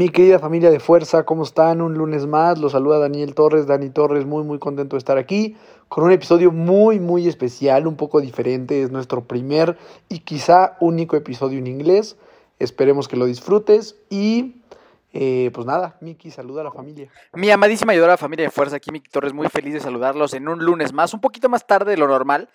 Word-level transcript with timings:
Mi 0.00 0.08
querida 0.08 0.38
familia 0.38 0.70
de 0.70 0.80
fuerza, 0.80 1.24
¿cómo 1.24 1.42
están? 1.42 1.82
Un 1.82 1.92
lunes 1.92 2.26
más, 2.26 2.58
los 2.58 2.72
saluda 2.72 2.98
Daniel 2.98 3.34
Torres, 3.34 3.66
Dani 3.66 3.90
Torres, 3.90 4.24
muy 4.24 4.44
muy 4.44 4.58
contento 4.58 4.96
de 4.96 4.98
estar 4.98 5.18
aquí 5.18 5.58
con 5.90 6.04
un 6.04 6.10
episodio 6.10 6.52
muy 6.52 6.98
muy 6.98 7.28
especial, 7.28 7.86
un 7.86 7.96
poco 7.96 8.22
diferente, 8.22 8.82
es 8.82 8.90
nuestro 8.90 9.24
primer 9.24 9.76
y 10.08 10.20
quizá 10.20 10.78
único 10.80 11.16
episodio 11.16 11.58
en 11.58 11.66
inglés. 11.66 12.16
Esperemos 12.58 13.08
que 13.08 13.16
lo 13.18 13.26
disfrutes 13.26 13.94
y 14.08 14.62
eh, 15.12 15.50
pues 15.52 15.66
nada, 15.66 15.98
Miki, 16.00 16.30
saluda 16.30 16.60
a 16.60 16.64
la 16.64 16.70
familia. 16.70 17.10
Mi 17.34 17.50
amadísima 17.50 17.92
adorada 17.92 18.16
familia 18.16 18.46
de 18.46 18.50
Fuerza, 18.50 18.76
aquí 18.76 18.92
Miki 18.92 19.10
Torres, 19.10 19.34
muy 19.34 19.48
feliz 19.48 19.74
de 19.74 19.80
saludarlos 19.80 20.34
en 20.34 20.48
un 20.48 20.64
lunes 20.64 20.92
más, 20.92 21.12
un 21.12 21.20
poquito 21.20 21.48
más 21.48 21.66
tarde 21.66 21.90
de 21.90 21.96
lo 21.96 22.06
normal, 22.06 22.48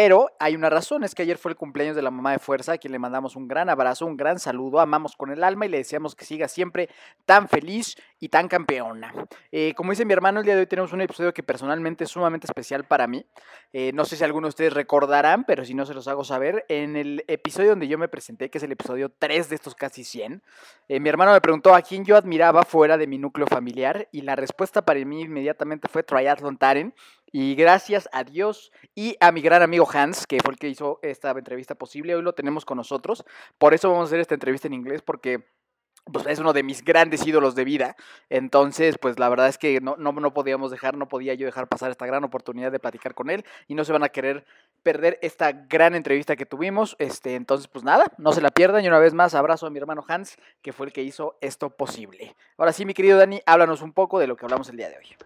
pero 0.00 0.30
hay 0.38 0.54
una 0.54 0.70
razón, 0.70 1.02
es 1.02 1.12
que 1.12 1.22
ayer 1.22 1.38
fue 1.38 1.50
el 1.50 1.56
cumpleaños 1.56 1.96
de 1.96 2.02
la 2.02 2.12
mamá 2.12 2.30
de 2.30 2.38
Fuerza, 2.38 2.74
a 2.74 2.78
quien 2.78 2.92
le 2.92 3.00
mandamos 3.00 3.34
un 3.34 3.48
gran 3.48 3.68
abrazo, 3.68 4.06
un 4.06 4.16
gran 4.16 4.38
saludo, 4.38 4.78
amamos 4.78 5.16
con 5.16 5.32
el 5.32 5.42
alma 5.42 5.66
y 5.66 5.70
le 5.70 5.78
deseamos 5.78 6.14
que 6.14 6.24
siga 6.24 6.46
siempre 6.46 6.88
tan 7.26 7.48
feliz 7.48 7.96
y 8.20 8.28
tan 8.28 8.46
campeona. 8.46 9.12
Eh, 9.50 9.74
como 9.76 9.90
dice 9.90 10.04
mi 10.04 10.12
hermano, 10.12 10.38
el 10.38 10.46
día 10.46 10.54
de 10.54 10.60
hoy 10.60 10.66
tenemos 10.68 10.92
un 10.92 11.00
episodio 11.00 11.34
que 11.34 11.42
personalmente 11.42 12.04
es 12.04 12.10
sumamente 12.10 12.46
especial 12.46 12.84
para 12.84 13.08
mí. 13.08 13.26
Eh, 13.72 13.90
no 13.92 14.04
sé 14.04 14.14
si 14.14 14.22
algunos 14.22 14.50
de 14.50 14.50
ustedes 14.50 14.72
recordarán, 14.72 15.42
pero 15.42 15.64
si 15.64 15.74
no 15.74 15.84
se 15.84 15.94
los 15.94 16.06
hago 16.06 16.22
saber, 16.22 16.64
en 16.68 16.94
el 16.94 17.24
episodio 17.26 17.70
donde 17.70 17.88
yo 17.88 17.98
me 17.98 18.06
presenté, 18.06 18.50
que 18.50 18.58
es 18.58 18.64
el 18.64 18.70
episodio 18.70 19.10
3 19.18 19.48
de 19.48 19.56
estos 19.56 19.74
casi 19.74 20.04
100, 20.04 20.44
eh, 20.88 21.00
mi 21.00 21.08
hermano 21.08 21.32
me 21.32 21.40
preguntó 21.40 21.74
a 21.74 21.82
quién 21.82 22.04
yo 22.04 22.16
admiraba 22.16 22.62
fuera 22.62 22.98
de 22.98 23.08
mi 23.08 23.18
núcleo 23.18 23.48
familiar 23.48 24.08
y 24.12 24.20
la 24.20 24.36
respuesta 24.36 24.82
para 24.82 25.04
mí 25.04 25.22
inmediatamente 25.22 25.88
fue 25.88 26.04
Triathlon 26.04 26.56
Taren. 26.56 26.94
Y 27.32 27.54
gracias 27.54 28.08
a 28.12 28.24
Dios 28.24 28.72
y 28.94 29.16
a 29.20 29.32
mi 29.32 29.40
gran 29.40 29.62
amigo 29.62 29.88
Hans, 29.92 30.26
que 30.26 30.38
fue 30.42 30.52
el 30.52 30.58
que 30.58 30.68
hizo 30.68 30.98
esta 31.02 31.30
entrevista 31.30 31.74
posible, 31.74 32.14
hoy 32.14 32.22
lo 32.22 32.32
tenemos 32.32 32.64
con 32.64 32.76
nosotros. 32.76 33.24
Por 33.58 33.74
eso 33.74 33.90
vamos 33.90 34.04
a 34.04 34.06
hacer 34.06 34.20
esta 34.20 34.34
entrevista 34.34 34.66
en 34.66 34.74
inglés, 34.74 35.02
porque 35.02 35.44
pues 36.12 36.26
es 36.26 36.38
uno 36.38 36.52
de 36.52 36.62
mis 36.62 36.82
grandes 36.82 37.26
ídolos 37.26 37.54
de 37.54 37.64
vida. 37.64 37.96
Entonces, 38.30 38.96
pues 38.98 39.18
la 39.18 39.28
verdad 39.28 39.48
es 39.48 39.58
que 39.58 39.80
no, 39.80 39.96
no, 39.96 40.12
no, 40.12 40.32
podíamos 40.32 40.70
dejar, 40.70 40.96
no 40.96 41.08
podía 41.08 41.34
yo 41.34 41.46
dejar 41.46 41.68
pasar 41.68 41.90
esta 41.90 42.06
gran 42.06 42.24
oportunidad 42.24 42.72
de 42.72 42.78
platicar 42.78 43.14
con 43.14 43.30
él 43.30 43.44
y 43.66 43.74
no 43.74 43.84
se 43.84 43.92
van 43.92 44.04
a 44.04 44.08
querer 44.08 44.44
perder 44.82 45.18
esta 45.22 45.52
gran 45.52 45.94
entrevista 45.94 46.36
que 46.36 46.46
tuvimos. 46.46 46.96
Este, 46.98 47.34
entonces, 47.34 47.68
pues 47.68 47.84
nada, 47.84 48.06
no 48.16 48.32
se 48.32 48.40
la 48.40 48.50
pierdan 48.50 48.84
y 48.84 48.88
una 48.88 48.98
vez 48.98 49.14
más 49.14 49.34
abrazo 49.34 49.66
a 49.66 49.70
mi 49.70 49.78
hermano 49.78 50.04
Hans, 50.08 50.36
que 50.62 50.72
fue 50.72 50.86
el 50.86 50.92
que 50.92 51.02
hizo 51.02 51.36
esto 51.40 51.70
posible. 51.70 52.34
Ahora 52.56 52.72
sí, 52.72 52.86
mi 52.86 52.94
querido 52.94 53.18
Dani, 53.18 53.42
háblanos 53.46 53.82
un 53.82 53.92
poco 53.92 54.18
de 54.18 54.26
lo 54.26 54.36
que 54.36 54.46
hablamos 54.46 54.68
el 54.70 54.76
día 54.76 54.88
de 54.88 54.96
hoy. 54.96 55.16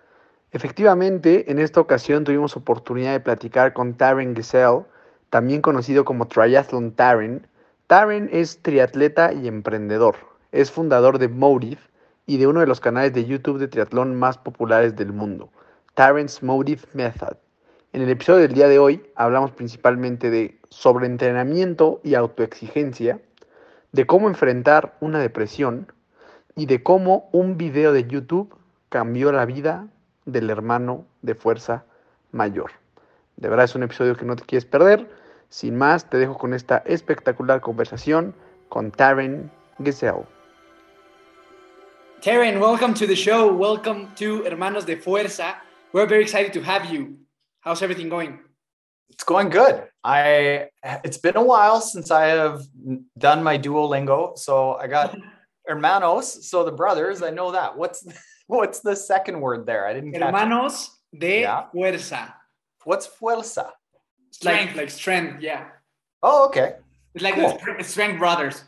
Efectivamente, 0.52 1.50
en 1.50 1.58
esta 1.58 1.80
ocasión 1.80 2.24
tuvimos 2.24 2.58
oportunidad 2.58 3.12
de 3.12 3.20
platicar 3.20 3.72
con 3.72 3.94
Taryn 3.94 4.36
Giselle, 4.36 4.84
también 5.30 5.62
conocido 5.62 6.04
como 6.04 6.28
Triathlon 6.28 6.92
Taryn. 6.92 7.46
Taryn 7.86 8.28
es 8.30 8.60
triatleta 8.60 9.32
y 9.32 9.48
emprendedor. 9.48 10.16
Es 10.52 10.70
fundador 10.70 11.18
de 11.18 11.28
Motive 11.28 11.80
y 12.26 12.36
de 12.36 12.46
uno 12.46 12.60
de 12.60 12.66
los 12.66 12.80
canales 12.80 13.14
de 13.14 13.24
YouTube 13.24 13.58
de 13.58 13.66
triatlón 13.66 14.14
más 14.14 14.36
populares 14.36 14.94
del 14.94 15.14
mundo, 15.14 15.50
Taryn's 15.94 16.42
Motive 16.42 16.82
Method. 16.92 17.38
En 17.94 18.02
el 18.02 18.10
episodio 18.10 18.40
del 18.40 18.52
día 18.52 18.68
de 18.68 18.78
hoy 18.78 19.02
hablamos 19.14 19.52
principalmente 19.52 20.30
de 20.30 20.58
sobreentrenamiento 20.68 22.00
y 22.04 22.14
autoexigencia, 22.14 23.20
de 23.92 24.06
cómo 24.06 24.28
enfrentar 24.28 24.96
una 25.00 25.18
depresión 25.18 25.90
y 26.54 26.66
de 26.66 26.82
cómo 26.82 27.30
un 27.32 27.56
video 27.56 27.94
de 27.94 28.04
YouTube 28.04 28.54
cambió 28.90 29.32
la 29.32 29.46
vida 29.46 29.88
del 30.24 30.50
hermano 30.50 31.06
de 31.22 31.34
fuerza 31.34 31.84
mayor. 32.30 32.72
De 33.36 33.48
verdad 33.48 33.64
es 33.64 33.74
un 33.74 33.82
episodio 33.82 34.16
que 34.16 34.24
no 34.24 34.36
te 34.36 34.44
quieres 34.44 34.64
perder. 34.64 35.08
Sin 35.48 35.76
más, 35.76 36.08
te 36.08 36.18
dejo 36.18 36.38
con 36.38 36.54
esta 36.54 36.78
espectacular 36.86 37.60
conversación 37.60 38.34
con 38.68 38.90
Taryn 38.90 39.50
Giselle. 39.82 40.26
Taryn, 42.22 42.60
welcome 42.60 42.94
to 42.94 43.06
the 43.06 43.16
show. 43.16 43.52
Welcome 43.52 44.08
to 44.16 44.44
Hermanos 44.44 44.86
de 44.86 44.96
Fuerza. 44.96 45.56
We're 45.92 46.06
very 46.06 46.22
excited 46.22 46.52
to 46.52 46.62
have 46.62 46.86
you. 46.92 47.18
How's 47.60 47.82
everything 47.82 48.08
going? 48.08 48.38
It's 49.10 49.24
going 49.24 49.50
good. 49.50 49.88
I 50.04 50.68
it's 51.04 51.18
been 51.18 51.36
a 51.36 51.42
while 51.42 51.80
since 51.80 52.10
I 52.10 52.28
have 52.28 52.62
done 53.18 53.42
my 53.42 53.58
Duolingo, 53.58 54.38
so 54.38 54.74
I 54.74 54.86
got 54.86 55.14
hermanos, 55.66 56.48
so 56.48 56.64
the 56.64 56.72
brothers. 56.72 57.22
I 57.22 57.30
know 57.30 57.52
that. 57.52 57.76
What's 57.76 58.06
what's 58.46 58.80
the 58.80 58.96
second 58.96 59.40
word 59.40 59.66
there? 59.66 59.86
I 59.86 59.94
didn't. 59.94 60.14
Hermanos 60.14 60.90
de 61.16 61.42
yeah. 61.42 61.64
fuerza. 61.72 62.34
What's 62.84 63.06
fuerza? 63.06 63.70
Strength, 64.30 64.68
like, 64.70 64.76
like 64.76 64.90
strength. 64.90 65.42
Yeah. 65.42 65.66
Oh, 66.22 66.46
okay. 66.46 66.76
It's 67.14 67.22
like 67.22 67.34
cool. 67.34 67.58
the 67.76 67.84
strength 67.84 68.18
brothers. 68.18 68.64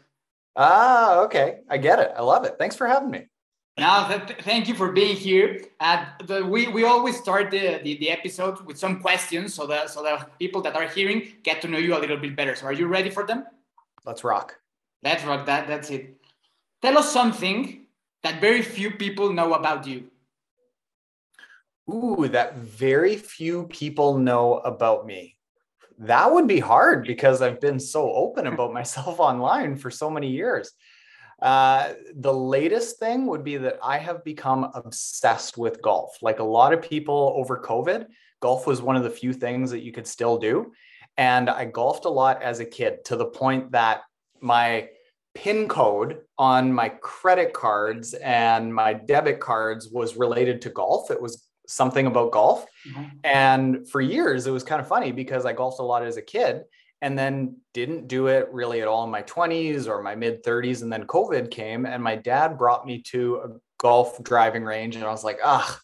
Ah, 0.57 1.21
okay. 1.21 1.61
I 1.69 1.79
get 1.79 1.99
it. 1.99 2.13
I 2.17 2.23
love 2.23 2.45
it. 2.45 2.57
Thanks 2.59 2.77
for 2.77 2.87
having 2.87 3.11
me. 3.11 3.27
Now, 3.77 4.07
th- 4.07 4.39
thank 4.43 4.69
you 4.69 4.75
for 4.75 4.93
being 4.93 5.17
here. 5.17 5.65
Uh, 5.81 6.05
the, 6.25 6.45
we, 6.45 6.69
we 6.69 6.85
always 6.85 7.19
start 7.19 7.51
the, 7.51 7.81
the, 7.83 7.97
the 7.97 8.11
episodes 8.11 8.63
with 8.63 8.79
some 8.79 9.01
questions 9.01 9.53
so 9.53 9.67
that 9.67 9.91
so 9.91 10.03
that 10.05 10.39
people 10.39 10.63
that 10.63 10.77
are 10.77 10.87
hearing 10.87 11.33
get 11.43 11.61
to 11.63 11.69
know 11.69 11.79
you 11.79 11.97
a 11.97 11.99
little 11.99 12.17
bit 12.17 12.37
better. 12.37 12.55
So, 12.55 12.67
are 12.67 12.73
you 12.73 12.87
ready 12.87 13.11
for 13.11 13.27
them? 13.27 13.45
Let's 14.05 14.23
rock. 14.23 14.55
Let's 15.03 15.25
rock. 15.25 15.47
That 15.47 15.67
that's 15.67 15.91
it. 15.91 16.15
Tell 16.83 16.99
us 16.99 17.13
something 17.13 17.84
that 18.25 18.41
very 18.41 18.63
few 18.63 18.91
people 18.91 19.33
know 19.33 19.53
about 19.53 19.87
you. 19.87 20.05
Ooh, 21.93 22.27
that 22.29 22.57
very 22.57 23.17
few 23.17 23.65
people 23.65 24.17
know 24.17 24.55
about 24.55 25.07
me. 25.07 25.37
That 25.99 26.33
would 26.33 26.49
be 26.49 26.59
hard 26.59 27.07
because 27.07 27.43
I've 27.43 27.61
been 27.61 27.79
so 27.79 28.11
open 28.11 28.47
about 28.47 28.73
myself 28.81 29.21
online 29.21 29.77
for 29.77 29.91
so 29.91 30.11
many 30.11 30.31
years. 30.31 30.73
Uh, 31.43 31.93
the 32.15 32.33
latest 32.33 32.99
thing 32.99 33.27
would 33.27 33.45
be 33.45 33.59
that 33.59 33.79
I 33.83 33.99
have 33.99 34.25
become 34.25 34.71
obsessed 34.75 35.59
with 35.59 35.83
golf. 35.83 36.17
Like 36.23 36.39
a 36.39 36.45
lot 36.45 36.73
of 36.73 36.81
people 36.81 37.35
over 37.37 37.59
COVID, 37.59 38.07
golf 38.41 38.67
was 38.67 38.81
one 38.81 38.97
of 38.97 39.03
the 39.03 39.11
few 39.11 39.35
things 39.35 39.71
that 39.71 39.83
you 39.83 39.93
could 39.93 40.07
still 40.07 40.39
do. 40.39 40.73
And 41.19 41.51
I 41.51 41.67
golfed 41.67 42.07
a 42.07 42.11
lot 42.11 42.43
as 42.43 42.61
a 42.61 42.65
kid 42.65 43.05
to 43.07 43.17
the 43.17 43.27
point 43.27 43.73
that 43.73 44.03
my 44.41 44.89
pin 45.35 45.69
code 45.69 46.21
on 46.39 46.73
my 46.73 46.89
credit 46.89 47.53
cards 47.53 48.15
and 48.15 48.75
my 48.75 48.93
debit 48.93 49.41
cards 49.41 49.89
was 49.91 50.17
related 50.17 50.63
to 50.63 50.71
golf. 50.71 51.11
It 51.11 51.21
was 51.21 51.47
something 51.67 52.07
about 52.07 52.33
golf. 52.33 52.67
Mm-hmm. 52.89 53.05
And 53.25 53.89
for 53.89 54.01
years, 54.01 54.47
it 54.47 54.53
was 54.53 54.63
kind 54.63 54.81
of 54.81 54.89
funny 54.89 55.13
because 55.13 55.45
I 55.45 55.53
golfed 55.53 55.81
a 55.81 55.83
lot 55.83 56.05
as 56.05 56.17
a 56.17 56.23
kid 56.23 56.63
and 57.03 57.19
then 57.19 57.57
didn't 57.73 58.09
do 58.09 58.29
it 58.29 58.49
really 58.53 58.81
at 58.81 58.89
all 58.89 59.05
in 59.05 59.11
my 59.11 59.23
20s 59.23 59.89
or 59.89 60.03
my 60.03 60.15
mid 60.15 60.43
30s. 60.43 60.83
And 60.83 60.93
then 60.93 61.05
COVID 61.05 61.51
came, 61.51 61.85
and 61.85 62.03
my 62.03 62.17
dad 62.17 62.57
brought 62.57 62.87
me 62.87 63.03
to 63.03 63.37
a 63.37 63.49
golf 63.79 64.23
driving 64.23 64.65
range, 64.65 64.97
and 64.97 65.05
I 65.05 65.11
was 65.11 65.25
like, 65.25 65.39
ah, 65.45 65.79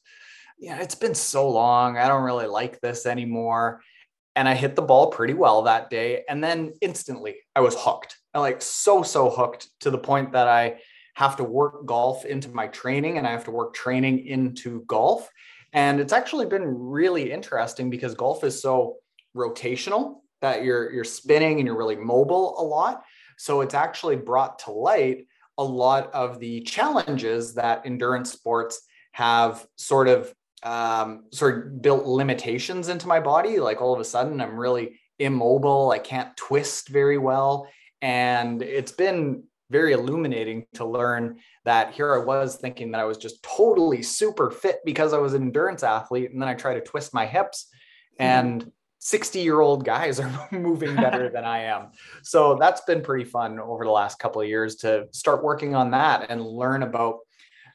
yeah, 0.58 0.80
it's 0.80 0.94
been 0.94 1.14
so 1.14 1.48
long. 1.48 1.98
I 1.98 2.08
don't 2.08 2.22
really 2.22 2.46
like 2.46 2.80
this 2.80 3.06
anymore. 3.06 3.82
And 4.36 4.48
I 4.48 4.54
hit 4.54 4.76
the 4.76 4.82
ball 4.82 5.08
pretty 5.08 5.34
well 5.34 5.62
that 5.62 5.90
day. 5.90 6.22
And 6.28 6.42
then 6.42 6.72
instantly 6.80 7.36
I 7.56 7.60
was 7.60 7.74
hooked. 7.76 8.16
Like 8.34 8.62
so, 8.62 9.02
so 9.02 9.30
hooked 9.30 9.68
to 9.80 9.90
the 9.90 9.98
point 9.98 10.32
that 10.32 10.48
I 10.48 10.78
have 11.14 11.36
to 11.36 11.44
work 11.44 11.84
golf 11.86 12.24
into 12.24 12.48
my 12.50 12.68
training 12.68 13.18
and 13.18 13.26
I 13.26 13.30
have 13.32 13.44
to 13.44 13.50
work 13.50 13.74
training 13.74 14.26
into 14.26 14.84
golf. 14.86 15.28
And 15.72 16.00
it's 16.00 16.12
actually 16.12 16.46
been 16.46 16.64
really 16.64 17.30
interesting 17.32 17.90
because 17.90 18.14
golf 18.14 18.44
is 18.44 18.60
so 18.60 18.96
rotational 19.36 20.20
that 20.40 20.64
you're 20.64 20.90
you're 20.92 21.04
spinning 21.04 21.58
and 21.58 21.66
you're 21.66 21.76
really 21.76 21.96
mobile 21.96 22.58
a 22.58 22.64
lot. 22.64 23.02
So 23.36 23.60
it's 23.60 23.74
actually 23.74 24.16
brought 24.16 24.60
to 24.60 24.72
light 24.72 25.26
a 25.58 25.64
lot 25.64 26.12
of 26.14 26.40
the 26.40 26.60
challenges 26.62 27.54
that 27.54 27.82
endurance 27.84 28.32
sports 28.32 28.80
have 29.12 29.66
sort 29.76 30.08
of 30.08 30.32
um, 30.62 31.24
sort 31.32 31.66
of 31.66 31.82
built 31.82 32.04
limitations 32.04 32.88
into 32.88 33.08
my 33.08 33.20
body. 33.20 33.60
Like 33.60 33.80
all 33.80 33.94
of 33.94 34.00
a 34.00 34.04
sudden, 34.04 34.40
I'm 34.40 34.58
really 34.58 35.00
immobile. 35.18 35.90
I 35.90 35.98
can't 35.98 36.36
twist 36.36 36.88
very 36.88 37.18
well, 37.18 37.68
and 38.02 38.62
it's 38.62 38.92
been 38.92 39.44
very 39.70 39.92
illuminating 39.92 40.66
to 40.74 40.84
learn 40.84 41.38
that 41.64 41.94
here 41.94 42.14
I 42.14 42.18
was 42.18 42.56
thinking 42.56 42.90
that 42.90 43.00
I 43.00 43.04
was 43.04 43.18
just 43.18 43.42
totally 43.42 44.02
super 44.02 44.50
fit 44.50 44.80
because 44.84 45.12
I 45.12 45.18
was 45.18 45.34
an 45.34 45.42
endurance 45.42 45.82
athlete. 45.82 46.32
And 46.32 46.42
then 46.42 46.48
I 46.48 46.54
try 46.54 46.74
to 46.74 46.80
twist 46.80 47.14
my 47.14 47.24
hips 47.24 47.68
hmm. 48.18 48.24
and 48.24 48.72
60 48.98 49.40
year 49.40 49.60
old 49.60 49.84
guys 49.84 50.20
are 50.20 50.48
moving 50.52 50.94
better 50.96 51.30
than 51.30 51.44
I 51.44 51.64
am. 51.64 51.92
So 52.22 52.56
that's 52.56 52.82
been 52.82 53.00
pretty 53.00 53.24
fun 53.24 53.58
over 53.58 53.84
the 53.84 53.90
last 53.90 54.18
couple 54.18 54.42
of 54.42 54.48
years 54.48 54.76
to 54.76 55.06
start 55.12 55.44
working 55.44 55.74
on 55.74 55.92
that 55.92 56.30
and 56.30 56.44
learn 56.44 56.82
about 56.82 57.18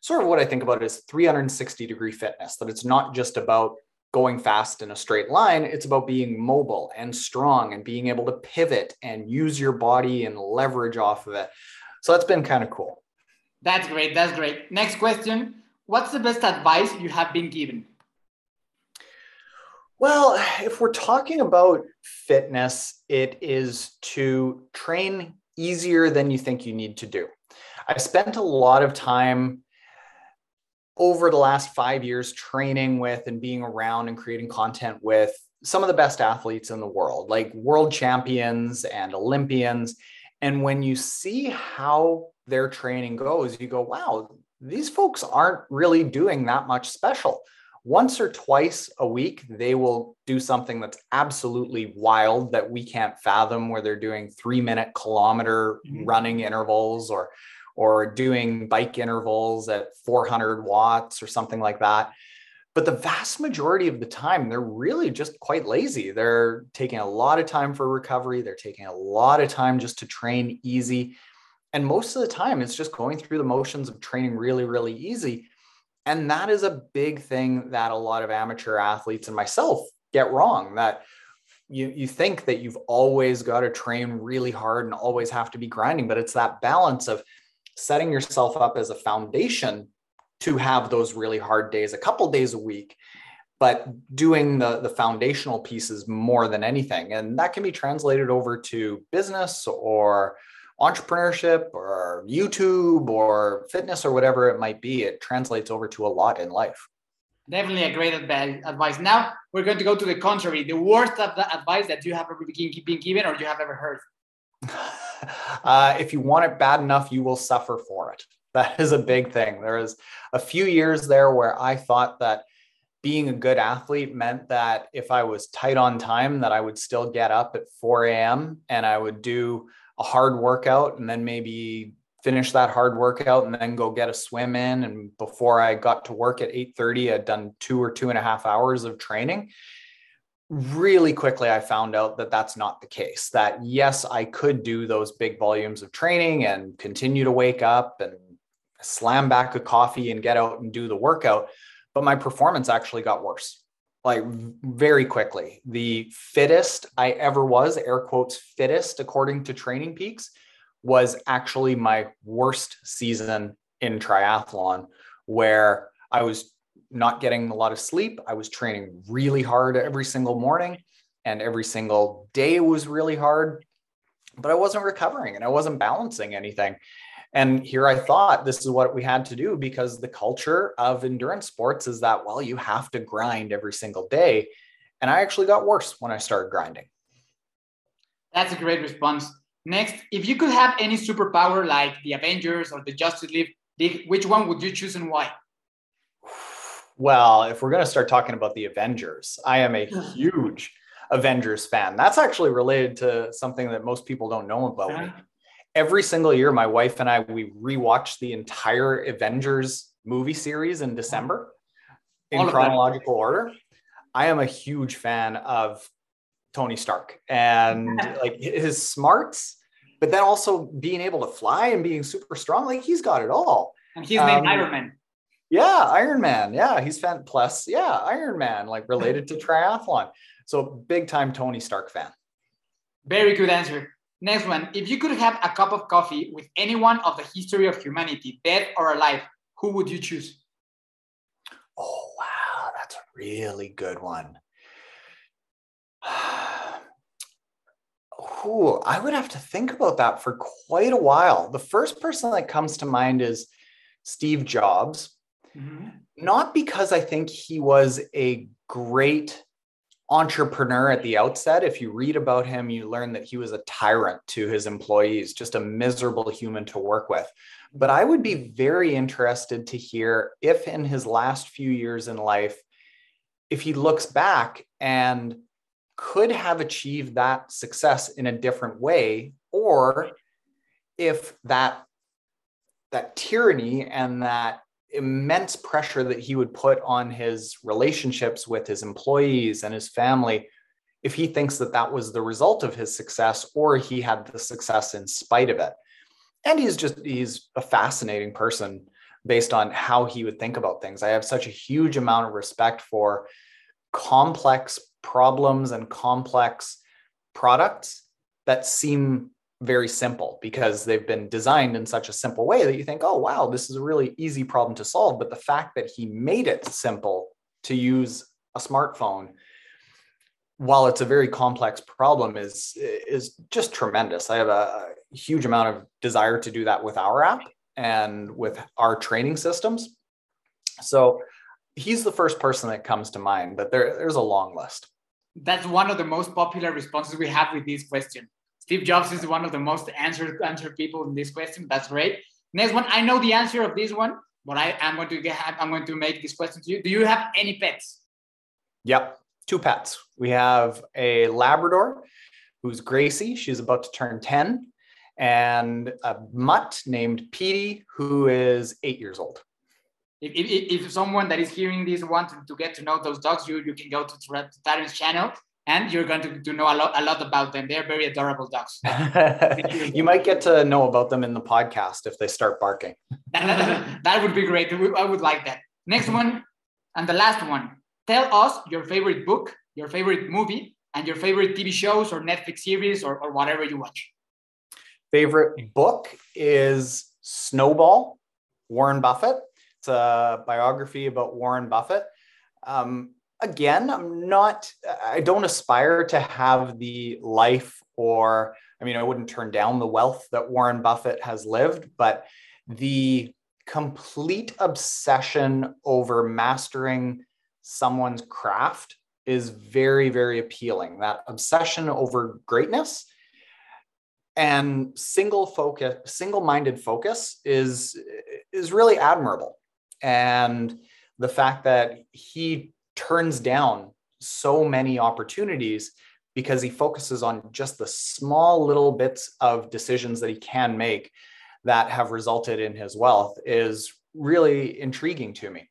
sort 0.01 0.21
of 0.21 0.27
what 0.27 0.37
I 0.37 0.45
think 0.45 0.61
about 0.61 0.83
is 0.83 1.01
360 1.09 1.87
degree 1.87 2.11
fitness, 2.11 2.57
that 2.57 2.69
it's 2.69 2.85
not 2.85 3.15
just 3.15 3.37
about 3.37 3.77
going 4.15 4.39
fast 4.39 4.81
in 4.81 4.91
a 4.91 4.95
straight 4.95 5.29
line. 5.29 5.65
It's 5.65 5.83
about 5.83 6.07
being 6.07 6.41
mobile 6.41 6.89
and 6.95 7.13
strong 7.13 7.73
and 7.73 7.83
being 7.83 8.07
able 8.07 8.25
to 8.27 8.31
pivot 8.31 8.93
and 9.01 9.29
use 9.29 9.59
your 9.59 9.73
body 9.73 10.23
and 10.23 10.39
leverage 10.39 10.95
off 10.95 11.27
of 11.27 11.33
it. 11.33 11.49
So 12.01 12.13
that's 12.13 12.23
been 12.23 12.41
kind 12.41 12.63
of 12.63 12.69
cool. 12.69 13.03
That's 13.61 13.89
great. 13.89 14.15
That's 14.15 14.31
great. 14.31 14.71
Next 14.71 14.99
question. 14.99 15.55
What's 15.85 16.13
the 16.13 16.19
best 16.19 16.45
advice 16.45 16.95
you 16.97 17.09
have 17.09 17.33
been 17.33 17.49
given? 17.49 17.87
Well, 19.99 20.41
if 20.61 20.79
we're 20.79 20.93
talking 20.93 21.41
about 21.41 21.83
fitness, 22.01 23.03
it 23.09 23.37
is 23.41 23.97
to 24.13 24.61
train 24.73 25.33
easier 25.57 26.09
than 26.09 26.31
you 26.31 26.37
think 26.37 26.65
you 26.65 26.71
need 26.71 26.95
to 26.97 27.05
do. 27.05 27.27
I 27.85 27.97
spent 27.97 28.37
a 28.37 28.41
lot 28.41 28.81
of 28.81 28.93
time 28.93 29.64
over 30.97 31.29
the 31.29 31.37
last 31.37 31.75
five 31.75 32.03
years 32.03 32.33
training 32.33 32.99
with 32.99 33.27
and 33.27 33.41
being 33.41 33.61
around 33.61 34.07
and 34.07 34.17
creating 34.17 34.47
content 34.47 34.97
with 35.01 35.31
some 35.63 35.83
of 35.83 35.87
the 35.87 35.93
best 35.93 36.21
athletes 36.21 36.69
in 36.69 36.79
the 36.79 36.87
world, 36.87 37.29
like 37.29 37.53
world 37.53 37.91
champions 37.91 38.85
and 38.85 39.13
Olympians. 39.13 39.95
And 40.41 40.63
when 40.63 40.83
you 40.83 40.95
see 40.95 41.45
how 41.45 42.27
their 42.47 42.69
training 42.69 43.15
goes, 43.15 43.59
you 43.59 43.67
go, 43.67 43.81
wow, 43.81 44.29
these 44.61 44.89
folks 44.89 45.23
aren't 45.23 45.61
really 45.69 46.03
doing 46.03 46.45
that 46.45 46.67
much 46.67 46.89
special. 46.89 47.41
Once 47.83 48.19
or 48.19 48.31
twice 48.31 48.89
a 48.97 49.07
week, 49.07 49.43
they 49.47 49.75
will 49.75 50.15
do 50.25 50.39
something 50.39 50.79
that's 50.79 50.97
absolutely 51.11 51.93
wild 51.95 52.51
that 52.51 52.69
we 52.69 52.83
can't 52.83 53.19
fathom, 53.19 53.69
where 53.69 53.81
they're 53.81 53.99
doing 53.99 54.27
three 54.27 54.61
minute 54.61 54.89
kilometer 54.95 55.79
mm-hmm. 55.85 56.03
running 56.05 56.39
intervals 56.39 57.11
or 57.11 57.29
or 57.75 58.13
doing 58.13 58.67
bike 58.67 58.97
intervals 58.97 59.69
at 59.69 59.95
400 60.05 60.63
watts 60.63 61.21
or 61.21 61.27
something 61.27 61.59
like 61.59 61.79
that. 61.79 62.11
But 62.73 62.85
the 62.85 62.91
vast 62.91 63.39
majority 63.39 63.87
of 63.87 64.01
the 64.01 64.05
time, 64.05 64.49
they're 64.49 64.59
really 64.59 65.09
just 65.09 65.39
quite 65.39 65.65
lazy. 65.65 66.11
They're 66.11 66.65
taking 66.73 66.99
a 66.99 67.09
lot 67.09 67.39
of 67.39 67.45
time 67.45 67.73
for 67.73 67.87
recovery. 67.87 68.41
They're 68.41 68.55
taking 68.55 68.85
a 68.85 68.93
lot 68.93 69.39
of 69.39 69.49
time 69.49 69.79
just 69.79 69.99
to 69.99 70.07
train 70.07 70.59
easy. 70.61 71.15
And 71.71 71.85
most 71.85 72.15
of 72.15 72.21
the 72.21 72.27
time, 72.27 72.61
it's 72.61 72.75
just 72.75 72.91
going 72.91 73.17
through 73.17 73.37
the 73.37 73.45
motions 73.45 73.87
of 73.87 74.01
training 74.01 74.35
really, 74.35 74.65
really 74.65 74.93
easy. 74.93 75.47
And 76.05 76.29
that 76.29 76.49
is 76.49 76.63
a 76.63 76.81
big 76.93 77.21
thing 77.21 77.71
that 77.71 77.91
a 77.91 77.95
lot 77.95 78.23
of 78.23 78.29
amateur 78.29 78.77
athletes 78.77 79.27
and 79.27 79.35
myself 79.35 79.79
get 80.11 80.31
wrong 80.31 80.75
that 80.75 81.03
you, 81.67 81.91
you 81.95 82.07
think 82.07 82.45
that 82.45 82.59
you've 82.59 82.77
always 82.87 83.41
got 83.41 83.61
to 83.61 83.69
train 83.69 84.11
really 84.11 84.51
hard 84.51 84.85
and 84.85 84.93
always 84.93 85.29
have 85.29 85.49
to 85.51 85.57
be 85.57 85.67
grinding, 85.67 86.07
but 86.07 86.17
it's 86.17 86.33
that 86.33 86.61
balance 86.61 87.07
of 87.07 87.23
setting 87.75 88.11
yourself 88.11 88.57
up 88.57 88.77
as 88.77 88.89
a 88.89 88.95
foundation 88.95 89.87
to 90.41 90.57
have 90.57 90.89
those 90.89 91.13
really 91.13 91.37
hard 91.37 91.71
days 91.71 91.93
a 91.93 91.97
couple 91.97 92.29
days 92.31 92.53
a 92.53 92.59
week 92.59 92.95
but 93.59 93.87
doing 94.15 94.59
the 94.59 94.79
the 94.79 94.89
foundational 94.89 95.59
pieces 95.59 96.07
more 96.07 96.47
than 96.47 96.63
anything. 96.63 97.13
And 97.13 97.39
that 97.39 97.53
can 97.53 97.63
be 97.63 97.71
translated 97.71 98.29
over 98.29 98.57
to 98.57 99.03
business 99.11 99.67
or 99.67 100.37
entrepreneurship 100.81 101.69
or 101.73 102.25
youtube 102.27 103.09
or 103.09 103.65
fitness 103.71 104.03
or 104.03 104.11
whatever 104.11 104.49
it 104.49 104.59
might 104.59 104.81
be. 104.81 105.03
It 105.03 105.21
translates 105.21 105.71
over 105.71 105.87
to 105.89 106.05
a 106.05 106.09
lot 106.09 106.39
in 106.39 106.49
life. 106.49 106.87
Definitely 107.49 107.83
a 107.83 107.93
great 107.93 108.13
advice. 108.13 108.99
Now 108.99 109.33
we're 109.53 109.63
going 109.63 109.77
to 109.77 109.83
go 109.83 109.95
to 109.95 110.05
the 110.05 110.15
contrary 110.15 110.63
the 110.63 110.73
worst 110.73 111.17
of 111.19 111.35
the 111.35 111.45
advice 111.57 111.87
that 111.87 112.03
you 112.03 112.13
have 112.13 112.27
ever 112.29 112.45
been 112.85 112.99
given 112.99 113.25
or 113.25 113.35
you 113.35 113.45
have 113.45 113.61
ever 113.61 113.75
heard 113.75 113.99
uh, 115.63 115.95
if 115.99 116.13
you 116.13 116.19
want 116.19 116.45
it 116.45 116.59
bad 116.59 116.79
enough, 116.79 117.11
you 117.11 117.23
will 117.23 117.35
suffer 117.35 117.77
for 117.87 118.13
it. 118.13 118.23
That 118.55 118.79
is 118.79 118.93
a 118.93 118.99
big 118.99 119.33
thing. 119.33 119.59
There 119.59 119.77
is 119.77 119.97
a 120.31 120.39
few 120.39 120.63
years 120.63 121.09
there 121.09 121.29
where 121.29 121.61
I 121.61 121.75
thought 121.75 122.19
that 122.19 122.43
being 123.03 123.27
a 123.27 123.33
good 123.33 123.57
athlete 123.57 124.15
meant 124.15 124.47
that 124.47 124.87
if 124.93 125.11
I 125.11 125.23
was 125.23 125.47
tight 125.47 125.75
on 125.75 125.99
time, 125.99 126.39
that 126.39 126.53
I 126.53 126.61
would 126.61 126.77
still 126.77 127.11
get 127.11 127.31
up 127.31 127.57
at 127.57 127.69
4 127.81 128.05
a.m. 128.05 128.61
and 128.69 128.85
I 128.85 128.97
would 128.97 129.21
do 129.21 129.67
a 129.99 130.03
hard 130.03 130.39
workout 130.39 130.99
and 130.99 131.09
then 131.09 131.25
maybe 131.25 131.95
finish 132.23 132.53
that 132.53 132.71
hard 132.71 132.97
workout 132.97 133.45
and 133.45 133.53
then 133.53 133.75
go 133.75 133.91
get 133.91 134.09
a 134.09 134.13
swim 134.13 134.55
in. 134.55 134.83
And 134.83 135.15
before 135.17 135.61
I 135.61 135.75
got 135.75 136.05
to 136.05 136.13
work 136.13 136.41
at 136.41 136.49
8:30, 136.49 137.13
I'd 137.13 137.25
done 137.25 137.53
two 137.59 137.83
or 137.83 137.91
two 137.91 138.09
and 138.09 138.17
a 138.17 138.23
half 138.23 138.45
hours 138.45 138.85
of 138.85 138.97
training 138.97 139.51
really 140.49 141.11
quickly 141.11 141.49
i 141.49 141.59
found 141.59 141.95
out 141.95 142.17
that 142.17 142.29
that's 142.29 142.55
not 142.55 142.79
the 142.79 142.87
case 142.87 143.29
that 143.29 143.57
yes 143.63 144.05
i 144.05 144.23
could 144.23 144.61
do 144.61 144.85
those 144.85 145.11
big 145.13 145.39
volumes 145.39 145.81
of 145.81 145.91
training 145.91 146.45
and 146.45 146.77
continue 146.77 147.23
to 147.23 147.31
wake 147.31 147.63
up 147.63 147.99
and 147.99 148.13
slam 148.81 149.27
back 149.27 149.55
a 149.55 149.59
coffee 149.59 150.11
and 150.11 150.21
get 150.21 150.37
out 150.37 150.59
and 150.59 150.71
do 150.71 150.87
the 150.87 150.95
workout 150.95 151.49
but 151.95 152.03
my 152.03 152.15
performance 152.15 152.69
actually 152.69 153.01
got 153.01 153.23
worse 153.23 153.65
like 154.05 154.23
very 154.63 155.03
quickly. 155.03 155.61
The 155.65 156.07
fittest 156.13 156.85
i 156.95 157.09
ever 157.11 157.43
was 157.43 157.75
air 157.75 158.01
quotes 158.01 158.37
fittest 158.37 159.01
according 159.01 159.43
to 159.45 159.53
TrainingPeaks 159.53 160.29
was 160.83 161.17
actually 161.25 161.75
my 161.75 162.07
worst 162.23 162.77
season 162.83 163.57
in 163.81 163.99
triathlon 163.99 164.85
where 165.25 165.89
i 166.11 166.21
was 166.21 166.53
not 166.95 167.21
getting 167.21 167.49
a 167.49 167.55
lot 167.55 167.71
of 167.71 167.79
sleep. 167.79 168.19
I 168.25 168.33
was 168.33 168.49
training 168.49 169.03
really 169.07 169.43
hard 169.43 169.77
every 169.77 170.05
single 170.05 170.39
morning, 170.39 170.81
and 171.25 171.41
every 171.41 171.63
single 171.63 172.29
day 172.33 172.59
was 172.59 172.87
really 172.87 173.15
hard, 173.15 173.65
but 174.37 174.51
I 174.51 174.55
wasn't 174.55 174.85
recovering 174.85 175.35
and 175.35 175.43
I 175.43 175.49
wasn't 175.49 175.79
balancing 175.79 176.35
anything. 176.35 176.75
And 177.33 177.65
here 177.65 177.85
I 177.87 177.95
thought 177.95 178.45
this 178.45 178.59
is 178.59 178.69
what 178.69 178.95
we 178.95 179.03
had 179.03 179.25
to 179.25 179.35
do 179.35 179.57
because 179.57 179.99
the 179.99 180.07
culture 180.07 180.73
of 180.77 181.03
endurance 181.03 181.47
sports 181.47 181.85
is 181.85 181.99
that, 181.99 182.25
well, 182.25 182.41
you 182.41 182.55
have 182.55 182.89
to 182.91 182.99
grind 182.99 183.51
every 183.51 183.73
single 183.73 184.07
day. 184.07 184.47
And 185.01 185.11
I 185.11 185.21
actually 185.21 185.47
got 185.47 185.65
worse 185.65 185.97
when 185.99 186.11
I 186.11 186.17
started 186.17 186.49
grinding. 186.49 186.85
That's 188.33 188.53
a 188.53 188.55
great 188.55 188.81
response. 188.81 189.29
Next, 189.65 189.95
if 190.11 190.27
you 190.27 190.35
could 190.35 190.51
have 190.51 190.75
any 190.79 190.95
superpower 190.95 191.65
like 191.65 191.95
the 192.03 192.13
Avengers 192.13 192.71
or 192.71 192.83
the 192.85 192.93
Justice 192.93 193.31
League, 193.31 194.05
which 194.07 194.25
one 194.25 194.47
would 194.47 194.61
you 194.61 194.71
choose 194.71 194.95
and 194.95 195.09
why? 195.09 195.31
Well, 196.97 197.43
if 197.43 197.61
we're 197.61 197.71
going 197.71 197.83
to 197.83 197.89
start 197.89 198.07
talking 198.07 198.35
about 198.35 198.53
the 198.55 198.65
Avengers, 198.65 199.39
I 199.45 199.59
am 199.59 199.75
a 199.75 199.85
huge 199.85 200.73
Avengers 201.11 201.65
fan. 201.65 201.95
That's 201.95 202.17
actually 202.17 202.51
related 202.51 202.97
to 202.97 203.33
something 203.33 203.69
that 203.69 203.83
most 203.83 204.05
people 204.05 204.29
don't 204.29 204.47
know 204.47 204.67
about 204.67 204.91
yeah. 204.91 205.05
me. 205.05 205.11
Every 205.75 206.03
single 206.03 206.33
year, 206.33 206.53
my 206.53 206.67
wife 206.67 207.01
and 207.01 207.09
I 207.09 207.19
we 207.19 207.51
rewatch 207.51 208.19
the 208.19 208.31
entire 208.31 209.03
Avengers 209.03 209.91
movie 210.05 210.33
series 210.33 210.81
in 210.81 210.95
December 210.95 211.51
in 212.31 212.47
chronological 212.47 213.13
order. 213.13 213.51
I 214.13 214.27
am 214.27 214.39
a 214.39 214.45
huge 214.45 214.95
fan 214.95 215.35
of 215.35 215.87
Tony 216.53 216.77
Stark 216.77 217.19
and 217.27 217.97
like 218.21 218.37
his 218.39 218.81
smarts, 218.87 219.57
but 219.99 220.11
then 220.11 220.23
also 220.23 220.65
being 220.79 221.01
able 221.01 221.25
to 221.25 221.27
fly 221.27 221.67
and 221.67 221.83
being 221.83 222.03
super 222.03 222.35
strong. 222.35 222.65
Like 222.65 222.83
he's 222.83 223.01
got 223.01 223.21
it 223.21 223.29
all. 223.29 223.73
And 223.97 224.05
he's 224.05 224.19
named 224.19 224.47
um, 224.47 224.47
Iron 224.47 224.71
Man. 224.71 224.93
Yeah, 225.49 225.89
Iron 225.91 226.21
Man. 226.21 226.53
Yeah, 226.53 226.81
he's 226.81 226.99
fan 226.99 227.23
plus. 227.25 227.67
Yeah, 227.67 227.99
Iron 228.03 228.37
Man, 228.37 228.67
like 228.67 228.89
related 228.89 229.27
to 229.27 229.35
triathlon. 229.35 230.09
So 230.45 230.63
big 230.63 231.07
time 231.07 231.33
Tony 231.33 231.59
Stark 231.59 231.91
fan. 231.91 232.11
Very 233.05 233.35
good 233.35 233.49
answer. 233.49 233.93
Next 234.21 234.47
one. 234.47 234.69
If 234.73 234.89
you 234.89 234.97
could 234.97 235.11
have 235.11 235.39
a 235.43 235.49
cup 235.49 235.71
of 235.71 235.87
coffee 235.87 236.31
with 236.33 236.47
anyone 236.55 236.99
of 237.01 237.17
the 237.17 237.23
history 237.33 237.67
of 237.67 237.81
humanity, 237.81 238.39
dead 238.43 238.69
or 238.77 238.93
alive, 238.93 239.21
who 239.57 239.71
would 239.73 239.89
you 239.89 239.99
choose? 239.99 240.41
Oh, 241.77 242.09
wow. 242.17 242.71
That's 242.75 242.95
a 242.95 242.99
really 243.15 243.69
good 243.69 244.01
one. 244.01 244.39
Ooh, 248.45 248.79
I 248.85 248.99
would 248.99 249.13
have 249.13 249.29
to 249.29 249.37
think 249.39 249.73
about 249.73 249.97
that 249.97 250.23
for 250.23 250.37
quite 250.67 250.93
a 250.93 250.97
while. 250.97 251.49
The 251.49 251.59
first 251.59 251.99
person 251.99 252.31
that 252.31 252.47
comes 252.47 252.77
to 252.77 252.85
mind 252.85 253.21
is 253.21 253.47
Steve 254.03 254.45
Jobs 254.45 255.14
Mm-hmm. 255.57 255.89
Not 256.17 256.53
because 256.53 256.91
I 256.91 256.99
think 256.99 257.29
he 257.29 257.59
was 257.59 258.01
a 258.15 258.47
great 258.67 259.43
entrepreneur 260.09 260.91
at 260.91 261.01
the 261.01 261.17
outset. 261.17 261.63
If 261.63 261.81
you 261.81 261.91
read 261.91 262.15
about 262.15 262.45
him, 262.45 262.69
you 262.69 262.89
learn 262.89 263.13
that 263.13 263.25
he 263.25 263.37
was 263.37 263.51
a 263.51 263.59
tyrant 263.59 264.21
to 264.27 264.47
his 264.47 264.67
employees, 264.67 265.33
just 265.33 265.55
a 265.55 265.59
miserable 265.59 266.29
human 266.29 266.65
to 266.65 266.79
work 266.79 267.09
with. 267.09 267.29
But 267.73 267.89
I 267.89 268.03
would 268.03 268.21
be 268.21 268.49
very 268.49 268.95
interested 268.95 269.67
to 269.67 269.77
hear 269.77 270.31
if 270.41 270.67
in 270.67 270.85
his 270.85 271.05
last 271.05 271.49
few 271.49 271.71
years 271.71 272.07
in 272.07 272.17
life, 272.17 272.61
if 273.49 273.61
he 273.61 273.73
looks 273.73 274.05
back 274.05 274.65
and 274.79 275.37
could 275.97 276.31
have 276.31 276.61
achieved 276.61 277.15
that 277.15 277.51
success 277.51 278.09
in 278.09 278.27
a 278.27 278.31
different 278.31 278.79
way, 278.79 279.33
or 279.51 280.11
if 280.97 281.33
that 281.43 281.83
that 282.91 283.15
tyranny 283.15 283.85
and 283.85 284.23
that 284.23 284.59
immense 284.95 285.55
pressure 285.55 286.03
that 286.03 286.19
he 286.19 286.35
would 286.35 286.53
put 286.53 286.79
on 286.83 287.09
his 287.11 287.57
relationships 287.63 288.47
with 288.47 288.67
his 288.67 288.83
employees 288.83 289.63
and 289.63 289.73
his 289.73 289.89
family 289.89 290.47
if 291.03 291.13
he 291.13 291.27
thinks 291.27 291.59
that 291.59 291.73
that 291.73 291.93
was 291.93 292.11
the 292.11 292.21
result 292.21 292.63
of 292.63 292.75
his 292.75 292.95
success 292.95 293.45
or 293.53 293.77
he 293.77 294.01
had 294.01 294.25
the 294.27 294.39
success 294.39 294.95
in 294.95 295.07
spite 295.07 295.49
of 295.49 295.59
it. 295.59 295.73
And 296.45 296.59
he's 296.59 296.77
just 296.77 297.03
he's 297.05 297.49
a 297.55 297.61
fascinating 297.61 298.33
person 298.33 298.87
based 299.25 299.53
on 299.53 299.71
how 299.71 300.05
he 300.05 300.23
would 300.23 300.39
think 300.39 300.57
about 300.57 300.81
things. 300.81 301.03
I 301.03 301.09
have 301.09 301.25
such 301.25 301.47
a 301.47 301.51
huge 301.51 301.97
amount 301.97 302.27
of 302.27 302.33
respect 302.33 302.81
for 302.81 303.27
complex 303.91 304.79
problems 305.01 305.71
and 305.71 305.89
complex 305.89 306.77
products 307.33 308.03
that 308.45 308.65
seem 308.65 309.31
very 309.61 309.87
simple 309.87 310.37
because 310.41 310.85
they've 310.85 311.07
been 311.07 311.29
designed 311.29 311.75
in 311.75 311.85
such 311.85 312.09
a 312.09 312.13
simple 312.13 312.45
way 312.45 312.65
that 312.65 312.75
you 312.75 312.83
think, 312.83 313.01
oh, 313.03 313.17
wow, 313.17 313.47
this 313.47 313.69
is 313.69 313.77
a 313.77 313.81
really 313.81 314.13
easy 314.17 314.43
problem 314.43 314.75
to 314.75 314.85
solve. 314.85 315.17
But 315.17 315.29
the 315.29 315.35
fact 315.35 315.75
that 315.75 315.89
he 315.95 316.05
made 316.05 316.47
it 316.47 316.65
simple 316.65 317.29
to 317.63 317.75
use 317.75 318.25
a 318.53 318.59
smartphone 318.59 319.29
while 320.57 320.87
it's 320.87 321.01
a 321.01 321.05
very 321.05 321.27
complex 321.27 321.81
problem 321.81 322.37
is 322.37 322.73
is 322.77 323.37
just 323.51 323.73
tremendous. 323.73 324.29
I 324.29 324.37
have 324.37 324.47
a, 324.47 324.89
huge 325.11 325.45
amount 325.45 325.69
of 325.69 325.85
desire 326.01 326.37
to 326.37 326.51
do 326.51 326.65
that 326.65 326.83
with 326.83 326.97
our 326.97 327.23
app 327.23 327.39
and 327.77 328.29
with 328.35 328.59
our 328.77 328.97
training 328.97 329.37
systems. 329.37 329.95
So 330.81 331.21
he's 331.75 332.03
the 332.03 332.11
first 332.11 332.37
person 332.37 332.69
that 332.69 332.83
comes 332.83 333.11
to 333.11 333.19
mind 333.19 333.55
but 333.55 333.71
there, 333.71 333.95
there's 333.97 334.15
a 334.15 334.21
long 334.21 334.57
list. 334.57 334.87
That's 335.37 335.65
one 335.65 335.89
of 335.89 335.97
the 335.97 336.03
most 336.03 336.35
popular 336.35 336.73
responses 336.73 337.17
we 337.17 337.27
have 337.27 337.53
with 337.53 337.65
this 337.65 337.87
question 337.87 338.27
Steve 338.65 338.83
Jobs 338.83 339.11
is 339.11 339.27
one 339.27 339.45
of 339.45 339.51
the 339.51 339.59
most 339.59 339.89
answered 339.95 340.41
answered 340.41 340.75
people 340.75 341.07
in 341.07 341.13
this 341.13 341.29
question. 341.29 341.67
That's 341.69 341.87
great. 341.87 342.21
Next 342.51 342.73
one, 342.73 342.85
I 342.87 343.01
know 343.01 343.19
the 343.19 343.31
answer 343.31 343.61
of 343.61 343.75
this 343.75 343.93
one, 343.93 344.17
but 344.43 344.57
I 344.57 344.75
am 344.81 344.95
going 344.95 345.09
to 345.09 345.21
get 345.21 345.37
I'm 345.59 345.69
going 345.69 345.85
to 345.85 345.95
make 345.95 346.23
this 346.23 346.35
question 346.35 346.63
to 346.63 346.71
you. 346.71 346.81
Do 346.81 346.89
you 346.89 347.05
have 347.05 347.27
any 347.37 347.59
pets? 347.59 348.01
Yep, 348.83 349.19
two 349.45 349.59
pets. 349.59 349.99
We 350.17 350.31
have 350.31 350.83
a 350.95 351.27
Labrador 351.27 352.03
who's 352.63 352.81
Gracie. 352.81 353.35
She's 353.35 353.59
about 353.59 353.83
to 353.83 353.91
turn 353.91 354.19
10, 354.19 354.65
and 355.19 355.93
a 356.03 356.17
mutt 356.33 356.81
named 356.87 357.21
Petey 357.31 357.83
who 357.95 358.29
is 358.29 358.77
eight 358.81 358.99
years 358.99 359.19
old. 359.19 359.43
If, 360.21 360.31
if, 360.33 360.85
if 360.85 360.91
someone 360.91 361.29
that 361.29 361.37
is 361.37 361.51
hearing 361.51 361.85
this 361.85 362.03
wants 362.03 362.33
to 362.33 362.55
get 362.55 362.73
to 362.75 362.83
know 362.83 362.99
those 362.99 363.19
dogs, 363.19 363.47
you, 363.47 363.61
you 363.63 363.75
can 363.75 363.91
go 363.91 364.05
to 364.05 364.15
Taren's 364.65 364.93
channel 364.93 365.31
and 365.67 365.91
you're 365.91 366.03
going 366.03 366.21
to, 366.21 366.41
to 366.41 366.53
know 366.53 366.65
a 366.65 366.75
lot, 366.75 366.91
a 366.95 367.03
lot 367.03 367.21
about 367.21 367.53
them. 367.53 367.67
They're 367.67 367.87
very 367.87 368.05
adorable 368.05 368.47
dogs. 368.47 368.79
you 369.93 370.03
might 370.03 370.23
get 370.23 370.41
to 370.41 370.63
know 370.63 370.87
about 370.87 371.09
them 371.09 371.23
in 371.23 371.33
the 371.33 371.41
podcast 371.41 372.05
if 372.05 372.17
they 372.17 372.27
start 372.27 372.59
barking. 372.59 372.95
that 373.33 374.19
would 374.21 374.35
be 374.35 374.45
great. 374.45 374.71
I 374.71 375.03
would 375.03 375.21
like 375.21 375.45
that. 375.45 375.59
Next 375.87 376.09
one, 376.09 376.43
and 376.95 377.07
the 377.07 377.13
last 377.13 377.45
one. 377.47 377.71
Tell 378.07 378.33
us 378.33 378.59
your 378.69 378.83
favorite 378.83 379.25
book, 379.25 379.55
your 379.73 379.87
favorite 379.87 380.29
movie, 380.29 380.75
and 380.93 381.07
your 381.07 381.15
favorite 381.15 381.55
TV 381.55 381.71
shows 381.71 382.13
or 382.13 382.21
Netflix 382.21 382.59
series 382.59 383.03
or, 383.03 383.17
or 383.17 383.31
whatever 383.31 383.63
you 383.63 383.77
watch. 383.77 384.11
Favorite 385.11 385.73
book 385.73 386.15
is 386.35 387.05
Snowball, 387.21 388.19
Warren 388.69 389.01
Buffett. 389.01 389.37
It's 389.79 389.87
a 389.87 390.43
biography 390.45 391.07
about 391.07 391.35
Warren 391.35 391.67
Buffett. 391.67 392.03
Um, 392.65 393.15
again, 393.45 393.89
I'm 393.89 394.27
not, 394.27 394.71
I 395.03 395.21
don't 395.21 395.45
aspire 395.45 396.03
to 396.05 396.19
have 396.19 396.77
the 396.79 397.19
life 397.21 397.79
or, 397.95 398.55
I 398.81 398.85
mean, 398.85 398.97
I 398.97 399.03
wouldn't 399.03 399.29
turn 399.29 399.51
down 399.51 399.79
the 399.79 399.87
wealth 399.87 400.27
that 400.31 400.49
Warren 400.49 400.81
Buffett 400.81 401.23
has 401.23 401.45
lived, 401.45 401.89
but 401.97 402.25
the 402.67 403.33
complete 403.65 404.53
obsession 404.59 405.75
over 405.85 406.23
mastering 406.23 407.23
someone's 407.61 408.23
craft 408.27 408.97
is 409.25 409.49
very, 409.49 410.09
very 410.09 410.39
appealing. 410.39 410.99
That 410.99 411.21
obsession 411.27 411.89
over 411.89 412.41
greatness 412.45 413.05
and 414.35 414.97
single 414.99 415.47
focus, 415.47 415.95
single-minded 416.11 416.79
focus 416.79 417.39
is 417.45 417.97
is 418.51 418.71
really 418.71 418.99
admirable. 418.99 419.57
And 420.01 420.77
the 421.17 421.29
fact 421.29 421.63
that 421.63 421.99
he 422.11 422.74
turns 422.95 423.39
down 423.39 423.91
so 424.19 424.63
many 424.63 424.99
opportunities 424.99 425.91
because 426.35 426.61
he 426.61 426.69
focuses 426.69 427.23
on 427.23 427.49
just 427.51 427.77
the 427.77 427.87
small 427.87 428.65
little 428.65 428.91
bits 428.91 429.35
of 429.39 429.69
decisions 429.69 430.19
that 430.19 430.29
he 430.29 430.35
can 430.35 430.77
make 430.77 431.11
that 431.63 431.89
have 431.89 432.11
resulted 432.11 432.59
in 432.59 432.75
his 432.75 432.95
wealth 432.95 433.37
is 433.45 433.93
really 434.13 434.79
intriguing 434.79 435.33
to 435.33 435.49
me. 435.49 435.69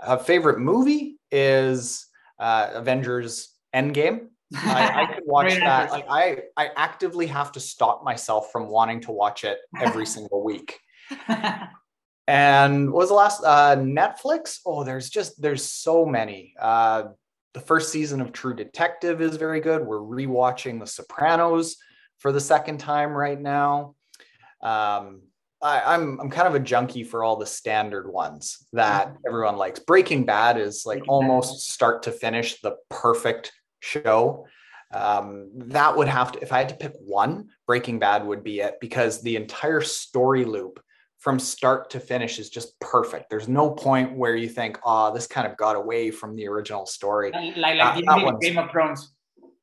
A 0.00 0.18
favorite 0.18 0.58
movie 0.58 1.18
is 1.30 2.06
uh, 2.38 2.70
Avengers 2.74 3.50
Endgame. 3.74 4.28
I, 4.56 5.02
I 5.02 5.06
could 5.14 5.24
watch 5.26 5.54
that. 5.54 5.90
Like 5.90 6.06
I, 6.08 6.38
I 6.56 6.70
actively 6.76 7.26
have 7.26 7.52
to 7.52 7.60
stop 7.60 8.04
myself 8.04 8.50
from 8.52 8.68
wanting 8.68 9.00
to 9.02 9.12
watch 9.12 9.44
it 9.44 9.58
every 9.80 10.06
single 10.16 10.42
week. 10.42 10.78
And 12.26 12.90
what 12.90 13.00
was 13.00 13.08
the 13.08 13.14
last 13.14 13.42
uh, 13.44 13.76
Netflix? 13.76 14.60
Oh, 14.64 14.84
there's 14.84 15.10
just 15.10 15.40
there's 15.40 15.64
so 15.64 16.06
many. 16.06 16.54
Uh, 16.58 17.04
the 17.52 17.60
first 17.60 17.92
season 17.92 18.20
of 18.20 18.32
True 18.32 18.54
Detective 18.54 19.20
is 19.20 19.36
very 19.36 19.60
good. 19.60 19.86
We're 19.86 19.98
rewatching 19.98 20.80
The 20.80 20.86
Sopranos 20.86 21.76
for 22.18 22.32
the 22.32 22.40
second 22.40 22.78
time 22.78 23.12
right 23.12 23.40
now. 23.40 23.94
Um, 24.62 25.22
I, 25.62 25.94
am 25.94 26.18
I'm, 26.18 26.20
I'm 26.20 26.30
kind 26.30 26.48
of 26.48 26.54
a 26.54 26.60
junkie 26.60 27.04
for 27.04 27.22
all 27.22 27.36
the 27.36 27.46
standard 27.46 28.10
ones 28.10 28.66
that 28.72 29.08
mm-hmm. 29.08 29.16
everyone 29.26 29.56
likes. 29.56 29.78
Breaking 29.78 30.24
Bad 30.24 30.58
is 30.58 30.84
like 30.84 30.98
Breaking 30.98 31.10
almost 31.10 31.52
Bad. 31.52 31.60
start 31.60 32.02
to 32.04 32.12
finish 32.12 32.60
the 32.60 32.76
perfect 32.90 33.52
show. 33.80 34.46
Um, 34.92 35.50
that 35.56 35.96
would 35.96 36.08
have 36.08 36.32
to, 36.32 36.42
if 36.42 36.52
I 36.52 36.58
had 36.58 36.68
to 36.70 36.76
pick 36.76 36.92
one, 37.00 37.48
Breaking 37.66 37.98
Bad 37.98 38.26
would 38.26 38.42
be 38.42 38.60
it 38.60 38.76
because 38.80 39.22
the 39.22 39.36
entire 39.36 39.80
story 39.80 40.44
loop 40.44 40.80
from 41.24 41.38
start 41.38 41.88
to 41.88 41.98
finish 41.98 42.38
is 42.38 42.50
just 42.50 42.78
perfect. 42.80 43.30
There's 43.30 43.48
no 43.48 43.70
point 43.70 44.14
where 44.14 44.36
you 44.36 44.46
think, 44.46 44.78
oh, 44.84 45.12
this 45.14 45.26
kind 45.26 45.50
of 45.50 45.56
got 45.56 45.74
away 45.74 46.10
from 46.10 46.36
the 46.36 46.46
original 46.46 46.84
story. 46.84 47.30
Like, 47.32 47.56
like 47.56 47.78
that, 47.78 47.96
the 47.96 48.38
Game 48.42 48.58
of 48.58 48.70
Thrones. 48.70 49.10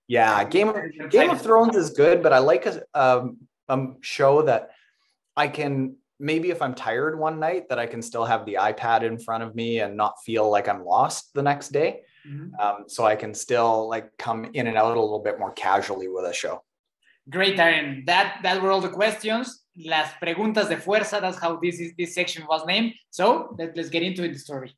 Yeah, 0.08 0.44
Game 0.44 0.70
of 0.70 1.12
Game 1.12 1.30
of 1.30 1.40
Thrones 1.40 1.76
is 1.76 1.92
good, 1.92 2.24
but 2.24 2.34
I 2.34 2.40
like 2.40 2.66
a, 2.66 2.82
um, 2.96 3.38
a 3.70 3.80
show 4.02 4.42
that 4.42 4.72
I 5.38 5.48
can 5.48 5.98
maybe 6.20 6.50
if 6.50 6.64
I'm 6.64 6.74
tired 6.74 7.18
one 7.18 7.40
night 7.40 7.70
that 7.70 7.78
I 7.78 7.86
can 7.86 8.02
still 8.02 8.26
have 8.26 8.44
the 8.48 8.56
iPad 8.56 9.04
in 9.04 9.20
front 9.20 9.44
of 9.44 9.54
me 9.54 9.82
and 9.82 9.96
not 9.96 10.16
feel 10.26 10.50
like 10.50 10.68
I'm 10.68 10.84
lost 10.84 11.32
the 11.36 11.44
next 11.44 11.70
day. 11.70 12.02
Mm-hmm. 12.28 12.60
Um, 12.60 12.86
so 12.88 13.06
I 13.06 13.16
can 13.16 13.36
still 13.36 13.88
like 13.88 14.10
come 14.18 14.50
in 14.56 14.66
and 14.66 14.78
out 14.78 14.98
a 14.98 15.00
little 15.00 15.20
bit 15.20 15.38
more 15.38 15.52
casually 15.52 16.08
with 16.08 16.26
a 16.26 16.34
show. 16.34 16.64
Great, 17.30 17.60
Aaron. 17.60 18.04
That 18.08 18.40
that 18.42 18.64
were 18.64 18.72
all 18.72 18.82
the 18.82 18.90
questions. 18.90 19.61
Las 19.76 20.14
preguntas 20.20 20.70
de 20.70 20.78
fuerza. 20.78 21.20
That's 21.20 21.42
how 21.42 21.60
this, 21.60 21.80
is, 21.80 21.96
this 21.96 22.14
section 22.14 22.46
was 22.48 22.66
named. 22.66 22.94
So 23.10 23.56
let, 23.58 23.76
let's 23.76 23.90
get 23.92 24.04
into 24.04 24.24
the 24.24 24.36
story. 24.36 24.76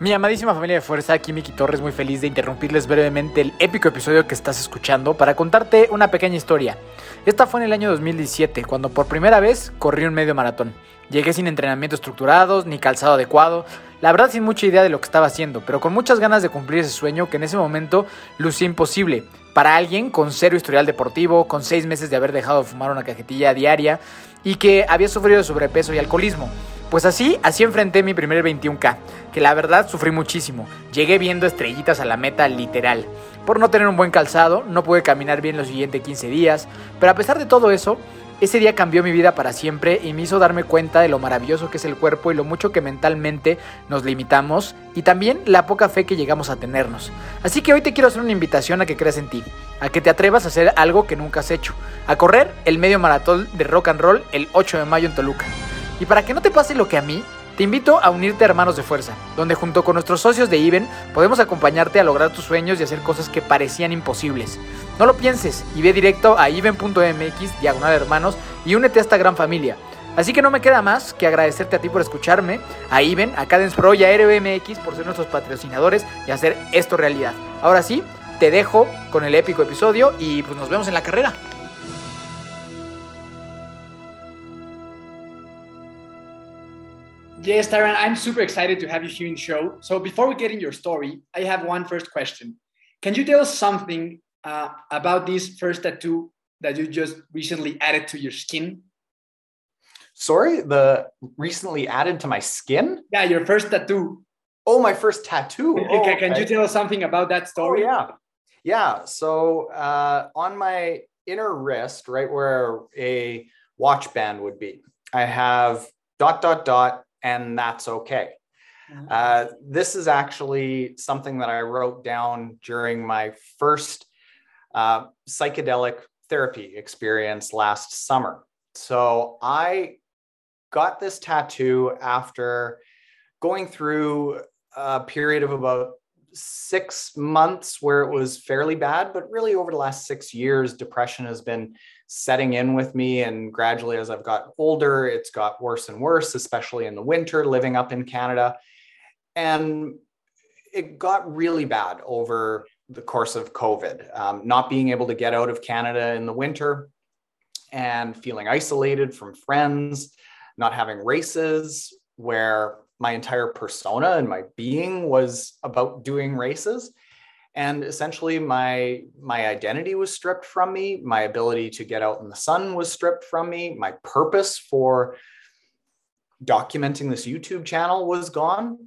Mi 0.00 0.14
amadísima 0.14 0.54
familia 0.54 0.76
de 0.76 0.80
fuerza, 0.80 1.12
aquí 1.12 1.30
Miki 1.34 1.52
Torres, 1.52 1.82
muy 1.82 1.92
feliz 1.92 2.22
de 2.22 2.26
interrumpirles 2.26 2.86
brevemente 2.86 3.42
el 3.42 3.52
épico 3.58 3.88
episodio 3.88 4.26
que 4.26 4.34
estás 4.34 4.58
escuchando 4.58 5.12
para 5.12 5.36
contarte 5.36 5.88
una 5.90 6.10
pequeña 6.10 6.36
historia. 6.36 6.78
Esta 7.26 7.46
fue 7.46 7.60
en 7.60 7.66
el 7.66 7.72
año 7.74 7.90
2017, 7.90 8.64
cuando 8.64 8.88
por 8.88 9.08
primera 9.08 9.40
vez 9.40 9.74
corrí 9.78 10.06
un 10.06 10.14
medio 10.14 10.34
maratón. 10.34 10.72
Llegué 11.10 11.34
sin 11.34 11.46
entrenamiento 11.46 11.96
estructurados, 11.96 12.64
ni 12.64 12.78
calzado 12.78 13.12
adecuado, 13.12 13.66
la 14.00 14.12
verdad 14.12 14.30
sin 14.30 14.42
mucha 14.42 14.66
idea 14.66 14.82
de 14.82 14.88
lo 14.88 15.00
que 15.00 15.06
estaba 15.06 15.26
haciendo, 15.26 15.62
pero 15.64 15.80
con 15.80 15.92
muchas 15.92 16.20
ganas 16.20 16.42
de 16.42 16.48
cumplir 16.48 16.80
ese 16.80 16.90
sueño 16.90 17.28
que 17.28 17.36
en 17.36 17.44
ese 17.44 17.56
momento 17.56 18.06
lucía 18.38 18.66
imposible. 18.66 19.24
Para 19.52 19.76
alguien 19.76 20.10
con 20.10 20.32
cero 20.32 20.56
historial 20.56 20.86
deportivo, 20.86 21.48
con 21.48 21.62
seis 21.62 21.84
meses 21.86 22.08
de 22.08 22.16
haber 22.16 22.32
dejado 22.32 22.62
de 22.62 22.68
fumar 22.68 22.90
una 22.90 23.04
cajetilla 23.04 23.52
diaria 23.52 24.00
y 24.44 24.54
que 24.54 24.86
había 24.88 25.08
sufrido 25.08 25.42
sobrepeso 25.42 25.92
y 25.92 25.98
alcoholismo. 25.98 26.48
Pues 26.90 27.04
así, 27.04 27.38
así 27.44 27.62
enfrenté 27.62 28.02
mi 28.02 28.14
primer 28.14 28.44
21K, 28.44 28.96
que 29.32 29.40
la 29.40 29.54
verdad 29.54 29.88
sufrí 29.88 30.10
muchísimo. 30.10 30.66
Llegué 30.92 31.18
viendo 31.18 31.46
estrellitas 31.46 32.00
a 32.00 32.04
la 32.04 32.16
meta 32.16 32.48
literal. 32.48 33.06
Por 33.46 33.60
no 33.60 33.70
tener 33.70 33.86
un 33.86 33.96
buen 33.96 34.10
calzado, 34.10 34.64
no 34.68 34.82
pude 34.82 35.04
caminar 35.04 35.40
bien 35.40 35.56
los 35.56 35.68
siguientes 35.68 36.02
15 36.02 36.28
días, 36.28 36.68
pero 36.98 37.12
a 37.12 37.14
pesar 37.14 37.38
de 37.38 37.46
todo 37.46 37.70
eso, 37.70 37.96
ese 38.40 38.58
día 38.58 38.74
cambió 38.74 39.02
mi 39.02 39.12
vida 39.12 39.34
para 39.34 39.52
siempre 39.52 40.00
y 40.02 40.14
me 40.14 40.22
hizo 40.22 40.38
darme 40.38 40.64
cuenta 40.64 41.00
de 41.00 41.08
lo 41.08 41.18
maravilloso 41.18 41.70
que 41.70 41.76
es 41.76 41.84
el 41.84 41.96
cuerpo 41.96 42.32
y 42.32 42.34
lo 42.34 42.44
mucho 42.44 42.72
que 42.72 42.80
mentalmente 42.80 43.58
nos 43.88 44.04
limitamos 44.04 44.74
y 44.94 45.02
también 45.02 45.40
la 45.44 45.66
poca 45.66 45.90
fe 45.90 46.06
que 46.06 46.16
llegamos 46.16 46.48
a 46.48 46.56
tenernos. 46.56 47.12
Así 47.42 47.60
que 47.60 47.74
hoy 47.74 47.82
te 47.82 47.92
quiero 47.92 48.08
hacer 48.08 48.22
una 48.22 48.32
invitación 48.32 48.80
a 48.80 48.86
que 48.86 48.96
creas 48.96 49.18
en 49.18 49.28
ti, 49.28 49.44
a 49.80 49.90
que 49.90 50.00
te 50.00 50.08
atrevas 50.08 50.46
a 50.46 50.48
hacer 50.48 50.72
algo 50.76 51.06
que 51.06 51.16
nunca 51.16 51.40
has 51.40 51.50
hecho, 51.50 51.74
a 52.06 52.16
correr 52.16 52.50
el 52.64 52.78
medio 52.78 52.98
maratón 52.98 53.48
de 53.52 53.64
rock 53.64 53.88
and 53.88 54.00
roll 54.00 54.24
el 54.32 54.48
8 54.52 54.78
de 54.78 54.84
mayo 54.86 55.08
en 55.08 55.14
Toluca. 55.14 55.44
Y 56.00 56.06
para 56.06 56.24
que 56.24 56.32
no 56.32 56.40
te 56.40 56.50
pase 56.50 56.74
lo 56.74 56.88
que 56.88 56.96
a 56.96 57.02
mí, 57.02 57.22
Te 57.60 57.64
invito 57.64 58.02
a 58.02 58.08
unirte 58.08 58.42
a 58.42 58.46
Hermanos 58.46 58.76
de 58.76 58.82
Fuerza, 58.82 59.12
donde 59.36 59.54
junto 59.54 59.84
con 59.84 59.92
nuestros 59.92 60.22
socios 60.22 60.48
de 60.48 60.56
IBEN 60.56 60.88
podemos 61.12 61.40
acompañarte 61.40 62.00
a 62.00 62.04
lograr 62.04 62.32
tus 62.32 62.46
sueños 62.46 62.80
y 62.80 62.84
hacer 62.84 63.00
cosas 63.00 63.28
que 63.28 63.42
parecían 63.42 63.92
imposibles. 63.92 64.58
No 64.98 65.04
lo 65.04 65.14
pienses 65.14 65.62
y 65.76 65.82
ve 65.82 65.92
directo 65.92 66.38
a 66.38 66.48
iben.mx 66.48 67.60
diagonal 67.60 67.92
hermanos 67.92 68.38
y 68.64 68.76
únete 68.76 68.98
a 68.98 69.02
esta 69.02 69.18
gran 69.18 69.36
familia. 69.36 69.76
Así 70.16 70.32
que 70.32 70.40
no 70.40 70.50
me 70.50 70.62
queda 70.62 70.80
más 70.80 71.12
que 71.12 71.26
agradecerte 71.26 71.76
a 71.76 71.80
ti 71.80 71.90
por 71.90 72.00
escucharme, 72.00 72.60
a 72.90 73.02
Iben, 73.02 73.34
a 73.36 73.44
Cadence 73.44 73.76
Pro 73.76 73.92
y 73.92 74.04
a 74.04 74.16
RBMX 74.16 74.78
por 74.78 74.96
ser 74.96 75.04
nuestros 75.04 75.28
patrocinadores 75.28 76.06
y 76.26 76.30
hacer 76.30 76.56
esto 76.72 76.96
realidad. 76.96 77.34
Ahora 77.60 77.82
sí, 77.82 78.02
te 78.38 78.50
dejo 78.50 78.88
con 79.10 79.22
el 79.22 79.34
épico 79.34 79.60
episodio 79.60 80.14
y 80.18 80.42
pues 80.44 80.56
nos 80.56 80.70
vemos 80.70 80.88
en 80.88 80.94
la 80.94 81.02
carrera. 81.02 81.34
Yes, 87.42 87.68
Tyron, 87.68 87.96
I'm 87.96 88.16
super 88.16 88.42
excited 88.42 88.78
to 88.80 88.88
have 88.88 89.02
you 89.02 89.08
here 89.08 89.26
in 89.26 89.34
the 89.34 89.40
show. 89.40 89.78
So 89.80 89.98
before 89.98 90.28
we 90.28 90.34
get 90.34 90.50
in 90.50 90.60
your 90.60 90.72
story, 90.72 91.20
I 91.34 91.40
have 91.40 91.64
one 91.64 91.86
first 91.86 92.12
question. 92.12 92.56
Can 93.00 93.14
you 93.14 93.24
tell 93.24 93.40
us 93.40 93.56
something 93.56 94.20
uh, 94.44 94.68
about 94.90 95.26
this 95.26 95.58
first 95.58 95.82
tattoo 95.82 96.30
that 96.60 96.76
you 96.76 96.86
just 96.86 97.16
recently 97.32 97.80
added 97.80 98.08
to 98.08 98.18
your 98.18 98.30
skin? 98.30 98.82
Sorry, 100.12 100.60
the 100.60 101.08
recently 101.38 101.88
added 101.88 102.20
to 102.20 102.26
my 102.26 102.40
skin? 102.40 103.04
Yeah, 103.10 103.24
your 103.24 103.46
first 103.46 103.70
tattoo. 103.70 104.22
Oh, 104.66 104.82
my 104.82 104.92
first 104.92 105.24
tattoo. 105.24 105.78
Oh, 105.78 106.04
can, 106.04 106.32
okay. 106.32 106.40
you 106.40 106.44
tell 106.44 106.62
us 106.62 106.72
something 106.72 107.04
about 107.04 107.30
that 107.30 107.48
story? 107.48 107.84
Oh, 107.84 107.86
yeah. 107.86 108.06
Yeah. 108.64 109.04
So 109.06 109.72
uh, 109.72 110.28
on 110.36 110.58
my 110.58 111.00
inner 111.26 111.54
wrist, 111.54 112.06
right 112.06 112.30
where 112.30 112.80
a 112.96 113.48
watch 113.78 114.12
band 114.12 114.42
would 114.42 114.58
be, 114.58 114.82
I 115.14 115.24
have 115.24 115.86
dot, 116.18 116.42
dot, 116.42 116.66
dot, 116.66 117.04
and 117.22 117.58
that's 117.58 117.88
okay. 117.88 118.30
Uh, 119.08 119.46
this 119.64 119.94
is 119.94 120.08
actually 120.08 120.96
something 120.96 121.38
that 121.38 121.48
I 121.48 121.60
wrote 121.60 122.04
down 122.04 122.58
during 122.64 123.06
my 123.06 123.32
first 123.58 124.06
uh, 124.74 125.06
psychedelic 125.28 126.00
therapy 126.28 126.72
experience 126.76 127.52
last 127.52 128.06
summer. 128.06 128.44
So 128.74 129.38
I 129.42 129.96
got 130.72 131.00
this 131.00 131.18
tattoo 131.18 131.96
after 132.00 132.78
going 133.40 133.66
through 133.66 134.42
a 134.76 135.00
period 135.00 135.42
of 135.42 135.52
about 135.52 135.92
six 136.32 137.16
months 137.16 137.82
where 137.82 138.02
it 138.02 138.12
was 138.12 138.38
fairly 138.38 138.76
bad, 138.76 139.12
but 139.12 139.30
really 139.30 139.54
over 139.54 139.72
the 139.72 139.76
last 139.76 140.06
six 140.06 140.32
years, 140.32 140.74
depression 140.74 141.26
has 141.26 141.42
been 141.42 141.74
setting 142.12 142.54
in 142.54 142.74
with 142.74 142.92
me. 142.92 143.22
And 143.22 143.52
gradually, 143.52 143.96
as 143.96 144.10
I've 144.10 144.24
got 144.24 144.50
older, 144.58 145.06
it's 145.06 145.30
got 145.30 145.62
worse 145.62 145.88
and 145.88 146.00
worse, 146.00 146.34
especially 146.34 146.86
in 146.86 146.96
the 146.96 147.02
winter 147.02 147.46
living 147.46 147.76
up 147.76 147.92
in 147.92 148.02
Canada. 148.02 148.56
And 149.36 149.94
it 150.74 150.98
got 150.98 151.32
really 151.32 151.64
bad 151.64 152.00
over 152.04 152.66
the 152.88 153.00
course 153.00 153.36
of 153.36 153.52
COVID, 153.52 154.18
um, 154.18 154.42
not 154.44 154.68
being 154.68 154.88
able 154.88 155.06
to 155.06 155.14
get 155.14 155.34
out 155.34 155.48
of 155.48 155.62
Canada 155.62 156.14
in 156.14 156.26
the 156.26 156.32
winter 156.32 156.88
and 157.70 158.20
feeling 158.20 158.48
isolated 158.48 159.14
from 159.14 159.32
friends, 159.32 160.12
not 160.58 160.74
having 160.74 160.98
races 161.04 161.96
where 162.16 162.78
my 162.98 163.12
entire 163.12 163.52
persona 163.52 164.16
and 164.16 164.28
my 164.28 164.42
being 164.56 165.08
was 165.08 165.56
about 165.62 166.04
doing 166.04 166.34
races 166.34 166.92
and 167.54 167.82
essentially 167.82 168.38
my 168.38 169.02
my 169.20 169.48
identity 169.48 169.94
was 169.94 170.14
stripped 170.14 170.44
from 170.44 170.72
me. 170.72 171.00
My 171.02 171.22
ability 171.22 171.70
to 171.70 171.84
get 171.84 172.02
out 172.02 172.20
in 172.20 172.28
the 172.28 172.36
sun 172.36 172.74
was 172.74 172.92
stripped 172.92 173.24
from 173.24 173.50
me. 173.50 173.74
My 173.74 173.94
purpose 174.04 174.58
for 174.58 175.16
documenting 176.42 177.10
this 177.10 177.26
youtube 177.26 177.64
channel 177.64 178.06
was 178.06 178.30
gone. 178.30 178.78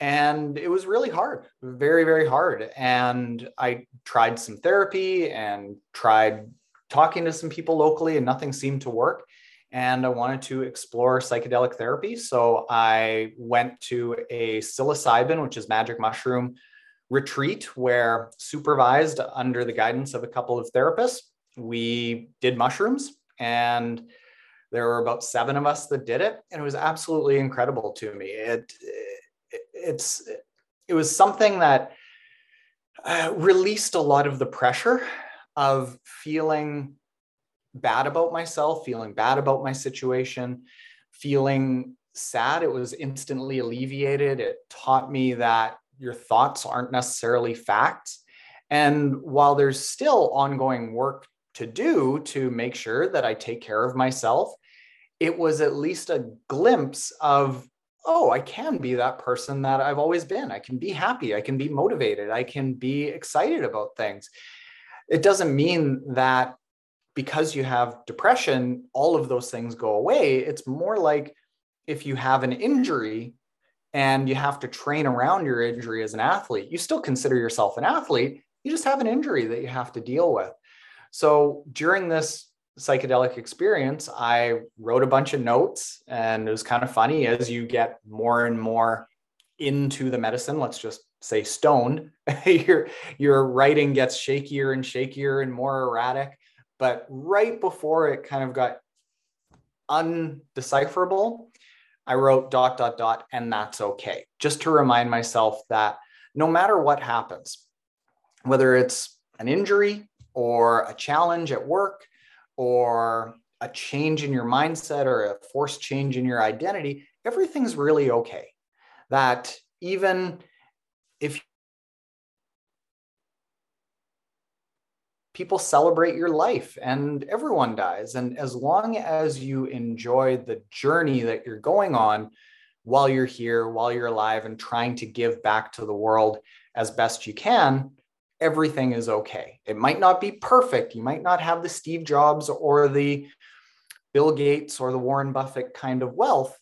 And 0.00 0.58
it 0.58 0.70
was 0.70 0.86
really 0.86 1.10
hard 1.10 1.46
very 1.62 2.04
very 2.04 2.28
hard. 2.28 2.70
And 2.76 3.48
i 3.56 3.86
tried 4.04 4.38
some 4.38 4.56
therapy 4.58 5.30
and 5.30 5.76
tried 5.94 6.46
talking 6.88 7.24
to 7.24 7.32
some 7.32 7.48
people 7.48 7.76
locally 7.76 8.16
and 8.16 8.26
nothing 8.26 8.52
seemed 8.52 8.82
to 8.82 8.90
work. 8.90 9.24
And 9.72 10.04
I 10.04 10.08
wanted 10.08 10.42
to 10.42 10.62
explore 10.62 11.20
psychedelic 11.20 11.76
therapy. 11.76 12.16
So 12.16 12.66
I 12.68 13.34
went 13.38 13.80
to 13.82 14.16
a 14.28 14.58
psilocybin, 14.58 15.40
which 15.40 15.56
is 15.56 15.68
magic 15.68 16.00
mushroom 16.00 16.56
retreat, 17.10 17.76
where 17.76 18.30
supervised 18.38 19.20
under 19.34 19.64
the 19.64 19.72
guidance 19.72 20.14
of 20.14 20.22
a 20.22 20.28
couple 20.28 20.58
of 20.58 20.70
therapists, 20.72 21.20
we 21.56 22.30
did 22.40 22.56
mushrooms. 22.56 23.14
And 23.38 24.02
there 24.72 24.86
were 24.86 25.00
about 25.00 25.24
seven 25.24 25.56
of 25.56 25.66
us 25.66 25.88
that 25.88 26.06
did 26.06 26.20
it. 26.20 26.40
And 26.50 26.60
it 26.60 26.64
was 26.64 26.76
absolutely 26.76 27.38
incredible 27.38 27.92
to 27.94 28.14
me. 28.14 28.26
It, 28.26 28.72
it 28.80 29.62
it's 29.74 30.28
it 30.88 30.94
was 30.94 31.14
something 31.14 31.58
that 31.58 31.92
uh, 33.04 33.32
released 33.36 33.94
a 33.94 34.00
lot 34.00 34.26
of 34.26 34.38
the 34.38 34.46
pressure 34.46 35.02
of 35.56 35.98
feeling 36.04 36.94
bad 37.74 38.06
about 38.06 38.32
myself, 38.32 38.84
feeling 38.84 39.14
bad 39.14 39.38
about 39.38 39.64
my 39.64 39.72
situation, 39.72 40.64
feeling 41.12 41.96
sad. 42.14 42.62
It 42.62 42.70
was 42.70 42.92
instantly 42.92 43.58
alleviated. 43.58 44.40
It 44.40 44.56
taught 44.68 45.10
me 45.10 45.34
that 45.34 45.78
your 46.00 46.14
thoughts 46.14 46.66
aren't 46.66 46.92
necessarily 46.92 47.54
facts. 47.54 48.24
And 48.70 49.20
while 49.22 49.54
there's 49.54 49.86
still 49.86 50.30
ongoing 50.32 50.94
work 50.94 51.26
to 51.54 51.66
do 51.66 52.20
to 52.20 52.50
make 52.50 52.74
sure 52.74 53.08
that 53.10 53.24
I 53.24 53.34
take 53.34 53.60
care 53.60 53.84
of 53.84 53.96
myself, 53.96 54.52
it 55.18 55.36
was 55.36 55.60
at 55.60 55.74
least 55.74 56.08
a 56.08 56.30
glimpse 56.48 57.12
of, 57.20 57.68
oh, 58.06 58.30
I 58.30 58.40
can 58.40 58.78
be 58.78 58.94
that 58.94 59.18
person 59.18 59.62
that 59.62 59.80
I've 59.80 59.98
always 59.98 60.24
been. 60.24 60.50
I 60.50 60.58
can 60.58 60.78
be 60.78 60.90
happy. 60.90 61.34
I 61.34 61.42
can 61.42 61.58
be 61.58 61.68
motivated. 61.68 62.30
I 62.30 62.44
can 62.44 62.74
be 62.74 63.04
excited 63.04 63.62
about 63.62 63.96
things. 63.96 64.30
It 65.08 65.22
doesn't 65.22 65.54
mean 65.54 66.00
that 66.14 66.54
because 67.14 67.54
you 67.54 67.64
have 67.64 68.06
depression, 68.06 68.84
all 68.94 69.16
of 69.16 69.28
those 69.28 69.50
things 69.50 69.74
go 69.74 69.94
away. 69.96 70.38
It's 70.38 70.66
more 70.66 70.96
like 70.96 71.34
if 71.86 72.06
you 72.06 72.14
have 72.14 72.44
an 72.44 72.52
injury 72.52 73.34
and 73.92 74.28
you 74.28 74.34
have 74.34 74.60
to 74.60 74.68
train 74.68 75.06
around 75.06 75.46
your 75.46 75.62
injury 75.62 76.02
as 76.02 76.14
an 76.14 76.20
athlete, 76.20 76.70
you 76.70 76.78
still 76.78 77.00
consider 77.00 77.36
yourself 77.36 77.76
an 77.76 77.84
athlete. 77.84 78.42
You 78.62 78.70
just 78.70 78.84
have 78.84 79.00
an 79.00 79.06
injury 79.06 79.46
that 79.46 79.62
you 79.62 79.68
have 79.68 79.92
to 79.92 80.00
deal 80.00 80.32
with. 80.32 80.52
So 81.10 81.64
during 81.72 82.08
this 82.08 82.46
psychedelic 82.78 83.36
experience, 83.36 84.08
I 84.14 84.60
wrote 84.78 85.02
a 85.02 85.08
bunch 85.08 85.34
of 85.34 85.40
notes, 85.40 86.02
and 86.06 86.46
it 86.46 86.50
was 86.50 86.62
kind 86.62 86.82
of 86.82 86.92
funny 86.92 87.26
as 87.26 87.50
you 87.50 87.66
get 87.66 87.98
more 88.08 88.46
and 88.46 88.60
more 88.60 89.08
into 89.58 90.10
the 90.10 90.18
medicine, 90.18 90.58
let's 90.58 90.78
just 90.78 91.02
say 91.20 91.42
stoned, 91.42 92.10
your, 92.46 92.88
your 93.18 93.46
writing 93.46 93.92
gets 93.92 94.16
shakier 94.16 94.72
and 94.72 94.84
shakier 94.84 95.42
and 95.42 95.52
more 95.52 95.82
erratic 95.82 96.38
but 96.80 97.06
right 97.10 97.60
before 97.60 98.08
it 98.08 98.24
kind 98.24 98.42
of 98.42 98.54
got 98.54 98.78
undecipherable, 99.88 101.49
I 102.10 102.14
wrote 102.14 102.50
dot, 102.50 102.76
dot, 102.76 102.98
dot, 102.98 103.24
and 103.32 103.52
that's 103.52 103.80
okay. 103.80 104.24
Just 104.40 104.62
to 104.62 104.70
remind 104.72 105.08
myself 105.08 105.62
that 105.68 105.98
no 106.34 106.48
matter 106.48 106.76
what 106.76 107.00
happens, 107.00 107.64
whether 108.42 108.74
it's 108.74 109.16
an 109.38 109.46
injury 109.46 110.08
or 110.34 110.86
a 110.88 110.94
challenge 110.94 111.52
at 111.52 111.64
work 111.64 112.04
or 112.56 113.36
a 113.60 113.68
change 113.68 114.24
in 114.24 114.32
your 114.32 114.44
mindset 114.44 115.06
or 115.06 115.26
a 115.26 115.36
forced 115.52 115.80
change 115.80 116.16
in 116.16 116.24
your 116.24 116.42
identity, 116.42 117.06
everything's 117.24 117.76
really 117.76 118.10
okay. 118.10 118.48
That 119.10 119.54
even 119.80 120.40
if 121.20 121.40
people 125.40 125.58
celebrate 125.58 126.16
your 126.16 126.28
life 126.28 126.76
and 126.82 127.24
everyone 127.24 127.74
dies. 127.74 128.14
And 128.14 128.36
as 128.36 128.54
long 128.54 128.98
as 128.98 129.42
you 129.42 129.64
enjoy 129.64 130.36
the 130.36 130.60
journey 130.70 131.22
that 131.22 131.46
you're 131.46 131.60
going 131.60 131.94
on 131.94 132.32
while 132.82 133.08
you're 133.08 133.24
here, 133.24 133.66
while 133.66 133.90
you're 133.90 134.08
alive, 134.08 134.44
and 134.44 134.60
trying 134.60 134.96
to 134.96 135.06
give 135.06 135.42
back 135.42 135.72
to 135.72 135.86
the 135.86 135.94
world 135.94 136.40
as 136.74 136.90
best 136.90 137.26
you 137.26 137.32
can, 137.32 137.92
everything 138.38 138.92
is 138.92 139.08
okay. 139.08 139.60
It 139.64 139.78
might 139.78 139.98
not 139.98 140.20
be 140.20 140.32
perfect. 140.32 140.94
You 140.94 141.02
might 141.02 141.22
not 141.22 141.40
have 141.40 141.62
the 141.62 141.70
Steve 141.70 142.04
Jobs 142.04 142.50
or 142.50 142.88
the 142.88 143.26
Bill 144.12 144.32
Gates 144.32 144.78
or 144.78 144.92
the 144.92 144.98
Warren 144.98 145.32
Buffett 145.32 145.72
kind 145.72 146.02
of 146.02 146.12
wealth, 146.12 146.54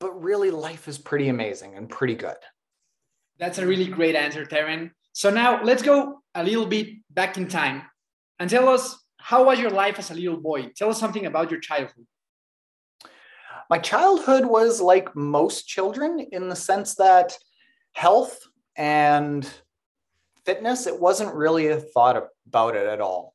but 0.00 0.22
really 0.22 0.50
life 0.50 0.86
is 0.86 0.98
pretty 0.98 1.30
amazing 1.30 1.78
and 1.78 1.88
pretty 1.88 2.14
good. 2.14 2.36
That's 3.38 3.56
a 3.56 3.66
really 3.66 3.86
great 3.86 4.16
answer, 4.16 4.44
Taren. 4.44 4.90
So 5.14 5.30
now 5.30 5.62
let's 5.62 5.82
go 5.82 6.20
a 6.34 6.44
little 6.44 6.66
bit 6.66 6.88
back 7.08 7.38
in 7.38 7.48
time 7.48 7.84
and 8.38 8.48
tell 8.48 8.68
us 8.68 8.96
how 9.18 9.44
was 9.44 9.58
your 9.58 9.70
life 9.70 9.98
as 9.98 10.10
a 10.10 10.14
little 10.14 10.40
boy? 10.40 10.70
Tell 10.76 10.90
us 10.90 11.00
something 11.00 11.26
about 11.26 11.50
your 11.50 11.60
childhood. 11.60 12.06
My 13.68 13.78
childhood 13.78 14.46
was 14.46 14.80
like 14.80 15.14
most 15.14 15.66
children 15.66 16.26
in 16.32 16.48
the 16.48 16.56
sense 16.56 16.94
that 16.94 17.36
health 17.92 18.40
and 18.76 19.48
fitness, 20.46 20.86
it 20.86 20.98
wasn't 20.98 21.34
really 21.34 21.66
a 21.68 21.78
thought 21.78 22.28
about 22.46 22.76
it 22.76 22.86
at 22.86 23.00
all. 23.00 23.34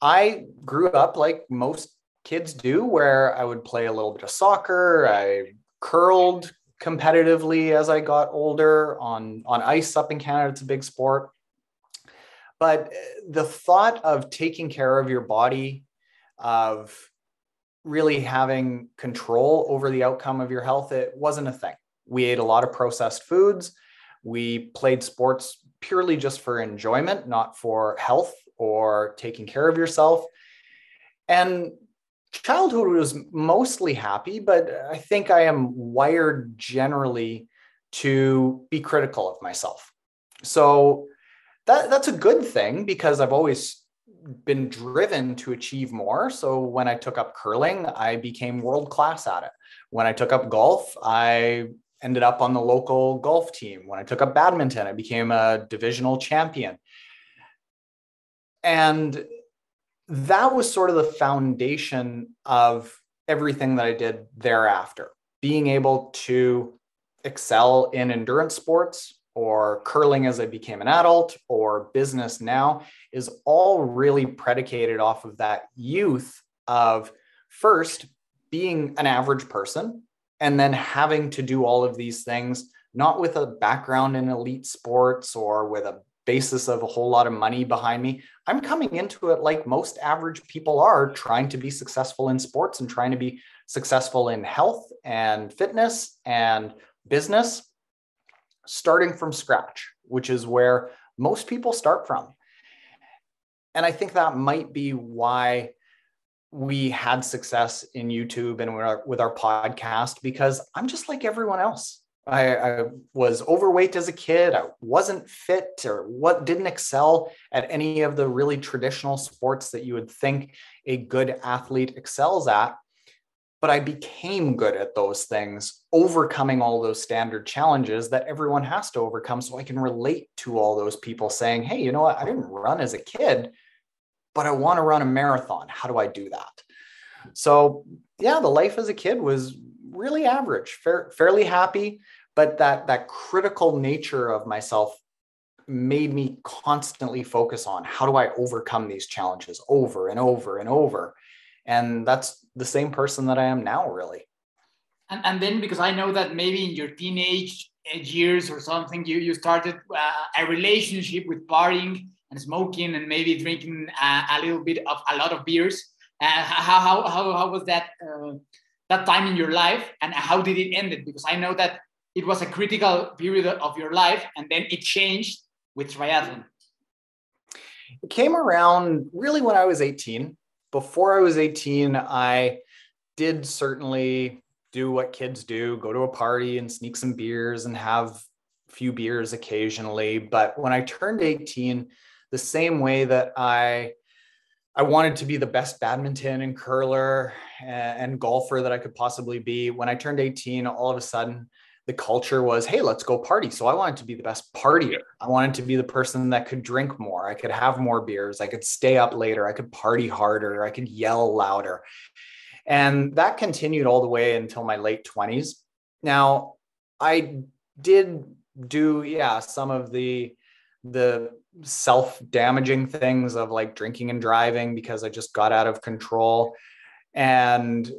I 0.00 0.46
grew 0.64 0.88
up 0.88 1.16
like 1.16 1.44
most 1.48 1.90
kids 2.24 2.54
do, 2.54 2.84
where 2.84 3.36
I 3.36 3.44
would 3.44 3.64
play 3.64 3.86
a 3.86 3.92
little 3.92 4.12
bit 4.12 4.24
of 4.24 4.30
soccer, 4.30 5.06
I 5.08 5.52
curled 5.80 6.52
competitively 6.80 7.72
as 7.78 7.88
I 7.88 8.00
got 8.00 8.30
older 8.32 8.98
on, 9.00 9.44
on 9.46 9.62
ice 9.62 9.96
up 9.96 10.10
in 10.10 10.18
Canada. 10.18 10.50
It's 10.50 10.62
a 10.62 10.64
big 10.64 10.82
sport. 10.82 11.30
But 12.62 12.92
uh, 12.92 13.22
the 13.28 13.42
thought 13.42 14.04
of 14.04 14.30
taking 14.30 14.70
care 14.70 15.00
of 15.00 15.10
your 15.10 15.22
body, 15.22 15.82
of 16.38 16.96
really 17.82 18.20
having 18.20 18.86
control 18.96 19.66
over 19.68 19.90
the 19.90 20.04
outcome 20.04 20.40
of 20.40 20.52
your 20.52 20.62
health, 20.62 20.92
it 20.92 21.10
wasn't 21.16 21.48
a 21.48 21.52
thing. 21.52 21.74
We 22.06 22.22
ate 22.22 22.38
a 22.38 22.44
lot 22.44 22.62
of 22.62 22.70
processed 22.70 23.24
foods. 23.24 23.74
We 24.22 24.70
played 24.76 25.02
sports 25.02 25.58
purely 25.80 26.16
just 26.16 26.40
for 26.40 26.60
enjoyment, 26.60 27.26
not 27.26 27.58
for 27.58 27.96
health 27.98 28.32
or 28.56 29.16
taking 29.18 29.46
care 29.46 29.68
of 29.68 29.76
yourself. 29.76 30.24
And 31.26 31.72
childhood 32.30 32.86
was 32.86 33.18
mostly 33.32 33.94
happy, 33.94 34.38
but 34.38 34.70
I 34.88 34.98
think 34.98 35.32
I 35.32 35.46
am 35.46 35.74
wired 35.76 36.54
generally 36.58 37.48
to 38.04 38.64
be 38.70 38.78
critical 38.78 39.28
of 39.28 39.42
myself. 39.42 39.92
So 40.44 41.08
that, 41.72 41.90
that's 41.90 42.08
a 42.08 42.12
good 42.12 42.44
thing 42.44 42.84
because 42.84 43.20
I've 43.20 43.32
always 43.32 43.82
been 44.44 44.68
driven 44.68 45.34
to 45.36 45.52
achieve 45.52 45.92
more. 45.92 46.30
So 46.30 46.60
when 46.60 46.88
I 46.88 46.94
took 46.94 47.18
up 47.18 47.34
curling, 47.34 47.86
I 47.86 48.16
became 48.16 48.62
world 48.62 48.90
class 48.90 49.26
at 49.26 49.42
it. 49.42 49.50
When 49.90 50.06
I 50.06 50.12
took 50.12 50.32
up 50.32 50.48
golf, 50.48 50.96
I 51.02 51.68
ended 52.02 52.22
up 52.22 52.40
on 52.40 52.52
the 52.54 52.60
local 52.60 53.18
golf 53.18 53.52
team. 53.52 53.82
When 53.86 53.98
I 53.98 54.02
took 54.02 54.22
up 54.22 54.34
badminton, 54.34 54.86
I 54.86 54.92
became 54.92 55.30
a 55.30 55.66
divisional 55.68 56.18
champion. 56.18 56.78
And 58.62 59.24
that 60.08 60.54
was 60.54 60.72
sort 60.72 60.90
of 60.90 60.96
the 60.96 61.04
foundation 61.04 62.34
of 62.44 62.94
everything 63.28 63.76
that 63.76 63.86
I 63.86 63.92
did 63.92 64.26
thereafter. 64.36 65.10
Being 65.40 65.68
able 65.68 66.10
to 66.24 66.78
excel 67.24 67.90
in 67.90 68.10
endurance 68.10 68.54
sports 68.54 69.18
or 69.34 69.82
curling 69.84 70.26
as 70.26 70.40
I 70.40 70.46
became 70.46 70.80
an 70.80 70.88
adult 70.88 71.36
or 71.48 71.90
business 71.94 72.40
now 72.40 72.82
is 73.12 73.30
all 73.44 73.82
really 73.82 74.26
predicated 74.26 75.00
off 75.00 75.24
of 75.24 75.38
that 75.38 75.62
youth 75.74 76.42
of 76.66 77.12
first 77.48 78.06
being 78.50 78.94
an 78.98 79.06
average 79.06 79.48
person 79.48 80.02
and 80.40 80.58
then 80.58 80.72
having 80.72 81.30
to 81.30 81.42
do 81.42 81.64
all 81.64 81.84
of 81.84 81.96
these 81.96 82.24
things 82.24 82.70
not 82.94 83.20
with 83.20 83.36
a 83.36 83.46
background 83.46 84.16
in 84.16 84.28
elite 84.28 84.66
sports 84.66 85.34
or 85.34 85.68
with 85.68 85.84
a 85.84 86.02
basis 86.24 86.68
of 86.68 86.82
a 86.82 86.86
whole 86.86 87.10
lot 87.10 87.26
of 87.26 87.32
money 87.32 87.64
behind 87.64 88.02
me. 88.02 88.22
I'm 88.46 88.60
coming 88.60 88.94
into 88.94 89.30
it 89.30 89.40
like 89.40 89.66
most 89.66 89.98
average 89.98 90.46
people 90.46 90.80
are, 90.80 91.10
trying 91.10 91.48
to 91.48 91.56
be 91.56 91.70
successful 91.70 92.28
in 92.28 92.38
sports 92.38 92.80
and 92.80 92.88
trying 92.88 93.10
to 93.10 93.16
be 93.16 93.40
successful 93.66 94.28
in 94.28 94.44
health 94.44 94.90
and 95.04 95.52
fitness 95.52 96.18
and 96.24 96.74
business, 97.08 97.62
starting 98.66 99.14
from 99.14 99.32
scratch, 99.32 99.90
which 100.04 100.30
is 100.30 100.46
where 100.46 100.90
most 101.18 101.46
people 101.46 101.72
start 101.72 102.06
from. 102.06 102.28
And 103.74 103.86
I 103.86 103.92
think 103.92 104.12
that 104.12 104.36
might 104.36 104.72
be 104.72 104.92
why 104.92 105.70
we 106.50 106.90
had 106.90 107.24
success 107.24 107.84
in 107.94 108.08
YouTube 108.08 108.60
and 108.60 108.76
with 108.76 108.84
our, 108.84 109.02
with 109.06 109.20
our 109.20 109.34
podcast 109.34 110.20
because 110.22 110.60
I'm 110.74 110.86
just 110.86 111.08
like 111.08 111.24
everyone 111.24 111.60
else. 111.60 112.02
I, 112.26 112.56
I, 112.56 112.84
was 113.14 113.42
overweight 113.48 113.96
as 113.96 114.06
a 114.06 114.12
kid. 114.12 114.54
I 114.54 114.64
wasn't 114.80 115.28
fit 115.28 115.84
or 115.84 116.04
what 116.06 116.46
didn't 116.46 116.68
excel 116.68 117.32
at 117.50 117.66
any 117.68 118.02
of 118.02 118.14
the 118.14 118.28
really 118.28 118.58
traditional 118.58 119.16
sports 119.16 119.70
that 119.70 119.84
you 119.84 119.94
would 119.94 120.10
think 120.10 120.54
a 120.86 120.98
good 120.98 121.40
athlete 121.42 121.94
excels 121.96 122.46
at. 122.46 122.76
But 123.62 123.70
I 123.70 123.80
became 123.80 124.56
good 124.56 124.76
at 124.76 124.94
those 124.94 125.24
things, 125.24 125.82
overcoming 125.92 126.60
all 126.60 126.82
those 126.82 127.02
standard 127.02 127.46
challenges 127.46 128.10
that 128.10 128.26
everyone 128.26 128.64
has 128.64 128.90
to 128.90 129.00
overcome. 129.00 129.40
So 129.40 129.56
I 129.56 129.62
can 129.62 129.78
relate 129.78 130.28
to 130.38 130.58
all 130.58 130.76
those 130.76 130.96
people 130.96 131.30
saying, 131.30 131.62
hey, 131.62 131.80
you 131.80 131.92
know 131.92 132.02
what? 132.02 132.18
I 132.18 132.24
didn't 132.24 132.48
run 132.48 132.80
as 132.80 132.92
a 132.92 132.98
kid, 132.98 133.52
but 134.34 134.46
I 134.46 134.50
want 134.50 134.76
to 134.76 134.82
run 134.82 135.00
a 135.00 135.06
marathon. 135.06 135.68
How 135.70 135.88
do 135.88 135.96
I 135.96 136.08
do 136.08 136.28
that? 136.28 136.62
So, 137.34 137.84
yeah, 138.18 138.40
the 138.40 138.48
life 138.48 138.78
as 138.78 138.88
a 138.88 138.94
kid 138.94 139.20
was 139.20 139.56
really 139.90 140.24
average, 140.24 140.70
fair, 140.82 141.10
fairly 141.16 141.44
happy, 141.44 142.00
but 142.34 142.58
that 142.58 142.86
that 142.86 143.08
critical 143.08 143.78
nature 143.78 144.30
of 144.30 144.46
myself 144.46 144.96
made 145.68 146.12
me 146.12 146.38
constantly 146.42 147.22
focus 147.22 147.66
on 147.66 147.84
how 147.84 148.06
do 148.06 148.16
I 148.16 148.32
overcome 148.34 148.88
these 148.88 149.06
challenges 149.06 149.60
over 149.68 150.08
and 150.08 150.18
over 150.18 150.58
and 150.58 150.68
over. 150.68 151.14
And 151.66 152.06
that's 152.06 152.44
the 152.56 152.64
same 152.64 152.90
person 152.90 153.26
that 153.26 153.38
I 153.38 153.44
am 153.44 153.64
now, 153.64 153.90
really. 153.90 154.24
And, 155.10 155.20
and 155.24 155.40
then 155.40 155.60
because 155.60 155.78
I 155.78 155.90
know 155.90 156.12
that 156.12 156.34
maybe 156.34 156.64
in 156.64 156.72
your 156.72 156.88
teenage 156.88 157.70
years 157.94 158.50
or 158.50 158.60
something, 158.60 159.04
you, 159.04 159.18
you 159.18 159.34
started 159.34 159.76
uh, 159.94 160.12
a 160.38 160.46
relationship 160.46 161.24
with 161.26 161.46
partying 161.46 162.06
and 162.30 162.40
smoking 162.40 162.94
and 162.94 163.06
maybe 163.06 163.38
drinking 163.38 163.88
uh, 164.00 164.22
a 164.32 164.40
little 164.40 164.64
bit 164.64 164.78
of 164.86 164.98
a 165.10 165.16
lot 165.16 165.32
of 165.32 165.44
beers. 165.44 165.82
Uh, 166.20 166.26
how, 166.26 166.80
how, 166.80 167.08
how, 167.08 167.32
how 167.32 167.50
was 167.50 167.64
that 167.64 167.90
uh, 168.02 168.32
that 168.88 169.06
time 169.06 169.26
in 169.26 169.36
your 169.36 169.52
life 169.52 169.90
and 170.02 170.12
how 170.12 170.42
did 170.42 170.58
it 170.58 170.74
end 170.74 170.92
it? 170.92 171.04
Because 171.04 171.24
I 171.26 171.36
know 171.36 171.54
that 171.54 171.80
it 172.14 172.26
was 172.26 172.42
a 172.42 172.46
critical 172.46 173.12
period 173.16 173.46
of 173.46 173.78
your 173.78 173.92
life 173.92 174.24
and 174.36 174.46
then 174.50 174.66
it 174.70 174.80
changed 174.80 175.40
with 175.74 175.92
triathlon. 175.94 176.44
It 178.02 178.10
came 178.10 178.36
around 178.36 179.10
really 179.12 179.40
when 179.40 179.56
I 179.56 179.64
was 179.64 179.80
18. 179.80 180.36
Before 180.72 181.16
I 181.16 181.20
was 181.20 181.38
18, 181.38 181.94
I 181.94 182.58
did 183.16 183.46
certainly 183.46 184.42
do 184.72 184.90
what 184.90 185.12
kids 185.12 185.44
do 185.44 185.76
go 185.76 185.92
to 185.92 186.00
a 186.00 186.08
party 186.08 186.58
and 186.58 186.72
sneak 186.72 186.96
some 186.96 187.12
beers 187.12 187.66
and 187.66 187.76
have 187.76 188.22
a 188.70 188.72
few 188.72 188.92
beers 188.92 189.34
occasionally. 189.34 190.18
But 190.18 190.58
when 190.58 190.72
I 190.72 190.80
turned 190.80 191.20
18, 191.20 191.88
the 192.30 192.38
same 192.38 192.80
way 192.80 193.04
that 193.04 193.32
I 193.36 193.92
I 194.74 194.82
wanted 194.82 195.16
to 195.16 195.26
be 195.26 195.36
the 195.36 195.46
best 195.46 195.78
badminton 195.80 196.40
and 196.40 196.56
curler 196.56 197.34
eh, 197.60 197.94
and, 197.98 198.18
golfer 198.18 198.62
that 198.62 198.72
I 198.72 198.78
could 198.78 198.94
possibly 198.94 199.38
be. 199.38 199.68
When 199.70 199.90
I 199.90 199.94
turned 199.94 200.18
18, 200.18 200.66
all 200.66 200.90
of 200.90 200.96
a 200.96 201.02
sudden, 201.02 201.50
the 201.86 201.92
culture 201.92 202.42
was, 202.42 202.64
hey, 202.64 202.80
let's 202.80 203.02
go 203.02 203.18
party. 203.18 203.50
So 203.50 203.66
I 203.66 203.74
wanted 203.74 203.96
to 203.98 204.04
be 204.04 204.14
the 204.14 204.22
best 204.22 204.52
partier. 204.54 205.00
I 205.20 205.28
wanted 205.28 205.54
to 205.54 205.62
be 205.62 205.76
the 205.76 205.84
person 205.84 206.30
that 206.30 206.46
could 206.46 206.62
drink 206.62 206.98
more. 207.00 207.28
I 207.28 207.34
could 207.34 207.50
have 207.50 207.78
more 207.78 208.02
beers. 208.02 208.40
I 208.40 208.46
could 208.46 208.62
stay 208.62 208.98
up 208.98 209.14
later. 209.14 209.46
I 209.46 209.52
could 209.52 209.72
party 209.72 210.06
harder. 210.06 210.62
I 210.62 210.70
could 210.70 210.88
yell 210.88 211.34
louder. 211.34 211.82
And 212.66 213.16
that 213.16 213.38
continued 213.38 213.86
all 213.86 214.00
the 214.00 214.08
way 214.08 214.36
until 214.36 214.62
my 214.62 214.76
late 214.76 215.04
20s. 215.04 215.54
Now, 216.04 216.54
I 217.00 217.40
did 217.80 218.24
do, 218.68 219.02
yeah, 219.02 219.40
some 219.40 219.70
of 219.70 219.90
the 219.90 220.36
the 220.84 221.30
self-damaging 221.62 222.86
things 222.88 223.36
of 223.36 223.50
like 223.50 223.76
drinking 223.76 224.10
and 224.10 224.20
driving 224.20 224.74
because 224.74 225.04
I 225.04 225.08
just 225.08 225.32
got 225.32 225.52
out 225.52 225.66
of 225.66 225.82
control. 225.82 226.54
And 227.14 227.90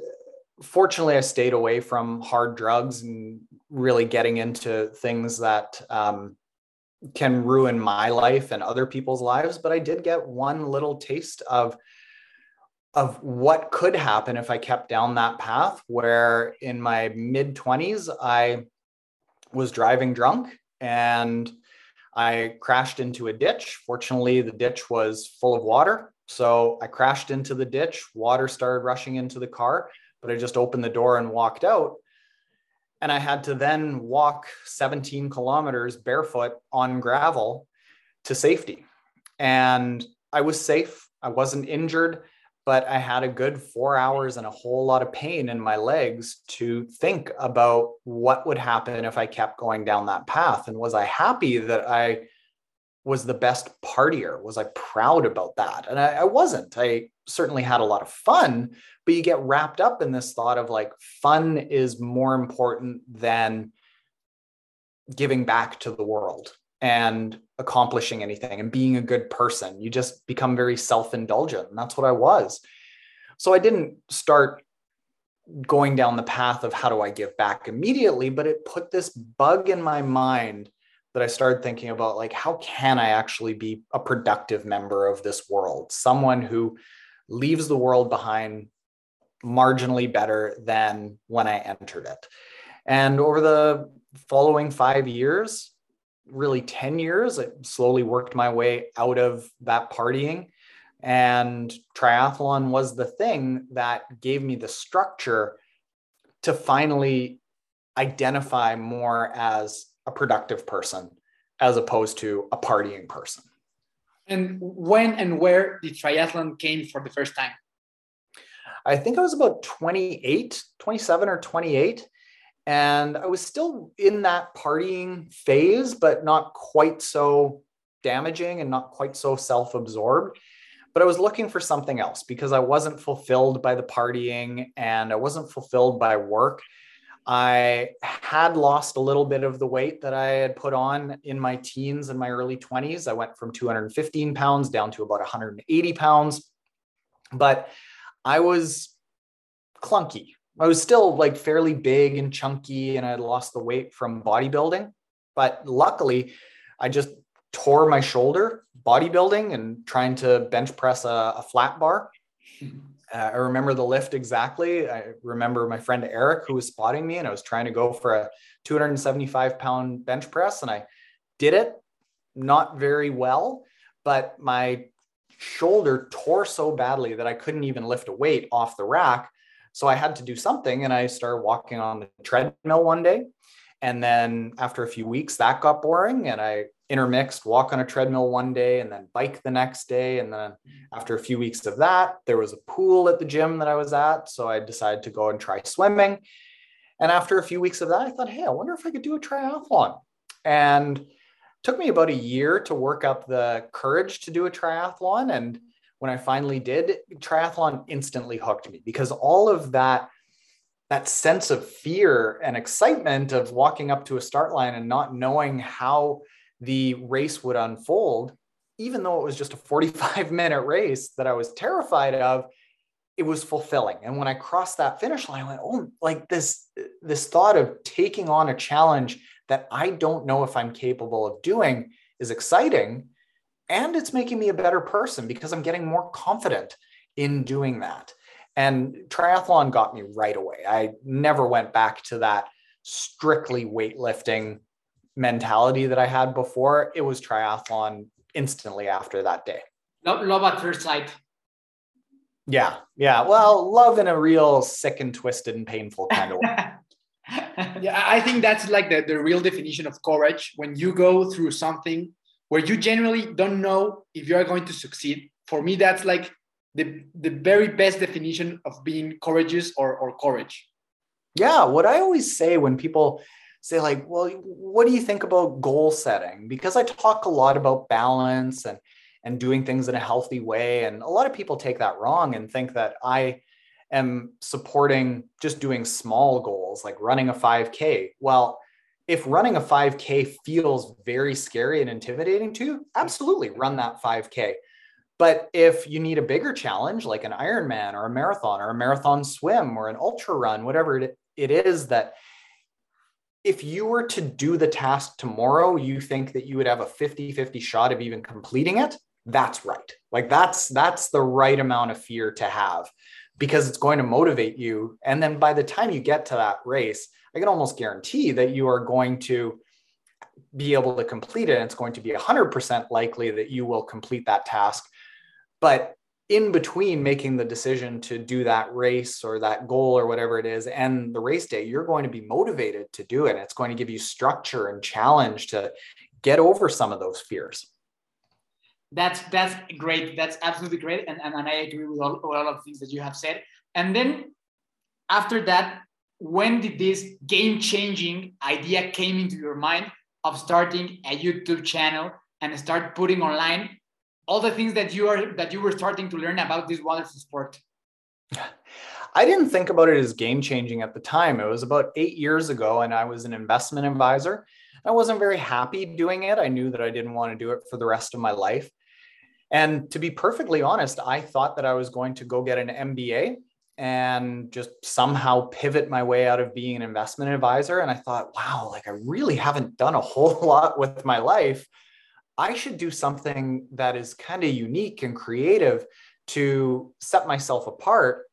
fortunately, 0.62 1.16
I 1.16 1.22
stayed 1.22 1.54
away 1.54 1.80
from 1.80 2.22
hard 2.22 2.58
drugs 2.58 3.04
and 3.04 3.42
really 3.74 4.06
getting 4.06 4.38
into 4.38 4.92
things 4.96 5.40
that 5.40 5.82
um, 5.90 6.38
can 7.16 7.44
ruin 7.44 7.80
my 7.80 8.10
life 8.10 8.52
and 8.52 8.62
other 8.62 8.86
people's 8.86 9.22
lives. 9.22 9.58
But 9.58 9.72
I 9.72 9.80
did 9.80 10.04
get 10.04 10.26
one 10.26 10.68
little 10.68 10.98
taste 10.98 11.42
of 11.50 11.76
of 12.96 13.18
what 13.24 13.72
could 13.72 13.96
happen 13.96 14.38
if 14.38 14.52
I 14.52 14.60
kept 14.60 14.88
down 14.88 15.16
that 15.16 15.40
path. 15.40 15.82
Where 15.88 16.56
in 16.62 16.80
my 16.80 17.10
mid 17.16 17.56
twenties, 17.56 18.10
I 18.22 18.66
was 19.52 19.72
driving 19.72 20.14
drunk 20.14 20.56
and 20.80 21.52
I 22.16 22.58
crashed 22.62 23.00
into 23.00 23.28
a 23.28 23.34
ditch. 23.34 23.82
Fortunately, 23.88 24.42
the 24.42 24.52
ditch 24.52 24.90
was 24.90 25.28
full 25.42 25.56
of 25.56 25.64
water. 25.64 26.14
So 26.28 26.78
I 26.82 26.88
crashed 26.88 27.32
into 27.32 27.56
the 27.56 27.66
ditch. 27.66 28.06
Water 28.14 28.48
started 28.48 28.86
rushing 28.86 29.16
into 29.16 29.40
the 29.40 29.48
car, 29.48 29.90
but 30.22 30.30
I 30.32 30.36
just 30.36 30.58
opened 30.58 30.84
the 30.84 30.90
door 30.90 31.18
and 31.18 31.32
walked 31.32 31.64
out. 31.64 31.96
And 33.04 33.12
I 33.12 33.20
had 33.20 33.44
to 33.44 33.54
then 33.54 34.00
walk 34.00 34.48
17 34.66 35.30
kilometers 35.30 35.98
barefoot 35.98 36.54
on 36.72 37.02
gravel 37.02 37.68
to 38.24 38.34
safety. 38.34 38.86
And 39.38 40.04
I 40.32 40.42
was 40.42 40.60
safe. 40.60 41.08
I 41.22 41.30
wasn't 41.30 41.70
injured 41.70 42.24
but 42.66 42.88
I 42.88 42.98
had 42.98 43.24
a 43.24 43.28
good 43.28 43.62
four 43.62 43.98
hours 43.98 44.38
and 44.38 44.48
a 44.48 44.52
whole 44.52 44.86
lot 44.86 45.02
of 45.02 45.12
pain 45.12 45.50
in 45.50 45.60
my 45.60 45.76
legs 45.76 46.42
to 46.48 46.86
think 46.86 47.32
about 47.38 47.92
what 48.06 48.48
would 48.48 48.58
happen 48.58 49.06
if 49.06 49.18
I 49.18 49.26
kept 49.26 49.60
going 49.60 49.84
down 49.84 50.06
that 50.06 50.28
path. 50.28 50.68
And 50.68 50.78
was 50.78 50.94
I 50.94 51.04
happy 51.04 51.58
that 51.58 51.90
I 51.90 52.28
was 53.04 53.26
the 53.26 53.34
best 53.34 53.70
partier? 53.82 54.42
Was 54.42 54.58
I 54.58 54.66
proud 54.76 55.26
about 55.26 55.58
that? 55.58 55.88
And 55.90 56.00
I, 56.00 56.14
I 56.14 56.24
wasn't. 56.24 56.78
I 56.78 57.10
certainly 57.28 57.64
had 57.64 57.82
a 57.82 57.86
lot 57.86 58.02
of 58.02 58.10
fun, 58.10 58.76
but 59.06 59.16
you 59.16 59.22
get 59.22 59.40
wrapped 59.40 59.82
up 59.82 60.02
in 60.02 60.12
this 60.12 60.34
thought 60.34 60.58
of 60.58 60.70
like 60.70 60.92
fun 61.22 61.58
is 61.58 62.00
more 62.00 62.36
important 62.36 63.02
than 63.20 63.72
giving 65.14 65.46
back 65.46 65.80
to 65.82 65.92
the 65.92 66.04
world 66.04 66.56
and 66.82 67.40
accomplishing 67.58 68.24
anything 68.24 68.60
and 68.60 68.72
being 68.72 68.98
a 68.98 69.02
good 69.02 69.30
person. 69.30 69.82
You 69.82 69.90
just 69.90 70.26
become 70.28 70.56
very 70.56 70.78
self 70.78 71.14
indulgent. 71.14 71.70
And 71.70 71.78
that's 71.78 71.98
what 71.98 72.08
I 72.08 72.12
was. 72.12 72.62
So 73.38 73.54
I 73.54 73.60
didn't 73.60 73.98
start 74.10 74.64
going 75.68 75.96
down 75.96 76.16
the 76.16 76.24
path 76.24 76.64
of 76.64 76.74
how 76.74 76.90
do 76.90 77.02
I 77.02 77.10
give 77.10 77.36
back 77.36 77.68
immediately, 77.68 78.30
but 78.30 78.48
it 78.48 78.66
put 78.66 78.92
this 78.92 79.10
bug 79.10 79.70
in 79.70 79.82
my 79.82 80.02
mind 80.02 80.70
that 81.14 81.24
I 81.24 81.28
started 81.28 81.62
thinking 81.62 81.90
about 81.90 82.18
like, 82.18 82.34
how 82.34 82.56
can 82.56 82.98
I 82.98 83.10
actually 83.10 83.54
be 83.54 83.84
a 83.94 84.00
productive 84.00 84.66
member 84.66 85.08
of 85.08 85.22
this 85.22 85.50
world? 85.50 85.92
Someone 85.92 86.42
who 86.42 86.78
leaves 87.30 87.68
the 87.68 87.78
world 87.78 88.10
behind 88.10 88.68
marginally 89.44 90.12
better 90.12 90.56
than 90.64 91.18
when 91.28 91.48
I 91.48 91.60
entered 91.60 92.06
it. 92.06 92.28
And 92.86 93.20
over 93.20 93.42
the 93.42 93.90
following 94.30 94.72
five 94.72 95.08
years, 95.08 95.72
really 96.26 96.62
10 96.62 97.00
years, 97.00 97.40
I 97.40 97.48
slowly 97.62 98.04
worked 98.04 98.36
my 98.36 98.50
way 98.50 98.88
out 98.98 99.18
of 99.18 99.50
that 99.62 99.92
partying. 99.92 100.50
And 101.02 101.74
triathlon 101.96 102.70
was 102.70 102.96
the 102.96 103.06
thing 103.06 103.68
that 103.72 104.04
gave 104.22 104.42
me 104.42 104.56
the 104.56 104.70
structure 104.70 105.58
to 106.44 106.54
finally 106.54 107.40
identify 107.98 108.76
more 108.76 109.32
as 109.36 109.86
a 110.06 110.12
productive 110.12 110.66
person 110.66 111.12
as 111.60 111.78
opposed 111.78 112.18
to 112.20 112.48
a 112.52 112.58
partying 112.58 113.08
person. 113.08 113.44
And 114.28 114.58
when 114.60 115.16
and 115.16 115.40
where 115.40 115.80
did 115.82 115.94
triathlon 115.94 116.58
came 116.58 116.86
for 116.86 117.02
the 117.04 117.10
first 117.10 117.36
time? 117.36 117.52
I 118.86 118.98
think 118.98 119.18
I 119.18 119.22
was 119.22 119.34
about 119.34 119.64
28, 119.64 120.64
27 120.80 121.30
or 121.30 121.40
28. 121.40 122.08
And 122.66 123.18
I 123.18 123.26
was 123.26 123.42
still 123.42 123.92
in 123.98 124.22
that 124.22 124.56
partying 124.56 125.34
phase, 125.34 125.96
but 125.96 126.24
not 126.24 126.54
quite 126.54 127.02
so 127.02 127.62
damaging 128.04 128.62
and 128.62 128.70
not 128.70 128.92
quite 128.92 129.16
so 129.16 129.36
self 129.36 129.76
absorbed. 129.76 130.40
But 130.94 131.02
I 131.02 131.06
was 131.06 131.18
looking 131.18 131.50
for 131.50 131.60
something 131.60 132.00
else 132.00 132.24
because 132.24 132.52
I 132.52 132.60
wasn't 132.60 133.00
fulfilled 133.00 133.62
by 133.62 133.76
the 133.76 133.84
partying 133.84 134.72
and 134.78 135.12
I 135.12 135.16
wasn't 135.16 135.52
fulfilled 135.52 136.00
by 136.00 136.18
work. 136.18 136.62
I 137.26 137.92
had 138.02 138.58
lost 138.58 138.98
a 138.98 139.00
little 139.00 139.26
bit 139.26 139.44
of 139.44 139.58
the 139.58 139.66
weight 139.66 140.02
that 140.02 140.14
I 140.14 140.28
had 140.28 140.56
put 140.56 140.74
on 140.74 141.18
in 141.24 141.40
my 141.40 141.56
teens 141.56 142.10
and 142.10 142.20
my 142.20 142.30
early 142.30 142.58
20s. 142.58 143.08
I 143.08 143.14
went 143.14 143.38
from 143.38 143.52
215 143.52 144.36
pounds 144.36 144.70
down 144.70 144.92
to 144.92 145.04
about 145.04 145.22
180 145.22 145.94
pounds. 145.94 146.50
But 147.32 147.70
I 148.26 148.40
was 148.40 148.90
clunky. 149.82 150.30
I 150.60 150.68
was 150.68 150.82
still 150.82 151.16
like 151.16 151.36
fairly 151.36 151.74
big 151.74 152.18
and 152.18 152.32
chunky, 152.32 152.98
and 152.98 153.06
I 153.06 153.12
had 153.12 153.20
lost 153.20 153.54
the 153.54 153.64
weight 153.64 153.94
from 153.94 154.22
bodybuilding. 154.22 154.92
But 155.36 155.64
luckily, 155.66 156.34
I 156.80 156.90
just 156.90 157.10
tore 157.52 157.88
my 157.88 158.00
shoulder 158.00 158.64
bodybuilding 158.86 159.54
and 159.54 159.86
trying 159.86 160.16
to 160.16 160.42
bench 160.52 160.76
press 160.76 161.06
a, 161.06 161.34
a 161.38 161.46
flat 161.50 161.80
bar. 161.80 162.10
Uh, 163.14 163.30
I 163.32 163.38
remember 163.38 163.76
the 163.76 163.86
lift 163.86 164.16
exactly. 164.16 164.90
I 164.90 165.12
remember 165.22 165.68
my 165.68 165.78
friend 165.78 166.04
Eric 166.04 166.46
who 166.48 166.56
was 166.56 166.66
spotting 166.66 167.06
me, 167.06 167.18
and 167.18 167.28
I 167.28 167.32
was 167.32 167.44
trying 167.44 167.66
to 167.66 167.72
go 167.72 167.94
for 167.94 168.16
a 168.16 168.30
275 168.64 169.60
pound 169.60 170.04
bench 170.04 170.32
press, 170.32 170.64
and 170.64 170.72
I 170.72 170.86
did 171.38 171.54
it 171.54 171.76
not 172.36 172.80
very 172.80 173.12
well, 173.12 173.66
but 174.04 174.40
my 174.40 174.86
shoulder 175.38 176.08
tore 176.12 176.46
so 176.46 176.72
badly 176.76 177.16
that 177.16 177.28
I 177.28 177.34
couldn't 177.34 177.64
even 177.64 177.86
lift 177.86 178.08
a 178.08 178.14
weight 178.14 178.48
off 178.52 178.78
the 178.78 178.84
rack. 178.84 179.30
So 179.72 179.88
I 179.88 179.96
had 179.96 180.16
to 180.18 180.24
do 180.24 180.36
something, 180.36 180.84
and 180.84 180.94
I 180.94 181.08
started 181.08 181.42
walking 181.42 181.80
on 181.80 182.02
the 182.02 182.10
treadmill 182.24 182.84
one 182.84 183.04
day. 183.04 183.26
And 183.82 184.04
then 184.04 184.54
after 184.60 184.84
a 184.84 184.88
few 184.88 185.08
weeks, 185.08 185.38
that 185.38 185.62
got 185.62 185.82
boring, 185.82 186.30
and 186.30 186.40
I 186.40 186.66
intermixed 186.90 187.46
walk 187.46 187.74
on 187.74 187.80
a 187.80 187.86
treadmill 187.86 188.30
one 188.30 188.54
day 188.54 188.80
and 188.80 188.92
then 188.92 189.08
bike 189.14 189.42
the 189.42 189.50
next 189.50 189.90
day. 189.90 190.20
And 190.20 190.32
then 190.32 190.54
after 190.94 191.16
a 191.16 191.20
few 191.20 191.40
weeks 191.40 191.66
of 191.66 191.78
that, 191.78 192.18
there 192.28 192.38
was 192.38 192.54
a 192.54 192.58
pool 192.68 193.10
at 193.10 193.18
the 193.18 193.26
gym 193.26 193.58
that 193.60 193.68
I 193.68 193.74
was 193.74 193.94
at. 193.94 194.30
So 194.30 194.48
I 194.48 194.60
decided 194.60 195.04
to 195.04 195.10
go 195.10 195.32
and 195.32 195.40
try 195.40 195.62
swimming. 195.64 196.20
And 197.00 197.12
after 197.12 197.40
a 197.40 197.44
few 197.44 197.60
weeks 197.60 197.82
of 197.82 197.90
that, 197.90 198.02
I 198.02 198.12
thought, 198.12 198.30
hey, 198.30 198.44
I 198.44 198.52
wonder 198.52 198.74
if 198.74 198.86
I 198.86 198.92
could 198.92 199.02
do 199.02 199.16
a 199.16 199.20
triathlon. 199.20 199.98
And 200.46 201.04
took 201.64 201.78
me 201.78 201.88
about 201.88 202.10
a 202.10 202.16
year 202.16 202.60
to 202.62 202.76
work 202.76 203.04
up 203.04 203.28
the 203.28 203.66
courage 203.72 204.22
to 204.22 204.32
do 204.32 204.46
a 204.46 204.52
triathlon. 204.52 205.34
And 205.34 205.60
when 206.00 206.12
I 206.12 206.18
finally 206.18 206.60
did, 206.60 206.98
triathlon 207.16 207.86
instantly 207.88 208.38
hooked 208.38 208.70
me 208.70 208.82
because 208.84 209.12
all 209.12 209.50
of 209.50 209.72
that 209.72 210.10
that 210.90 211.08
sense 211.08 211.50
of 211.50 211.68
fear 211.68 212.40
and 212.44 212.56
excitement 212.56 213.32
of 213.32 213.52
walking 213.52 213.90
up 213.90 214.06
to 214.06 214.18
a 214.18 214.22
start 214.22 214.54
line 214.54 214.76
and 214.76 214.88
not 214.88 215.16
knowing 215.16 215.58
how 215.58 216.22
the 216.62 216.94
race 216.96 217.44
would 217.44 217.56
unfold, 217.56 218.38
even 218.78 219.02
though 219.02 219.20
it 219.20 219.24
was 219.24 219.36
just 219.38 219.54
a 219.54 219.58
45 219.58 220.32
minute 220.44 220.62
race 220.62 221.10
that 221.18 221.26
I 221.26 221.34
was 221.34 221.54
terrified 221.54 222.14
of, 222.14 222.46
it 223.18 223.24
was 223.24 223.44
fulfilling. 223.44 223.98
And 224.04 224.18
when 224.18 224.28
I 224.28 224.34
crossed 224.34 224.78
that 224.78 225.00
finish 225.00 225.30
line, 225.30 225.46
I 225.46 225.48
went, 225.48 225.62
oh, 225.64 225.90
like 226.02 226.28
this, 226.30 226.68
this 227.02 227.28
thought 227.28 227.58
of 227.58 227.84
taking 227.84 228.30
on 228.30 228.50
a 228.50 228.56
challenge 228.56 229.20
that 229.54 229.68
I 229.70 229.92
don't 229.92 230.26
know 230.26 230.44
if 230.44 230.58
I'm 230.58 230.74
capable 230.74 231.28
of 231.28 231.40
doing 231.44 231.92
is 232.20 232.32
exciting. 232.32 233.10
And 233.70 233.96
it's 233.96 234.12
making 234.12 234.40
me 234.40 234.50
a 234.50 234.54
better 234.54 234.82
person 234.82 235.28
because 235.28 235.54
I'm 235.54 235.62
getting 235.62 235.86
more 235.86 236.10
confident 236.10 236.76
in 237.16 237.44
doing 237.44 237.82
that. 237.82 238.16
And 238.56 238.96
triathlon 239.10 239.70
got 239.70 239.94
me 239.94 240.02
right 240.16 240.36
away. 240.36 240.58
I 240.68 240.94
never 241.06 241.46
went 241.46 241.72
back 241.72 242.02
to 242.06 242.18
that 242.18 242.46
strictly 242.82 243.64
weightlifting 243.64 244.58
mentality 245.16 245.86
that 245.86 246.00
I 246.00 246.08
had 246.08 246.34
before, 246.34 246.92
it 246.96 247.02
was 247.02 247.22
triathlon 247.22 248.08
instantly 248.34 248.88
after 248.88 249.22
that 249.22 249.46
day. 249.46 249.62
Love, 250.04 250.26
love 250.26 250.42
at 250.52 250.62
first 250.62 250.82
sight. 250.82 251.14
Yeah, 252.48 252.78
yeah. 252.96 253.22
Well, 253.22 253.72
love 253.72 254.00
in 254.00 254.08
a 254.08 254.20
real 254.20 254.64
sick 254.64 255.00
and 255.00 255.14
twisted 255.14 255.54
and 255.54 255.68
painful 255.68 256.08
kind 256.08 256.32
of 256.32 256.40
way. 256.40 256.58
yeah, 257.82 258.04
I 258.06 258.20
think 258.20 258.42
that's 258.42 258.70
like 258.70 258.90
the, 258.90 259.02
the 259.02 259.22
real 259.22 259.40
definition 259.40 259.88
of 259.88 260.02
courage 260.02 260.54
when 260.56 260.76
you 260.76 260.94
go 260.94 261.32
through 261.32 261.52
something 261.52 262.12
where 262.50 262.64
you 262.64 262.78
generally 262.78 263.34
don't 263.34 263.62
know 263.62 264.04
if 264.14 264.28
you 264.28 264.36
are 264.36 264.44
going 264.44 264.66
to 264.66 264.74
succeed. 264.74 265.30
For 265.48 265.62
me, 265.62 265.76
that's 265.76 266.06
like 266.06 266.32
the, 266.76 267.04
the 267.20 267.30
very 267.30 267.70
best 267.70 268.00
definition 268.00 268.60
of 268.66 268.84
being 268.84 269.18
courageous 269.22 269.74
or, 269.78 269.96
or 269.98 270.18
courage. 270.18 270.68
Yeah, 271.36 271.66
what 271.66 271.86
I 271.86 272.00
always 272.00 272.38
say 272.38 272.58
when 272.58 272.78
people 272.78 273.22
say 273.64 273.80
like 273.80 274.04
well 274.08 274.28
what 274.28 274.86
do 274.86 274.94
you 274.94 275.00
think 275.00 275.24
about 275.24 275.62
goal 275.62 275.90
setting 275.90 276.50
because 276.50 276.76
i 276.76 276.84
talk 276.84 277.24
a 277.24 277.30
lot 277.30 277.56
about 277.56 277.88
balance 277.88 278.66
and 278.66 278.78
and 279.24 279.40
doing 279.40 279.64
things 279.64 279.88
in 279.88 279.96
a 279.96 280.00
healthy 280.00 280.42
way 280.42 280.84
and 280.84 281.02
a 281.02 281.08
lot 281.08 281.26
of 281.26 281.32
people 281.32 281.56
take 281.56 281.80
that 281.80 281.98
wrong 281.98 282.36
and 282.36 282.52
think 282.52 282.74
that 282.74 282.96
i 283.02 283.40
am 283.94 284.34
supporting 284.42 285.24
just 285.42 285.60
doing 285.60 285.86
small 285.86 286.42
goals 286.42 286.84
like 286.84 287.00
running 287.00 287.30
a 287.30 287.34
5k 287.34 288.10
well 288.20 288.60
if 289.08 289.26
running 289.28 289.56
a 289.56 289.62
5k 289.62 290.36
feels 290.46 290.96
very 291.06 291.36
scary 291.36 291.82
and 291.82 291.90
intimidating 291.90 292.54
to 292.54 292.66
you 292.66 292.86
absolutely 292.96 293.50
run 293.50 293.78
that 293.78 294.02
5k 294.02 294.54
but 295.20 295.50
if 295.54 295.88
you 295.88 296.00
need 296.00 296.18
a 296.18 296.24
bigger 296.24 296.52
challenge 296.52 297.06
like 297.06 297.24
an 297.24 297.32
ironman 297.32 297.94
or 297.94 298.06
a 298.06 298.10
marathon 298.10 298.60
or 298.60 298.72
a 298.72 298.76
marathon 298.76 299.24
swim 299.24 299.78
or 299.78 299.90
an 299.90 299.98
ultra 299.98 300.36
run 300.36 300.66
whatever 300.66 301.00
it 301.00 301.18
is 301.38 301.88
that 301.88 302.14
if 303.44 303.64
you 303.64 303.86
were 303.86 304.04
to 304.08 304.22
do 304.22 304.56
the 304.56 304.68
task 304.68 305.18
tomorrow, 305.18 305.76
you 305.76 306.00
think 306.00 306.32
that 306.32 306.46
you 306.46 306.58
would 306.58 306.68
have 306.68 306.80
a 306.80 306.86
50-50 306.86 307.62
shot 307.62 307.92
of 307.92 308.00
even 308.00 308.24
completing 308.24 308.78
it, 308.78 308.96
that's 309.26 309.66
right. 309.66 309.92
Like 310.12 310.30
that's 310.30 310.68
that's 310.68 311.10
the 311.10 311.22
right 311.22 311.60
amount 311.60 311.92
of 311.92 311.98
fear 311.98 312.32
to 312.34 312.46
have 312.46 312.90
because 313.38 313.68
it's 313.68 313.78
going 313.78 313.98
to 313.98 314.04
motivate 314.04 314.58
you. 314.58 314.98
And 315.04 315.22
then 315.22 315.40
by 315.40 315.54
the 315.54 315.64
time 315.64 315.92
you 315.92 316.00
get 316.00 316.26
to 316.28 316.36
that 316.36 316.58
race, 316.66 317.08
I 317.36 317.40
can 317.40 317.48
almost 317.48 317.78
guarantee 317.78 318.32
that 318.32 318.52
you 318.52 318.68
are 318.68 318.80
going 318.80 319.20
to 319.20 319.60
be 320.56 320.74
able 320.74 320.96
to 320.96 321.04
complete 321.04 321.50
it. 321.50 321.56
And 321.56 321.64
it's 321.64 321.76
going 321.76 321.94
to 321.94 322.02
be 322.02 322.12
100% 322.12 322.86
likely 322.92 323.32
that 323.32 323.50
you 323.50 323.66
will 323.66 323.84
complete 323.84 324.26
that 324.28 324.46
task. 324.46 324.86
But 325.60 325.96
in 326.30 326.52
between 326.52 327.04
making 327.04 327.36
the 327.36 327.46
decision 327.46 328.00
to 328.02 328.18
do 328.18 328.44
that 328.44 328.74
race 328.74 329.24
or 329.24 329.40
that 329.40 329.68
goal 329.68 329.98
or 329.98 330.08
whatever 330.08 330.40
it 330.40 330.46
is 330.46 330.68
and 330.68 331.14
the 331.14 331.20
race 331.20 331.48
day 331.48 331.66
you're 331.66 331.86
going 331.86 332.04
to 332.04 332.10
be 332.10 332.22
motivated 332.22 332.92
to 332.94 333.04
do 333.04 333.26
it 333.26 333.36
it's 333.36 333.54
going 333.54 333.70
to 333.70 333.76
give 333.76 333.90
you 333.90 334.00
structure 334.00 334.68
and 334.68 334.82
challenge 334.82 335.48
to 335.48 335.72
get 336.22 336.40
over 336.40 336.70
some 336.70 336.94
of 336.94 337.00
those 337.00 337.20
fears 337.20 337.68
that's 338.94 339.22
that's 339.24 339.56
great 339.78 340.16
that's 340.16 340.38
absolutely 340.42 340.78
great 340.78 341.06
and, 341.08 341.20
and, 341.24 341.34
and 341.34 341.48
i 341.48 341.54
agree 341.68 341.86
with 341.86 342.00
all, 342.00 342.16
all 342.24 342.48
of 342.48 342.58
the 342.58 342.62
things 342.62 342.80
that 342.80 342.92
you 342.92 343.02
have 343.02 343.16
said 343.16 343.42
and 343.76 343.96
then 343.96 344.32
after 345.10 345.42
that 345.42 345.82
when 346.20 346.62
did 346.62 346.80
this 346.80 347.06
game 347.28 347.60
changing 347.60 348.34
idea 348.44 348.90
came 348.92 349.20
into 349.20 349.36
your 349.36 349.56
mind 349.56 349.86
of 350.24 350.38
starting 350.38 350.98
a 351.06 351.18
youtube 351.18 351.64
channel 351.64 352.12
and 352.42 352.58
start 352.60 352.96
putting 352.96 353.22
online 353.22 353.70
all 354.28 354.40
the 354.40 354.52
things 354.52 354.74
that 354.74 354.94
you 354.94 355.08
are 355.08 355.34
that 355.34 355.52
you 355.52 355.62
were 355.62 355.72
starting 355.72 356.10
to 356.10 356.18
learn 356.18 356.40
about 356.40 356.68
this 356.68 356.82
wonderful 356.82 357.20
sport? 357.20 357.60
I 359.16 359.26
didn't 359.26 359.50
think 359.50 359.70
about 359.70 359.90
it 359.90 359.98
as 359.98 360.14
game 360.14 360.42
changing 360.42 360.82
at 360.82 360.96
the 360.96 361.00
time. 361.00 361.40
It 361.40 361.46
was 361.46 361.62
about 361.62 361.92
eight 361.96 362.18
years 362.18 362.50
ago, 362.50 362.82
and 362.82 362.92
I 362.92 363.06
was 363.06 363.26
an 363.26 363.34
investment 363.34 363.86
advisor. 363.86 364.48
I 364.86 364.92
wasn't 364.92 365.20
very 365.20 365.38
happy 365.38 365.86
doing 365.86 366.24
it. 366.24 366.40
I 366.40 366.48
knew 366.48 366.72
that 366.72 366.82
I 366.82 366.90
didn't 366.90 367.14
want 367.14 367.32
to 367.32 367.38
do 367.38 367.52
it 367.52 367.60
for 367.70 367.78
the 367.78 367.86
rest 367.86 368.16
of 368.16 368.20
my 368.20 368.32
life. 368.32 368.72
And 369.54 369.90
to 369.92 370.00
be 370.00 370.10
perfectly 370.10 370.64
honest, 370.64 371.00
I 371.06 371.22
thought 371.22 371.56
that 371.56 371.66
I 371.66 371.76
was 371.76 371.90
going 371.90 372.16
to 372.16 372.26
go 372.26 372.42
get 372.42 372.58
an 372.58 372.70
MBA 372.70 373.38
and 373.78 374.52
just 374.52 374.72
somehow 374.84 375.48
pivot 375.52 375.90
my 375.90 376.02
way 376.02 376.28
out 376.28 376.40
of 376.40 376.56
being 376.56 376.76
an 376.76 376.82
investment 376.82 377.32
advisor. 377.32 377.80
And 377.80 377.90
I 377.90 377.94
thought, 377.94 378.32
wow, 378.36 378.70
like 378.72 378.88
I 378.88 378.92
really 379.06 379.36
haven't 379.36 379.78
done 379.78 379.94
a 379.94 380.02
whole 380.02 380.40
lot 380.46 380.80
with 380.80 381.06
my 381.06 381.20
life. 381.20 381.68
I 382.36 382.56
should 382.56 382.78
do 382.78 382.90
something 382.90 383.68
that 383.74 383.96
is 383.96 384.16
kind 384.16 384.44
of 384.44 384.52
unique 384.52 385.04
and 385.04 385.16
creative 385.16 385.86
to 386.30 386.92
set 387.00 387.28
myself 387.28 387.68
apart. 387.68 388.24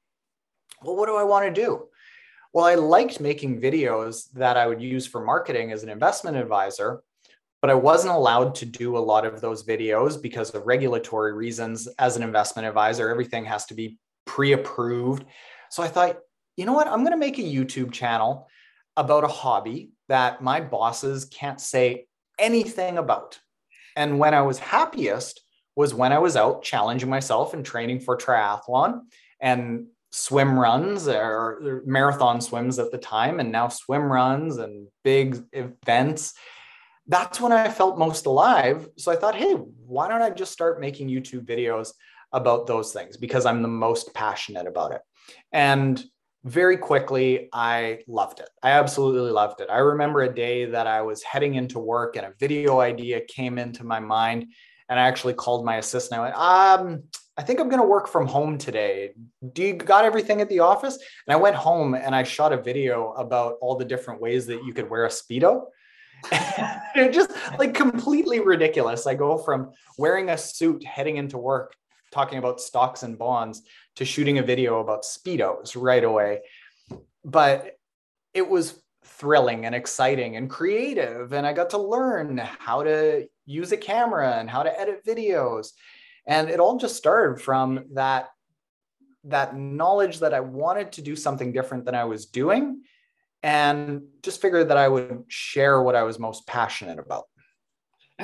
Well, 0.83 0.96
what 0.96 1.06
do 1.06 1.16
I 1.16 1.24
want 1.24 1.54
to 1.54 1.61
do? 1.61 1.88
Well, 2.54 2.64
I 2.64 2.76
liked 2.76 3.20
making 3.20 3.61
videos 3.61 4.30
that 4.33 4.56
I 4.56 4.66
would 4.66 4.80
use 4.80 5.06
for 5.06 5.22
marketing 5.22 5.70
as 5.70 5.83
an 5.83 5.90
investment 5.90 6.38
advisor, 6.38 7.02
but 7.61 7.70
I 7.70 7.75
wasn't 7.75 8.14
allowed 8.14 8.55
to 8.57 8.66
do 8.66 8.96
a 8.96 8.99
lot 8.99 9.27
of 9.27 9.40
those 9.40 9.64
videos 9.64 10.20
because 10.20 10.51
of 10.51 10.66
regulatory 10.66 11.33
reasons 11.33 11.88
as 11.99 12.16
an 12.16 12.23
investment 12.23 12.66
advisor. 12.66 13.09
Everything 13.09 13.44
has 13.44 13.66
to 13.66 13.75
be 13.75 13.99
pre 14.27 14.53
approved. 14.53 15.25
So 15.70 15.83
I 15.83 15.88
thought, 15.88 16.18
you 16.57 16.66
know 16.66 16.73
what? 16.73 16.88
I'm 16.88 17.01
going 17.01 17.12
to 17.12 17.18
make 17.18 17.38
a 17.38 17.42
YouTube 17.42 17.92
channel 17.92 18.49
about 18.96 19.25
a 19.25 19.29
hobby 19.29 19.90
that 20.09 20.42
my 20.42 20.61
bosses 20.61 21.25
can't 21.27 21.61
say 21.61 22.07
anything 22.38 22.99
about. 22.99 23.38
And 23.96 24.18
when 24.18 24.35
I 24.35 24.42
was 24.42 24.59
happiest 24.59 25.40
was 25.77 25.94
when 25.94 26.12
I 26.12 26.18
was 26.18 26.37
out 26.37 26.62
challenging 26.62 27.09
myself 27.09 27.55
and 27.55 27.64
training 27.64 28.01
for 28.01 28.16
triathlon 28.16 29.03
and 29.40 29.87
swim 30.12 30.59
runs 30.59 31.07
or 31.09 31.83
marathon 31.87 32.40
swims 32.40 32.79
at 32.79 32.90
the 32.90 32.99
time, 32.99 33.40
and 33.40 33.53
now 33.53 33.68
swim 33.68 34.11
runs 34.11 34.59
and 34.59 34.88
big 35.05 35.42
events. 35.53 36.35
That's 37.11 37.40
when 37.40 37.51
I 37.51 37.68
felt 37.68 37.99
most 37.99 38.27
alive. 38.27 38.88
So 38.96 39.11
I 39.11 39.16
thought, 39.16 39.35
hey, 39.35 39.55
why 39.55 40.07
don't 40.07 40.23
I 40.23 40.31
just 40.31 40.53
start 40.53 40.81
making 40.81 41.09
YouTube 41.09 41.44
videos 41.44 41.90
about 42.33 42.68
those 42.68 42.92
things 42.92 43.16
because 43.16 43.46
I'm 43.46 43.62
the 43.62 43.68
most 43.68 44.14
passionate 44.14 44.68
about 44.68 44.92
it. 44.92 45.01
And 45.53 46.01
very 46.44 46.77
quickly, 46.77 47.49
I 47.53 48.05
loved 48.07 48.38
it. 48.38 48.49
I 48.62 48.70
absolutely 48.70 49.33
loved 49.33 49.61
it. 49.61 49.68
I 49.68 49.79
remember 49.79 50.23
a 50.23 50.33
day 50.33 50.66
that 50.66 50.87
I 50.87 51.03
was 51.03 51.25
heading 51.25 51.57
into 51.57 51.81
work 51.81 52.14
and 52.14 52.27
a 52.27 52.33
video 52.38 52.79
idea 52.79 53.20
came 53.23 53.59
into 53.59 53.83
my 53.83 53.99
mind. 53.99 54.46
And 54.88 54.99
I 54.99 55.09
actually 55.09 55.35
called 55.35 55.64
my 55.64 55.79
assistant. 55.79 56.20
I 56.20 56.23
went, 56.23 56.37
um, 56.37 57.03
I 57.37 57.42
think 57.42 57.59
I'm 57.59 57.68
going 57.68 57.83
to 57.83 57.88
work 57.88 58.07
from 58.07 58.29
home 58.29 58.57
today. 58.57 59.14
Do 59.53 59.64
you 59.64 59.75
got 59.75 60.05
everything 60.05 60.40
at 60.40 60.49
the 60.49 60.61
office? 60.61 60.94
And 61.27 61.35
I 61.35 61.37
went 61.37 61.57
home 61.57 61.94
and 61.94 62.14
I 62.14 62.23
shot 62.23 62.53
a 62.53 62.62
video 62.62 63.12
about 63.14 63.57
all 63.61 63.75
the 63.75 63.85
different 63.85 64.20
ways 64.20 64.46
that 64.46 64.62
you 64.64 64.73
could 64.73 64.88
wear 64.88 65.07
a 65.07 65.09
Speedo. 65.09 65.64
it 66.33 67.12
just 67.12 67.30
like 67.59 67.74
completely 67.74 68.40
ridiculous. 68.40 69.06
I 69.06 69.14
go 69.14 69.38
from 69.38 69.70
wearing 69.98 70.30
a 70.30 70.38
suit 70.38 70.85
heading 70.85 71.16
into 71.16 71.38
work 71.38 71.74
talking 72.11 72.38
about 72.38 72.61
stocks 72.61 73.02
and 73.02 73.18
bonds 73.18 73.62
to 73.96 74.04
shooting 74.04 74.38
a 74.38 74.42
video 74.42 74.80
about 74.80 75.02
speedos 75.02 75.80
right 75.80 76.04
away 76.04 76.40
but 77.24 77.76
it 78.35 78.48
was 78.48 78.80
thrilling 79.04 79.66
and 79.66 79.74
exciting 79.74 80.37
and 80.37 80.50
creative 80.50 81.33
and 81.33 81.46
i 81.46 81.52
got 81.52 81.70
to 81.70 81.78
learn 81.78 82.38
how 82.38 82.83
to 82.83 83.26
use 83.46 83.72
a 83.72 83.76
camera 83.76 84.37
and 84.38 84.50
how 84.50 84.62
to 84.62 84.80
edit 84.80 85.04
videos 85.06 85.72
and 86.26 86.48
it 86.48 86.61
all 86.61 86.78
just 86.78 86.96
started 86.96 87.40
from 87.40 87.85
that 87.92 88.28
that 89.24 89.56
knowledge 89.56 90.20
that 90.20 90.35
i 90.35 90.40
wanted 90.40 90.92
to 90.92 91.02
do 91.02 91.14
something 91.14 91.52
different 91.52 91.85
than 91.85 91.94
i 91.94 92.04
was 92.04 92.26
doing 92.26 92.83
and 93.42 94.03
just 94.22 94.40
figured 94.40 94.68
that 94.68 94.76
i 94.76 94.88
would 94.88 95.24
share 95.29 95.83
what 95.83 95.94
i 95.94 96.03
was 96.03 96.18
most 96.18 96.46
passionate 96.46 96.98
about. 96.98 97.24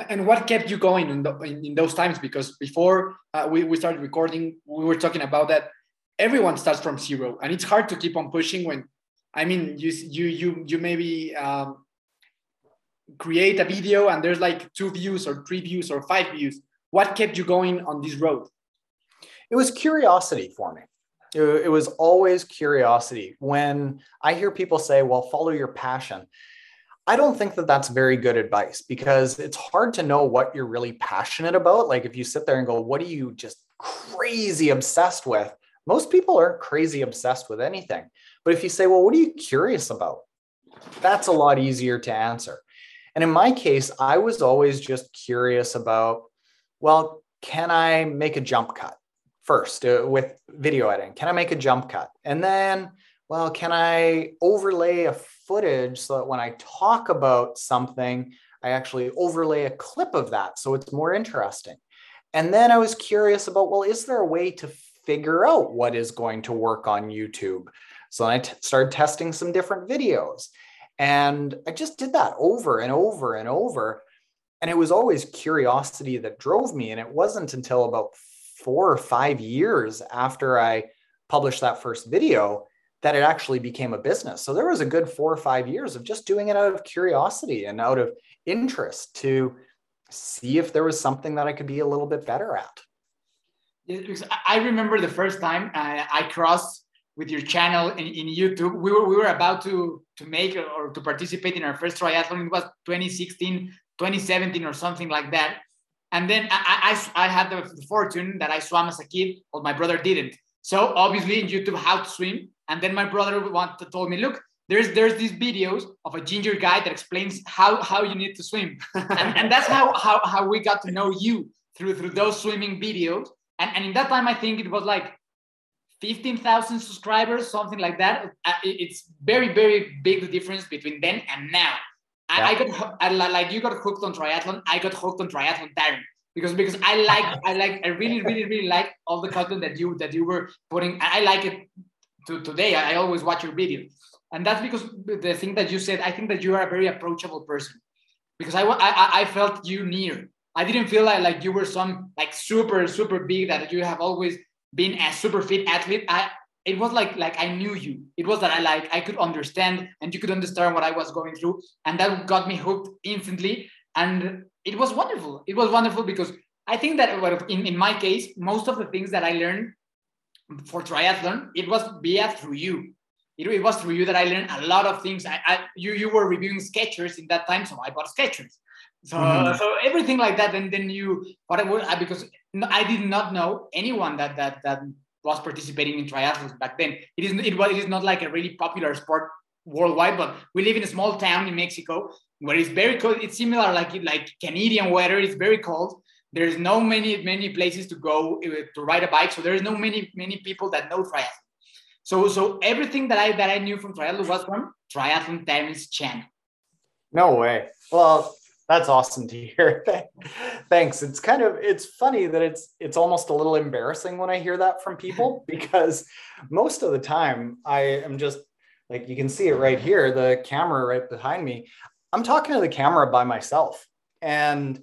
And 0.09 0.27
what 0.27 0.45
kept 0.45 0.69
you 0.69 0.77
going 0.77 1.09
in, 1.09 1.23
the, 1.23 1.35
in, 1.39 1.73
those 1.73 1.95
times? 1.95 2.19
Because 2.19 2.55
before 2.57 3.15
uh, 3.33 3.47
we, 3.49 3.63
we 3.63 3.77
started 3.77 3.99
recording 3.99 4.57
we 4.65 4.85
were 4.85 4.95
talking 4.95 5.23
about 5.23 5.47
that 5.47 5.69
everyone 6.19 6.55
starts 6.57 6.79
from 6.79 6.99
zero 6.99 7.39
and 7.41 7.51
it's 7.51 7.63
hard 7.63 7.89
to 7.89 7.95
keep 7.95 8.15
on 8.15 8.29
pushing 8.31 8.63
when 8.63 8.83
i 9.33 9.43
mean 9.45 9.61
you 9.77 9.91
you 9.91 10.25
you, 10.25 10.63
you 10.67 10.77
maybe 10.77 11.35
um, 11.35 11.77
create 13.17 13.59
a 13.59 13.65
video 13.65 14.09
and 14.09 14.23
there's 14.23 14.39
like 14.39 14.71
two 14.73 14.91
views 14.91 15.27
or 15.27 15.43
three 15.47 15.61
views 15.61 15.89
or 15.89 16.01
five 16.03 16.31
views. 16.33 16.61
What 16.91 17.15
kept 17.15 17.37
you 17.37 17.45
going 17.45 17.85
on 17.85 18.01
this 18.01 18.15
road? 18.15 18.47
It 19.49 19.55
was 19.55 19.71
curiosity 19.71 20.53
for 20.55 20.73
me 20.73 20.81
it 21.37 21.69
was 21.69 21.87
always 21.87 22.43
curiosity 22.43 23.35
when 23.39 23.99
i 24.21 24.33
hear 24.33 24.51
people 24.51 24.79
say 24.79 25.03
well 25.03 25.23
follow 25.23 25.51
your 25.51 25.69
passion 25.69 26.25
I 27.09 27.15
don't 27.15 27.37
think 27.37 27.55
that 27.55 27.67
that's 27.67 27.87
very 27.87 28.17
good 28.17 28.35
advice 28.35 28.81
because 28.81 29.39
it's 29.39 29.55
hard 29.55 29.93
to 29.93 30.03
know 30.03 30.25
what 30.25 30.53
you're 30.53 30.65
really 30.65 30.91
passionate 30.91 31.55
about. 31.55 31.87
Like 31.87 32.03
if 32.03 32.17
you 32.17 32.25
sit 32.25 32.45
there 32.45 32.57
and 32.57 32.67
go, 32.67 32.81
what 32.81 33.01
are 33.01 33.05
you 33.05 33.31
just 33.31 33.63
crazy 33.79 34.71
obsessed 34.71 35.25
with? 35.25 35.55
Most 35.85 36.11
people 36.11 36.37
aren't 36.37 36.59
crazy 36.59 37.03
obsessed 37.03 37.49
with 37.49 37.61
anything. 37.61 38.09
But 38.43 38.55
if 38.55 38.61
you 38.61 38.67
say, 38.67 38.87
well, 38.87 39.03
what 39.03 39.13
are 39.13 39.19
you 39.19 39.31
curious 39.31 39.89
about? 39.89 40.19
That's 40.99 41.27
a 41.27 41.31
lot 41.31 41.59
easier 41.59 41.97
to 41.97 42.13
answer. 42.13 42.59
And 43.15 43.23
in 43.23 43.31
my 43.31 43.53
case, 43.53 43.89
I 44.01 44.17
was 44.17 44.41
always 44.41 44.81
just 44.81 45.13
curious 45.13 45.75
about, 45.75 46.23
well, 46.81 47.23
can 47.41 47.71
I 47.71 48.03
make 48.03 48.35
a 48.35 48.41
jump 48.41 48.75
cut 48.75 48.96
first 49.47 49.85
uh, 49.85 50.03
with 50.05 50.37
video 50.49 50.89
editing? 50.89 51.13
Can 51.13 51.29
I 51.29 51.31
make 51.31 51.51
a 51.51 51.55
jump 51.55 51.89
cut? 51.89 52.11
And 52.25 52.43
then, 52.43 52.91
well, 53.29 53.49
can 53.49 53.71
I 53.71 54.33
overlay 54.41 55.05
a 55.05 55.13
footage 55.13 55.99
so 55.99 56.17
that 56.17 56.27
when 56.27 56.39
I 56.39 56.55
talk 56.59 57.09
about 57.09 57.57
something, 57.57 58.33
I 58.61 58.69
actually 58.71 59.09
overlay 59.11 59.63
a 59.63 59.71
clip 59.71 60.13
of 60.13 60.31
that 60.31 60.59
so 60.59 60.73
it's 60.73 60.91
more 60.91 61.13
interesting. 61.13 61.77
And 62.33 62.53
then 62.53 62.71
I 62.71 62.77
was 62.77 62.93
curious 62.93 63.47
about, 63.47 63.71
well, 63.71 63.83
is 63.83 64.05
there 64.05 64.17
a 64.19 64.25
way 64.25 64.51
to 64.51 64.67
figure 65.05 65.47
out 65.47 65.73
what 65.73 65.95
is 65.95 66.11
going 66.11 66.41
to 66.43 66.53
work 66.53 66.87
on 66.87 67.09
YouTube? 67.09 67.67
So 68.09 68.25
I 68.25 68.39
t- 68.39 68.53
started 68.61 68.91
testing 68.91 69.31
some 69.31 69.51
different 69.51 69.89
videos. 69.89 70.49
And 70.99 71.55
I 71.67 71.71
just 71.71 71.97
did 71.97 72.13
that 72.13 72.33
over 72.37 72.79
and 72.79 72.91
over 72.91 73.35
and 73.35 73.47
over. 73.47 74.03
And 74.61 74.69
it 74.69 74.77
was 74.77 74.91
always 74.91 75.25
curiosity 75.25 76.17
that 76.17 76.39
drove 76.39 76.75
me. 76.75 76.91
And 76.91 76.99
it 76.99 77.09
wasn't 77.09 77.53
until 77.53 77.85
about 77.85 78.15
four 78.63 78.91
or 78.91 78.97
five 78.97 79.39
years 79.39 80.01
after 80.11 80.59
I 80.59 80.85
published 81.29 81.61
that 81.61 81.81
first 81.81 82.09
video 82.09 82.65
that 83.03 83.15
it 83.15 83.23
actually 83.23 83.59
became 83.59 83.93
a 83.93 83.97
business. 83.97 84.41
So 84.41 84.53
there 84.53 84.67
was 84.67 84.81
a 84.81 84.85
good 84.85 85.07
four 85.07 85.31
or 85.31 85.37
five 85.37 85.67
years 85.67 85.95
of 85.95 86.03
just 86.03 86.25
doing 86.25 86.47
it 86.47 86.57
out 86.57 86.73
of 86.73 86.83
curiosity 86.83 87.65
and 87.65 87.79
out 87.79 87.99
of 87.99 88.11
interest 88.45 89.15
to 89.17 89.55
see 90.09 90.57
if 90.57 90.73
there 90.73 90.83
was 90.83 90.99
something 90.99 91.35
that 91.35 91.47
I 91.47 91.53
could 91.53 91.67
be 91.67 91.79
a 91.79 91.85
little 91.85 92.07
bit 92.07 92.25
better 92.25 92.57
at. 92.57 92.79
I 94.45 94.57
remember 94.57 94.99
the 94.99 95.07
first 95.07 95.39
time 95.39 95.71
I 95.73 96.27
crossed 96.31 96.83
with 97.15 97.29
your 97.29 97.41
channel 97.41 97.89
in, 97.91 98.07
in 98.07 98.27
YouTube. 98.27 98.73
We 98.75 98.91
were 98.91 99.05
we 99.07 99.15
were 99.15 99.25
about 99.25 99.61
to 99.63 100.03
to 100.17 100.25
make 100.25 100.55
or 100.55 100.89
to 100.89 101.01
participate 101.01 101.55
in 101.55 101.63
our 101.63 101.75
first 101.75 101.97
triathlon. 101.97 102.45
It 102.45 102.51
was 102.51 102.63
2016, 102.85 103.71
2017, 103.97 104.65
or 104.65 104.73
something 104.73 105.09
like 105.09 105.31
that. 105.31 105.59
And 106.11 106.29
then 106.29 106.47
I, 106.51 106.97
I, 107.15 107.25
I 107.25 107.27
had 107.27 107.49
the 107.49 107.85
fortune 107.87 108.37
that 108.39 108.49
I 108.49 108.59
swam 108.59 108.87
as 108.87 108.99
a 108.99 109.07
kid, 109.07 109.37
but 109.51 109.63
my 109.63 109.73
brother 109.73 109.97
didn't. 109.97 110.35
So 110.61 110.93
obviously 110.95 111.41
in 111.41 111.47
YouTube, 111.47 111.75
how 111.75 112.03
to 112.03 112.09
swim. 112.09 112.49
And 112.69 112.81
then 112.81 112.93
my 112.93 113.05
brother 113.05 113.49
wanted, 113.49 113.91
told 113.91 114.09
me, 114.09 114.17
look, 114.17 114.41
there's 114.69 114.91
there's 114.91 115.15
these 115.15 115.31
videos 115.31 115.85
of 116.03 116.15
a 116.15 116.21
ginger 116.21 116.53
guy 116.53 116.79
that 116.79 116.91
explains 116.91 117.41
how 117.47 117.81
how 117.81 118.03
you 118.03 118.15
need 118.15 118.35
to 118.35 118.43
swim. 118.43 118.77
and, 118.95 119.37
and 119.37 119.51
that's 119.51 119.67
how, 119.67 119.93
how 119.93 120.19
how 120.25 120.45
we 120.47 120.59
got 120.59 120.81
to 120.81 120.91
know 120.91 121.09
you 121.17 121.49
through 121.77 121.95
through 121.95 122.09
those 122.09 122.41
swimming 122.41 122.81
videos. 122.81 123.27
And, 123.59 123.71
and 123.75 123.85
in 123.85 123.93
that 123.93 124.09
time, 124.09 124.27
I 124.27 124.33
think 124.33 124.59
it 124.59 124.69
was 124.69 124.83
like 124.83 125.13
15,000 126.01 126.79
subscribers, 126.79 127.49
something 127.49 127.79
like 127.79 127.97
that. 127.97 128.31
Uh, 128.45 128.53
it's 128.63 129.09
very, 129.23 129.53
very 129.53 129.97
big 130.03 130.21
the 130.21 130.27
difference 130.27 130.65
between 130.65 131.01
then 131.01 131.21
and 131.27 131.51
now. 131.51 131.75
Yeah. 132.29 132.45
I, 132.45 132.49
I 132.49 132.55
got 132.55 132.97
I, 132.99 133.09
like 133.09 133.51
you 133.51 133.61
got 133.61 133.77
hooked 133.77 134.03
on 134.03 134.13
triathlon. 134.13 134.61
I 134.67 134.79
got 134.79 134.93
hooked 134.93 135.21
on 135.21 135.29
triathlon 135.29 135.73
Darren 135.75 136.01
because 136.35 136.53
because 136.53 136.77
I 136.83 136.95
like 137.03 137.39
I 137.45 137.53
like 137.53 137.81
I 137.85 137.89
really 137.89 138.21
really 138.21 138.45
really 138.45 138.67
like 138.67 138.93
all 139.07 139.21
the 139.21 139.29
content 139.29 139.61
that 139.61 139.79
you 139.79 139.95
that 139.99 140.13
you 140.13 140.25
were 140.25 140.49
putting. 140.69 140.99
I 141.01 141.21
like 141.21 141.45
it 141.45 141.69
to 142.27 142.41
today. 142.41 142.75
I 142.75 142.95
always 142.95 143.23
watch 143.23 143.43
your 143.43 143.53
videos, 143.53 143.91
and 144.31 144.45
that's 144.45 144.61
because 144.61 144.83
the 145.05 145.33
thing 145.33 145.55
that 145.55 145.71
you 145.71 145.79
said. 145.79 146.01
I 146.01 146.11
think 146.11 146.29
that 146.29 146.43
you 146.43 146.53
are 146.55 146.67
a 146.67 146.69
very 146.69 146.87
approachable 146.87 147.41
person 147.41 147.79
because 148.37 148.55
I 148.55 148.63
I, 148.63 149.21
I 149.21 149.25
felt 149.25 149.65
you 149.65 149.85
near. 149.85 150.29
I 150.53 150.63
didn't 150.63 150.87
feel 150.87 151.03
like, 151.03 151.21
like 151.21 151.43
you 151.43 151.51
were 151.51 151.65
some 151.65 152.11
like 152.17 152.33
super 152.33 152.87
super 152.87 153.19
big 153.25 153.47
that 153.49 153.71
you 153.71 153.83
have 153.83 154.01
always 154.01 154.37
been 154.75 154.99
a 154.99 155.13
super 155.13 155.41
fit 155.41 155.67
athlete. 155.67 156.05
I 156.09 156.29
it 156.67 156.77
was 156.77 156.91
like 156.91 157.15
like 157.15 157.39
I 157.39 157.47
knew 157.55 157.73
you. 157.73 158.03
It 158.17 158.27
was 158.27 158.41
that 158.41 158.51
I 158.51 158.59
like 158.59 158.93
I 158.93 158.99
could 158.99 159.17
understand 159.17 159.87
and 160.01 160.13
you 160.13 160.19
could 160.19 160.29
understand 160.29 160.75
what 160.75 160.83
I 160.83 160.91
was 160.91 161.11
going 161.11 161.35
through, 161.35 161.61
and 161.85 161.97
that 161.99 162.27
got 162.27 162.47
me 162.47 162.57
hooked 162.57 162.89
instantly. 163.03 163.71
And 163.95 164.43
it 164.65 164.77
was 164.77 164.93
wonderful. 164.93 165.43
It 165.47 165.55
was 165.55 165.71
wonderful 165.71 166.03
because 166.03 166.33
I 166.67 166.75
think 166.75 166.97
that 166.97 167.09
in, 167.49 167.65
in 167.65 167.77
my 167.77 167.97
case, 167.97 168.27
most 168.37 168.67
of 168.67 168.77
the 168.77 168.85
things 168.87 169.11
that 169.11 169.23
I 169.23 169.31
learned 169.31 169.71
for 170.65 170.81
triathlon, 170.81 171.49
it 171.55 171.67
was 171.69 171.83
via 172.03 172.31
through 172.31 172.55
you. 172.55 172.93
It, 173.37 173.47
it 173.47 173.63
was 173.63 173.77
through 173.81 173.93
you 173.93 174.05
that 174.05 174.17
I 174.17 174.25
learned 174.25 174.49
a 174.51 174.67
lot 174.67 174.85
of 174.85 175.01
things. 175.01 175.25
I, 175.25 175.39
I 175.45 175.59
you 175.77 175.93
you 175.93 176.09
were 176.09 176.27
reviewing 176.27 176.59
Skechers 176.59 177.17
in 177.17 177.27
that 177.29 177.47
time, 177.47 177.65
so 177.65 177.79
I 177.85 177.91
bought 177.91 178.09
Skechers. 178.13 178.53
So, 179.05 179.15
mm-hmm. 179.15 179.57
so 179.57 179.65
everything 179.85 180.17
like 180.17 180.35
that, 180.35 180.53
and 180.53 180.71
then 180.73 180.89
you 180.89 181.07
whatever 181.47 181.81
I, 181.81 181.95
because 181.95 182.25
I 182.61 182.83
did 182.83 183.07
not 183.07 183.31
know 183.31 183.69
anyone 183.73 184.17
that 184.17 184.35
that 184.35 184.59
that 184.65 184.81
was 185.27 185.39
participating 185.47 185.99
in 185.99 186.05
triathlons 186.05 186.57
back 186.61 186.73
then. 186.79 186.91
It 187.17 187.23
is 187.25 187.31
it 187.49 187.55
was 187.59 187.69
it 187.71 187.79
is 187.83 187.89
not 187.95 188.03
like 188.11 188.21
a 188.23 188.29
really 188.35 188.53
popular 188.63 188.91
sport 188.95 189.25
worldwide, 189.65 190.17
but 190.21 190.29
we 190.55 190.63
live 190.67 190.77
in 190.77 190.83
a 190.83 190.93
small 190.95 191.11
town 191.27 191.47
in 191.49 191.55
Mexico 191.63 191.95
where 192.39 192.57
it's 192.61 192.69
very 192.81 192.95
cold. 193.01 193.17
It's 193.25 193.37
similar 193.37 193.69
like 193.79 193.91
like 194.11 194.25
Canadian 194.45 194.87
weather. 194.95 195.19
It's 195.19 195.35
very 195.47 195.59
cold. 195.69 195.91
There's 196.31 196.57
no 196.69 196.75
many 196.93 197.11
many 197.31 197.47
places 197.57 197.83
to 197.91 197.95
go 198.09 198.17
uh, 198.45 198.63
to 198.75 198.81
ride 198.91 199.03
a 199.09 199.11
bike, 199.17 199.31
so 199.33 199.41
there's 199.41 199.65
no 199.69 199.75
many 199.85 199.99
many 200.23 200.37
people 200.47 200.67
that 200.73 200.89
know 200.91 201.01
triathlon. 201.09 201.43
So 202.09 202.15
so 202.37 202.43
everything 202.71 203.09
that 203.09 203.19
I 203.25 203.27
that 203.39 203.49
I 203.55 203.59
knew 203.65 203.77
from 203.83 203.93
triathlon 203.93 204.27
was 204.33 204.43
from 204.49 204.61
Triathlon 204.93 205.45
Taren's 205.49 205.83
channel. 205.97 206.25
No 207.11 207.27
way. 207.41 207.55
Well, 207.91 208.19
that's 208.67 208.89
awesome 208.89 209.27
to 209.29 209.45
hear. 209.45 209.85
Thanks. 210.69 211.01
It's 211.01 211.19
kind 211.19 211.41
of 211.41 211.55
it's 211.55 211.85
funny 211.85 212.27
that 212.27 212.41
it's 212.41 212.75
it's 212.79 212.97
almost 212.97 213.29
a 213.29 213.33
little 213.33 213.55
embarrassing 213.55 214.17
when 214.17 214.29
I 214.29 214.39
hear 214.39 214.57
that 214.57 214.83
from 214.83 214.97
people 214.97 215.45
because 215.47 216.05
most 216.49 216.83
of 216.83 216.91
the 216.91 216.99
time 216.99 217.57
I 217.65 217.81
am 217.81 218.17
just 218.17 218.39
like 218.89 219.07
you 219.07 219.15
can 219.15 219.29
see 219.29 219.47
it 219.47 219.55
right 219.55 219.79
here, 219.79 220.11
the 220.13 220.41
camera 220.43 220.85
right 220.85 221.09
behind 221.09 221.43
me. 221.45 221.67
I'm 222.11 222.23
talking 222.23 222.55
to 222.55 222.61
the 222.61 222.67
camera 222.67 223.11
by 223.11 223.23
myself. 223.23 223.85
And 224.21 224.81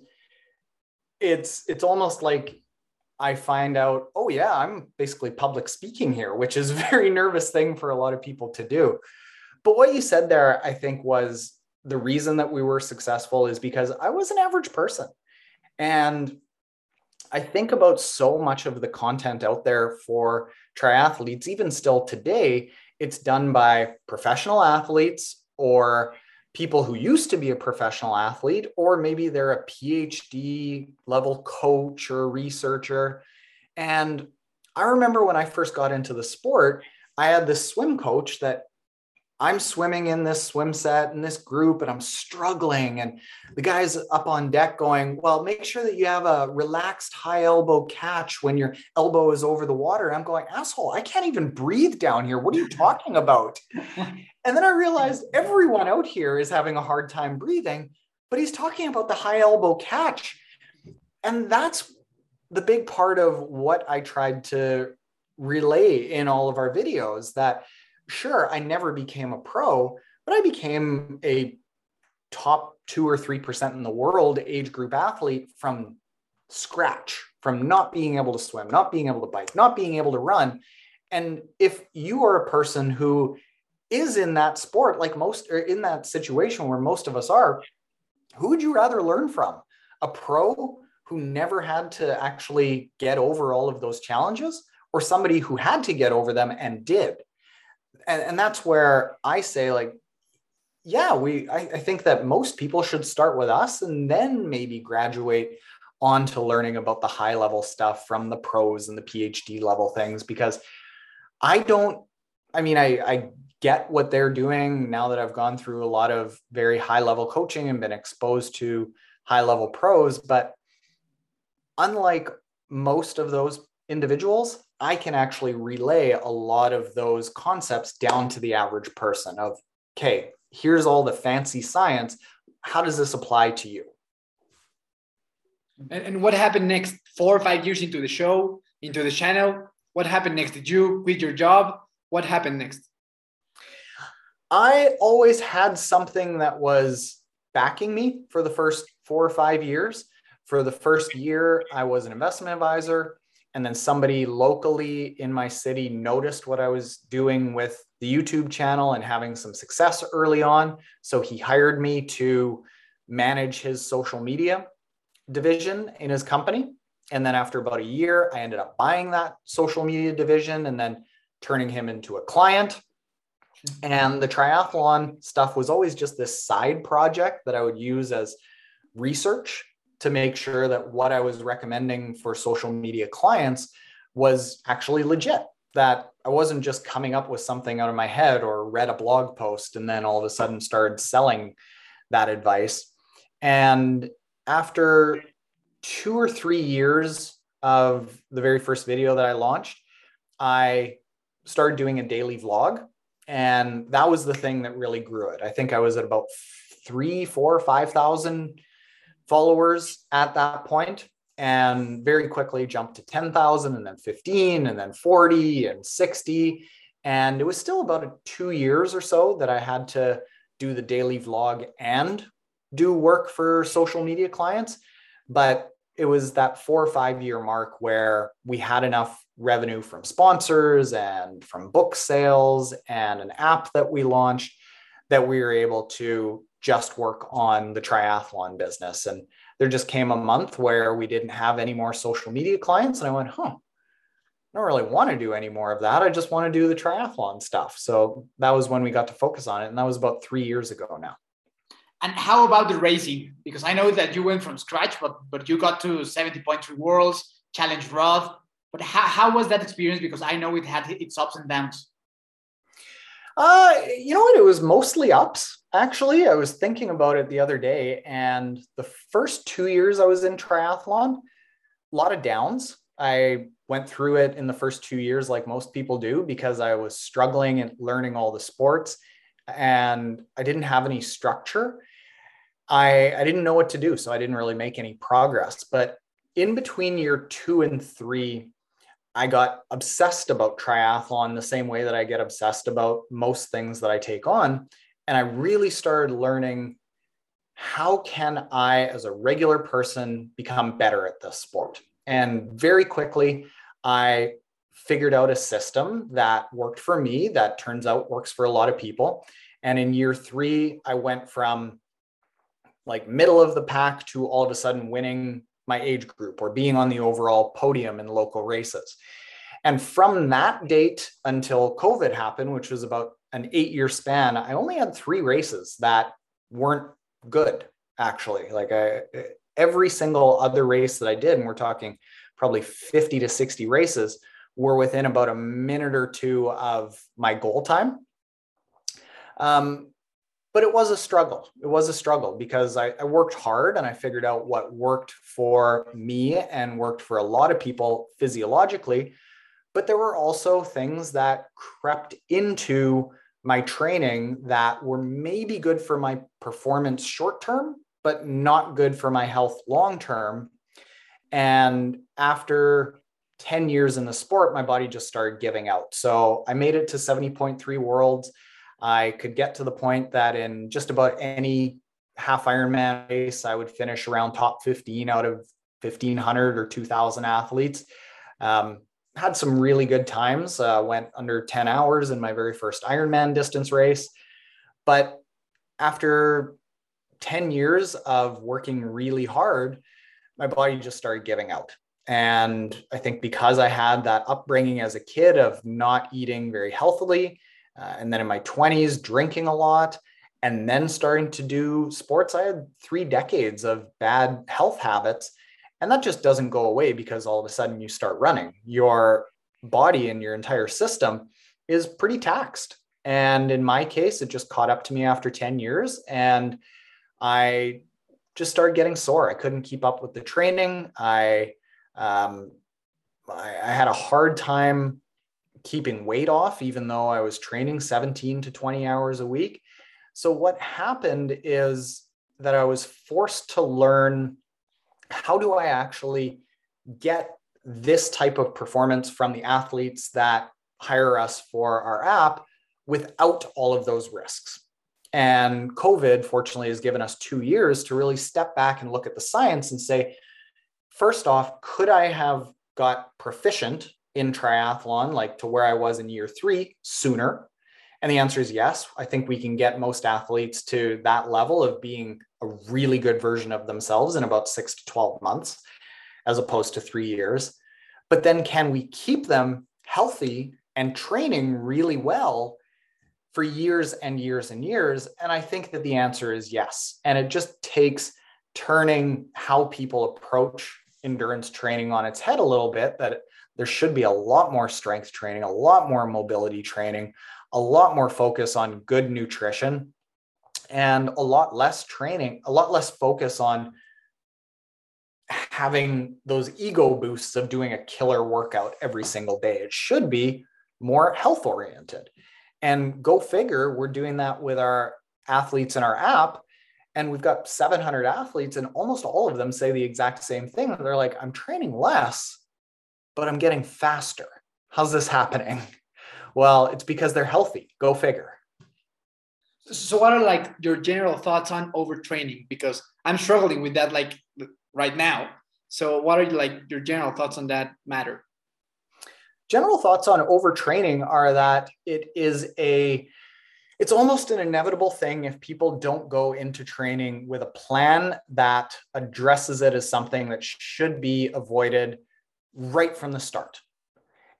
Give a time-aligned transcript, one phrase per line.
[1.21, 2.61] it's it's almost like
[3.19, 7.51] I find out, oh yeah, I'm basically public speaking here, which is a very nervous
[7.51, 8.99] thing for a lot of people to do.
[9.63, 11.53] But what you said there, I think, was
[11.85, 15.09] the reason that we were successful is because I was an average person.
[15.79, 16.39] And
[17.31, 22.71] I think about so much of the content out there for triathletes, even still today,
[23.01, 26.15] it's done by professional athletes or
[26.55, 32.11] people who used to be a professional athlete, or maybe they're a PhD level coach
[32.11, 33.25] or researcher.
[33.77, 34.29] And
[34.77, 36.85] I remember when I first got into the sport,
[37.19, 38.65] I had this swim coach that
[39.41, 43.01] I'm swimming in this swim set in this group and I'm struggling.
[43.01, 43.21] And
[43.57, 47.45] the guy's up on deck going, Well, make sure that you have a relaxed high
[47.45, 50.09] elbow catch when your elbow is over the water.
[50.09, 52.39] And I'm going, Asshole, I can't even breathe down here.
[52.39, 53.59] What are you talking about?
[53.97, 57.91] and then I realized everyone out here is having a hard time breathing,
[58.31, 60.41] but he's talking about the high elbow catch.
[61.25, 61.93] And that's
[62.51, 64.93] the big part of what I tried to
[65.39, 67.65] relay in all of our videos that
[68.09, 69.97] sure, I never became a pro,
[70.27, 71.57] but I became a
[72.31, 75.97] top two or 3% in the world age group athlete from
[76.51, 80.13] scratch, from not being able to swim, not being able to bike, not being able
[80.13, 80.61] to run.
[81.11, 83.37] And if you are a person who
[83.91, 87.63] is in that sport, like most, or in that situation where most of us are,
[88.37, 89.61] who would you rather learn from?
[90.03, 95.39] A pro who never had to actually get over all of those challenges, or somebody
[95.39, 97.17] who had to get over them and did?
[98.07, 99.95] And, and that's where I say, like,
[100.85, 104.81] yeah, we I, I think that most people should start with us and then maybe
[104.81, 105.59] graduate
[106.03, 109.89] on to learning about the high level stuff from the pros and the PhD level
[109.91, 110.61] things because
[111.41, 112.05] I don't,
[112.53, 113.29] I mean, I, I
[113.61, 117.27] get what they're doing now that I've gone through a lot of very high level
[117.27, 118.93] coaching and been exposed to
[119.25, 120.19] high level pros.
[120.19, 120.55] But
[121.79, 122.29] unlike
[122.69, 128.41] most of those individuals, I can actually relay a lot of those concepts down to
[128.41, 129.59] the average person of,
[129.97, 132.17] okay, here's all the fancy science.
[132.61, 133.85] How does this apply to you?
[135.91, 136.97] And, and what happened next?
[137.17, 140.53] Four or five years into the show, into the channel, what happened next?
[140.53, 141.79] Did you quit your job?
[142.11, 142.89] What happened next?
[144.51, 147.21] I always had something that was
[147.55, 150.05] backing me for the first four or five years.
[150.47, 153.17] For the first year, I was an investment advisor
[153.55, 158.51] and then somebody locally in my city noticed what I was doing with the YouTube
[158.51, 160.79] channel and having some success early on.
[161.03, 162.65] So he hired me to
[163.09, 164.67] manage his social media
[165.31, 166.73] division in his company.
[167.13, 170.79] And then after about a year, I ended up buying that social media division and
[170.79, 171.05] then
[171.41, 172.81] turning him into a client.
[173.83, 178.37] And the triathlon stuff was always just this side project that I would use as
[178.95, 179.65] research
[180.01, 183.73] to make sure that what I was recommending for social media clients
[184.15, 185.43] was actually legit.
[185.75, 188.95] That I wasn't just coming up with something out of my head or read a
[188.95, 191.55] blog post and then all of a sudden started selling
[192.11, 192.93] that advice.
[193.43, 194.09] And
[194.47, 195.23] after
[195.83, 199.81] two or three years of the very first video that I launched,
[200.39, 200.97] I
[201.45, 202.87] started doing a daily vlog.
[203.27, 205.41] And that was the thing that really grew it.
[205.43, 206.27] I think I was at about
[206.87, 208.61] three, four, five thousand
[209.29, 214.93] followers at that point and very quickly jumped to 10,000 and then 15 and then
[214.93, 216.69] 40 and 60.
[217.03, 220.21] And it was still about two years or so that I had to
[220.59, 222.25] do the daily vlog and
[222.75, 224.79] do work for social media clients.
[225.29, 230.05] But it was that four or five year mark where we had enough revenue from
[230.05, 234.57] sponsors and from book sales and an app that we launched
[235.11, 239.05] that we were able to just work on the triathlon business.
[239.05, 239.27] And
[239.59, 243.01] there just came a month where we didn't have any more social media clients.
[243.01, 246.03] And I went, huh, I don't really want to do any more of that.
[246.03, 247.77] I just want to do the triathlon stuff.
[247.77, 249.67] So that was when we got to focus on it.
[249.67, 251.17] And that was about three years ago now.
[252.01, 253.35] And how about the racing?
[253.45, 257.43] Because I know that you went from scratch, but but you got to 70.3 worlds,
[257.53, 258.37] challenge Roth.
[258.73, 260.01] but how, how was that experience?
[260.01, 261.91] Because I know it had its ups and downs.
[263.37, 264.39] Uh, you know what?
[264.39, 265.64] It was mostly ups.
[265.75, 270.05] Actually, I was thinking about it the other day, and the first two years I
[270.05, 272.77] was in triathlon, a lot of downs.
[272.97, 276.77] I went through it in the first two years, like most people do, because I
[276.77, 278.99] was struggling and learning all the sports,
[279.49, 281.83] and I didn't have any structure.
[282.69, 285.65] I I didn't know what to do, so I didn't really make any progress.
[285.65, 285.99] But
[286.37, 288.51] in between year two and three,
[289.13, 293.81] I got obsessed about triathlon the same way that I get obsessed about most things
[293.81, 294.69] that I take on.
[295.07, 296.77] And I really started learning
[297.55, 301.81] how can I, as a regular person, become better at this sport?
[302.07, 303.47] And very quickly,
[303.83, 304.35] I
[304.73, 308.69] figured out a system that worked for me that turns out works for a lot
[308.69, 309.25] of people.
[309.63, 311.79] And in year three, I went from
[312.87, 316.51] like middle of the pack to all of a sudden winning my age group or
[316.51, 318.97] being on the overall podium in local races.
[319.63, 324.53] And from that date until COVID happened, which was about an eight year span, I
[324.53, 326.13] only had three races that
[326.51, 326.93] weren't
[327.29, 327.67] good,
[327.99, 328.49] actually.
[328.51, 329.03] Like I,
[329.57, 331.99] every single other race that I did, and we're talking
[332.37, 334.21] probably 50 to 60 races,
[334.55, 338.07] were within about a minute or two of my goal time.
[339.39, 339.89] Um,
[340.53, 341.49] but it was a struggle.
[341.61, 345.11] It was a struggle because I, I, worked hard and I figured out what worked
[345.11, 349.15] for me and worked for a lot of people physiologically.
[349.73, 353.11] But there were also things that crept into
[353.45, 359.11] my training that were maybe good for my performance short term, but not good for
[359.11, 360.51] my health long term.
[361.31, 363.03] And after
[363.41, 365.95] 10 years in the sport, my body just started giving out.
[365.95, 368.33] So I made it to 70.3 worlds.
[368.81, 371.79] I could get to the point that in just about any
[372.17, 375.47] half Ironman race, I would finish around top 15 out of
[375.83, 377.85] 1500 or 2000 athletes.
[378.41, 378.79] Um,
[379.17, 380.61] had some really good times.
[380.61, 384.09] Uh, went under 10 hours in my very first Ironman distance race.
[384.87, 385.21] But
[385.79, 386.55] after
[387.21, 389.83] 10 years of working really hard,
[390.37, 391.77] my body just started giving out.
[392.07, 396.71] And I think because I had that upbringing as a kid of not eating very
[396.71, 397.41] healthily,
[397.79, 399.99] uh, and then in my 20s, drinking a lot,
[400.43, 405.31] and then starting to do sports, I had three decades of bad health habits.
[405.85, 408.55] And that just doesn't go away because all of a sudden you start running.
[408.65, 409.27] Your
[409.63, 411.29] body and your entire system
[411.69, 412.79] is pretty taxed.
[413.05, 416.03] And in my case, it just caught up to me after 10 years.
[416.09, 416.57] And
[417.21, 417.83] I
[418.35, 419.31] just started getting sore.
[419.31, 420.91] I couldn't keep up with the training.
[420.97, 421.53] I,
[421.95, 422.53] um,
[423.29, 425.03] I, I had a hard time
[425.65, 429.61] keeping weight off, even though I was training 17 to 20 hours a week.
[430.15, 432.05] So, what happened is
[432.39, 434.39] that I was forced to learn
[435.11, 436.41] how do I actually
[436.99, 437.31] get
[437.65, 440.51] this type of performance from the athletes that
[440.81, 442.45] hire us for our app
[442.87, 444.61] without all of those risks.
[445.13, 449.15] And COVID, fortunately, has given us two years to really step back and look at
[449.15, 450.17] the science and say,
[450.91, 456.09] first off, could I have got proficient in triathlon, like to where I was in
[456.09, 457.49] year three sooner?
[458.05, 458.87] And the answer is yes.
[458.99, 463.19] I think we can get most athletes to that level of being a really good
[463.19, 465.63] version of themselves in about six to 12 months,
[466.27, 467.59] as opposed to three years.
[468.11, 472.59] But then can we keep them healthy and training really well
[473.33, 475.09] for years and years and years?
[475.23, 477.01] And I think that the answer is yes.
[477.07, 478.13] And it just takes
[478.55, 483.23] turning how people approach endurance training on its head a little bit that
[483.57, 487.15] there should be a lot more strength training, a lot more mobility training,
[487.55, 489.95] a lot more focus on good nutrition,
[490.69, 493.73] and a lot less training, a lot less focus on
[495.29, 499.59] having those ego boosts of doing a killer workout every single day.
[499.59, 500.45] It should be
[500.81, 502.11] more health oriented.
[502.61, 504.95] And go figure, we're doing that with our
[505.29, 506.41] athletes in our app.
[506.95, 510.77] And we've got 700 athletes, and almost all of them say the exact same thing.
[510.79, 512.39] They're like, I'm training less,
[513.17, 514.27] but I'm getting faster.
[514.69, 515.61] How's this happening?
[516.35, 517.69] Well, it's because they're healthy.
[517.81, 518.33] Go figure.
[519.67, 522.49] So, what are like your general thoughts on overtraining?
[522.49, 524.19] Because I'm struggling with that like
[524.75, 525.31] right now.
[525.69, 528.25] So, what are like your general thoughts on that matter?
[529.49, 533.09] General thoughts on overtraining are that it is a
[533.81, 538.77] it's almost an inevitable thing if people don't go into training with a plan that
[538.95, 541.99] addresses it as something that should be avoided
[542.55, 543.61] right from the start.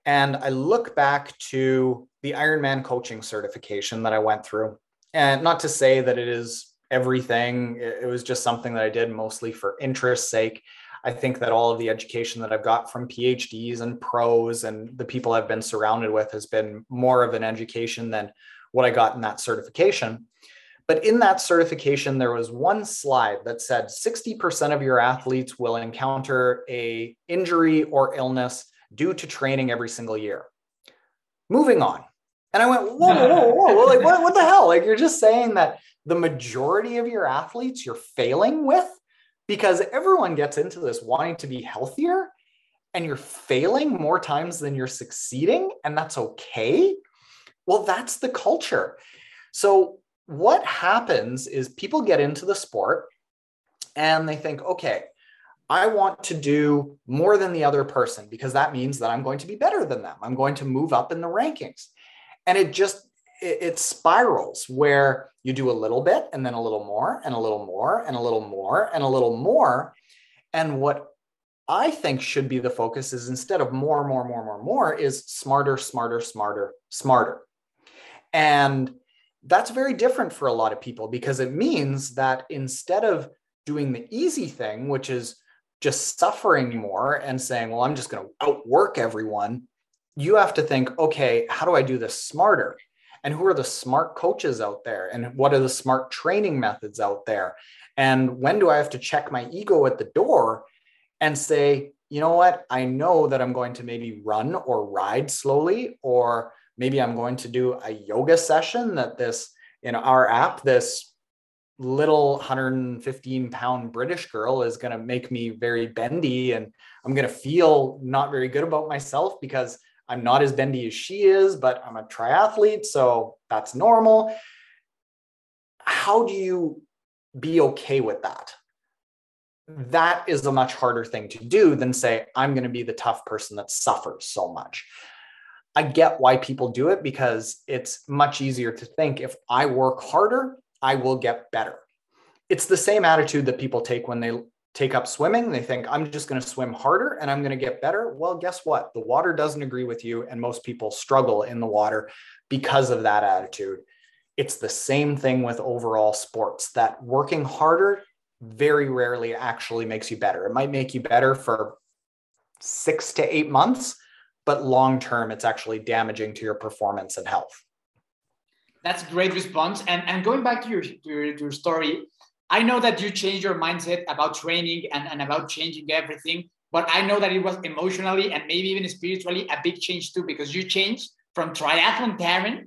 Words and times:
And 0.05 0.35
I 0.37 0.49
look 0.49 0.95
back 0.95 1.37
to 1.49 2.07
the 2.21 2.33
Ironman 2.33 2.83
coaching 2.83 3.21
certification 3.21 4.03
that 4.03 4.13
I 4.13 4.19
went 4.19 4.45
through. 4.45 4.77
And 5.13 5.43
not 5.43 5.59
to 5.61 5.69
say 5.69 6.01
that 6.01 6.17
it 6.17 6.27
is 6.27 6.73
everything, 6.91 7.77
it 7.79 8.05
was 8.05 8.23
just 8.23 8.43
something 8.43 8.73
that 8.75 8.83
I 8.83 8.89
did 8.89 9.09
mostly 9.09 9.51
for 9.51 9.75
interest's 9.79 10.29
sake. 10.29 10.61
I 11.03 11.11
think 11.11 11.39
that 11.39 11.51
all 11.51 11.71
of 11.71 11.79
the 11.79 11.89
education 11.89 12.41
that 12.41 12.51
I've 12.51 12.63
got 12.63 12.91
from 12.91 13.07
PhDs 13.07 13.81
and 13.81 14.01
pros 14.01 14.63
and 14.63 14.95
the 14.97 15.05
people 15.05 15.33
I've 15.33 15.47
been 15.47 15.61
surrounded 15.61 16.11
with 16.11 16.31
has 16.31 16.47
been 16.47 16.85
more 16.89 17.23
of 17.23 17.33
an 17.33 17.43
education 17.43 18.09
than 18.09 18.31
what 18.71 18.85
I 18.85 18.89
got 18.89 19.15
in 19.15 19.21
that 19.21 19.39
certification. 19.39 20.25
But 20.87 21.05
in 21.05 21.19
that 21.19 21.41
certification, 21.41 22.17
there 22.17 22.33
was 22.33 22.51
one 22.51 22.85
slide 22.85 23.37
that 23.45 23.61
said 23.61 23.85
60% 23.85 24.73
of 24.73 24.81
your 24.81 24.99
athletes 24.99 25.57
will 25.57 25.77
encounter 25.77 26.63
a 26.69 27.15
injury 27.27 27.83
or 27.83 28.15
illness 28.15 28.65
due 28.95 29.13
to 29.13 29.27
training 29.27 29.71
every 29.71 29.89
single 29.89 30.17
year. 30.17 30.45
Moving 31.49 31.81
on. 31.81 32.03
And 32.53 32.63
I 32.63 32.69
went, 32.69 32.83
whoa, 32.83 33.13
whoa, 33.13 33.53
whoa, 33.53 33.73
whoa. 33.73 33.85
Like, 33.85 34.01
what, 34.01 34.23
what 34.23 34.33
the 34.33 34.41
hell? 34.45 34.67
Like, 34.67 34.85
you're 34.85 34.95
just 34.95 35.19
saying 35.19 35.55
that 35.55 35.79
the 36.05 36.15
majority 36.15 36.97
of 36.97 37.07
your 37.07 37.27
athletes 37.27 37.85
you're 37.85 37.95
failing 37.95 38.65
with 38.65 38.87
because 39.47 39.81
everyone 39.91 40.35
gets 40.35 40.57
into 40.57 40.79
this 40.79 41.01
wanting 41.01 41.35
to 41.37 41.47
be 41.47 41.61
healthier 41.61 42.29
and 42.93 43.05
you're 43.05 43.17
failing 43.17 43.89
more 43.89 44.19
times 44.19 44.59
than 44.59 44.75
you're 44.75 44.87
succeeding 44.87 45.69
and 45.83 45.97
that's 45.97 46.17
okay 46.17 46.95
well 47.67 47.83
that's 47.83 48.17
the 48.17 48.29
culture 48.29 48.97
so 49.51 49.99
what 50.27 50.65
happens 50.65 51.47
is 51.47 51.69
people 51.69 52.01
get 52.01 52.19
into 52.19 52.45
the 52.45 52.55
sport 52.55 53.05
and 53.95 54.27
they 54.27 54.35
think 54.35 54.61
okay 54.63 55.03
i 55.69 55.87
want 55.87 56.23
to 56.23 56.33
do 56.33 56.97
more 57.07 57.37
than 57.37 57.53
the 57.53 57.63
other 57.63 57.83
person 57.83 58.27
because 58.29 58.53
that 58.53 58.73
means 58.73 58.99
that 58.99 59.09
i'm 59.09 59.23
going 59.23 59.39
to 59.39 59.47
be 59.47 59.55
better 59.55 59.85
than 59.85 60.01
them 60.01 60.15
i'm 60.21 60.35
going 60.35 60.55
to 60.55 60.65
move 60.65 60.93
up 60.93 61.11
in 61.11 61.21
the 61.21 61.27
rankings 61.27 61.87
and 62.45 62.57
it 62.57 62.73
just 62.73 63.07
it, 63.41 63.57
it 63.61 63.79
spirals 63.79 64.65
where 64.67 65.29
you 65.43 65.53
do 65.53 65.69
a 65.69 65.73
little 65.73 66.01
bit 66.01 66.27
and 66.33 66.45
then 66.45 66.53
a 66.53 66.61
little 66.61 66.83
more 66.83 67.21
and 67.23 67.35
a 67.35 67.39
little 67.39 67.65
more 67.65 68.03
and 68.05 68.15
a 68.15 68.19
little 68.19 68.45
more 68.45 68.89
and 68.93 69.03
a 69.03 69.07
little 69.07 69.37
more. 69.37 69.93
And 70.53 70.79
what 70.79 71.07
I 71.67 71.91
think 71.91 72.21
should 72.21 72.47
be 72.47 72.59
the 72.59 72.69
focus 72.69 73.13
is 73.13 73.29
instead 73.29 73.61
of 73.61 73.73
more, 73.73 74.07
more, 74.07 74.23
more, 74.23 74.43
more, 74.43 74.63
more, 74.63 74.93
is 74.93 75.25
smarter, 75.25 75.77
smarter, 75.77 76.21
smarter, 76.21 76.73
smarter. 76.89 77.41
And 78.33 78.91
that's 79.43 79.71
very 79.71 79.93
different 79.93 80.33
for 80.33 80.47
a 80.47 80.53
lot 80.53 80.73
of 80.73 80.81
people 80.81 81.07
because 81.07 81.39
it 81.39 81.53
means 81.53 82.15
that 82.15 82.45
instead 82.49 83.03
of 83.03 83.29
doing 83.65 83.93
the 83.93 84.07
easy 84.09 84.47
thing, 84.47 84.89
which 84.89 85.09
is 85.09 85.35
just 85.85 86.19
suffering 86.19 86.75
more 86.75 87.15
and 87.15 87.39
saying, 87.39 87.69
well, 87.69 87.83
I'm 87.83 87.95
just 87.95 88.09
going 88.09 88.25
to 88.27 88.47
outwork 88.47 88.97
everyone, 88.97 89.63
you 90.17 90.35
have 90.35 90.53
to 90.55 90.61
think, 90.61 90.97
okay, 90.99 91.45
how 91.49 91.65
do 91.65 91.75
I 91.75 91.81
do 91.81 91.97
this 91.97 92.21
smarter? 92.21 92.77
and 93.25 93.33
who 93.33 93.45
are 93.47 93.55
the 93.55 93.63
smart 93.63 94.15
coaches 94.15 94.61
out 94.61 94.83
there? 94.83 95.09
And 95.11 95.35
what 95.35 95.51
are 95.51 95.59
the 95.59 95.67
smart 95.67 96.11
training 96.11 96.59
methods 96.59 96.99
out 96.99 97.25
there? 97.25 97.55
And 97.97 98.39
when 98.39 98.59
do 98.59 98.69
i 98.69 98.77
have 98.77 98.91
to 98.91 98.99
check 98.99 99.31
my 99.31 99.49
ego 99.49 99.85
at 99.87 99.97
the 99.97 100.11
door 100.15 100.63
and 101.19 101.35
say 101.35 101.91
you 102.07 102.19
know 102.19 102.35
what? 102.35 102.65
I 102.69 102.85
know 102.85 103.25
that 103.27 103.41
i'm 103.41 103.51
going 103.51 103.73
to 103.73 103.83
maybe 103.83 104.21
run 104.23 104.53
or 104.53 104.85
ride 104.85 105.31
slowly 105.31 105.97
or 106.03 106.53
maybe 106.77 107.01
i'm 107.01 107.15
going 107.15 107.37
to 107.37 107.47
do 107.47 107.79
a 107.83 107.91
yoga 107.91 108.37
session 108.37 108.95
that 108.95 109.17
this 109.17 109.49
in 109.81 109.95
our 109.95 110.29
app 110.29 110.61
this 110.61 111.14
little 111.77 112.37
115 112.37 113.49
pound 113.51 113.91
british 113.91 114.31
girl 114.31 114.63
is 114.63 114.77
going 114.77 114.91
to 114.93 114.97
make 114.97 115.29
me 115.29 115.49
very 115.49 115.87
bendy 115.87 116.53
and 116.53 116.73
i'm 117.03 117.13
going 117.13 117.27
to 117.27 117.33
feel 117.33 117.99
not 118.01 118.31
very 118.31 118.47
good 118.47 118.63
about 118.63 118.87
myself 118.87 119.41
because 119.41 119.77
I'm 120.07 120.23
not 120.23 120.43
as 120.43 120.51
bendy 120.51 120.85
as 120.87 120.93
she 120.93 121.23
is, 121.23 121.55
but 121.55 121.83
I'm 121.85 121.97
a 121.97 122.03
triathlete, 122.03 122.85
so 122.85 123.37
that's 123.49 123.73
normal. 123.73 124.35
How 125.79 126.25
do 126.25 126.33
you 126.33 126.81
be 127.39 127.61
okay 127.61 128.01
with 128.01 128.21
that? 128.23 128.53
That 129.67 130.27
is 130.27 130.45
a 130.45 130.51
much 130.51 130.75
harder 130.75 131.03
thing 131.03 131.27
to 131.29 131.43
do 131.43 131.75
than 131.75 131.91
say, 131.91 132.27
I'm 132.35 132.53
going 132.53 132.63
to 132.63 132.69
be 132.69 132.83
the 132.83 132.93
tough 132.93 133.25
person 133.25 133.57
that 133.57 133.71
suffers 133.71 134.25
so 134.25 134.53
much. 134.53 134.85
I 135.75 135.83
get 135.83 136.21
why 136.21 136.37
people 136.37 136.69
do 136.69 136.89
it 136.89 137.03
because 137.03 137.61
it's 137.67 138.07
much 138.07 138.41
easier 138.41 138.71
to 138.71 138.85
think 138.85 139.19
if 139.19 139.35
I 139.49 139.65
work 139.65 140.03
harder, 140.03 140.57
I 140.85 140.93
will 140.93 141.17
get 141.17 141.49
better. 141.51 141.79
It's 142.47 142.67
the 142.67 142.77
same 142.77 143.03
attitude 143.05 143.47
that 143.47 143.57
people 143.57 143.81
take 143.81 144.07
when 144.07 144.19
they 144.19 144.31
take 144.75 144.93
up 144.93 145.07
swimming. 145.07 145.51
They 145.51 145.63
think, 145.63 145.87
I'm 145.89 146.11
just 146.11 146.27
going 146.27 146.39
to 146.39 146.47
swim 146.47 146.73
harder 146.73 147.17
and 147.19 147.31
I'm 147.31 147.41
going 147.41 147.57
to 147.57 147.65
get 147.65 147.81
better. 147.81 148.13
Well, 148.13 148.37
guess 148.37 148.61
what? 148.65 148.93
The 148.93 148.99
water 148.99 149.33
doesn't 149.33 149.63
agree 149.63 149.85
with 149.85 150.05
you. 150.05 150.27
And 150.27 150.39
most 150.39 150.63
people 150.63 150.91
struggle 150.91 151.41
in 151.41 151.59
the 151.59 151.65
water 151.65 152.11
because 152.49 152.91
of 152.91 153.01
that 153.01 153.23
attitude. 153.23 153.79
It's 154.37 154.57
the 154.57 154.69
same 154.69 155.17
thing 155.17 155.41
with 155.41 155.59
overall 155.59 156.13
sports 156.13 156.71
that 156.73 157.01
working 157.01 157.43
harder 157.45 158.03
very 158.41 158.89
rarely 158.89 159.33
actually 159.33 159.85
makes 159.85 160.11
you 160.11 160.17
better. 160.17 160.45
It 160.45 160.53
might 160.53 160.69
make 160.69 160.93
you 160.93 161.01
better 161.01 161.33
for 161.33 161.77
six 162.61 163.13
to 163.13 163.35
eight 163.35 163.49
months, 163.49 163.95
but 164.45 164.63
long 164.63 164.99
term, 164.99 165.31
it's 165.31 165.45
actually 165.45 165.79
damaging 165.79 166.35
to 166.35 166.43
your 166.43 166.55
performance 166.55 167.17
and 167.17 167.27
health. 167.27 167.64
That's 168.85 169.01
a 169.01 169.07
great 169.07 169.33
response. 169.33 169.83
And, 169.87 170.03
and 170.05 170.23
going 170.23 170.43
back 170.43 170.61
to 170.61 170.69
your, 170.69 170.83
your, 171.03 171.25
your 171.35 171.51
story, 171.51 172.03
I 172.51 172.61
know 172.61 172.79
that 172.79 173.01
you 173.01 173.09
changed 173.09 173.43
your 173.43 173.55
mindset 173.55 174.03
about 174.07 174.35
training 174.35 174.83
and, 174.93 175.09
and 175.09 175.23
about 175.23 175.49
changing 175.49 175.91
everything, 175.91 176.49
but 176.71 176.87
I 176.93 177.01
know 177.01 177.19
that 177.19 177.31
it 177.31 177.39
was 177.39 177.57
emotionally 177.63 178.31
and 178.31 178.43
maybe 178.47 178.69
even 178.69 178.87
spiritually 178.87 179.47
a 179.49 179.57
big 179.63 179.79
change 179.79 180.13
too, 180.13 180.23
because 180.23 180.53
you 180.53 180.63
changed 180.63 181.09
from 181.33 181.49
triathlon 181.49 182.19
Taren 182.19 182.65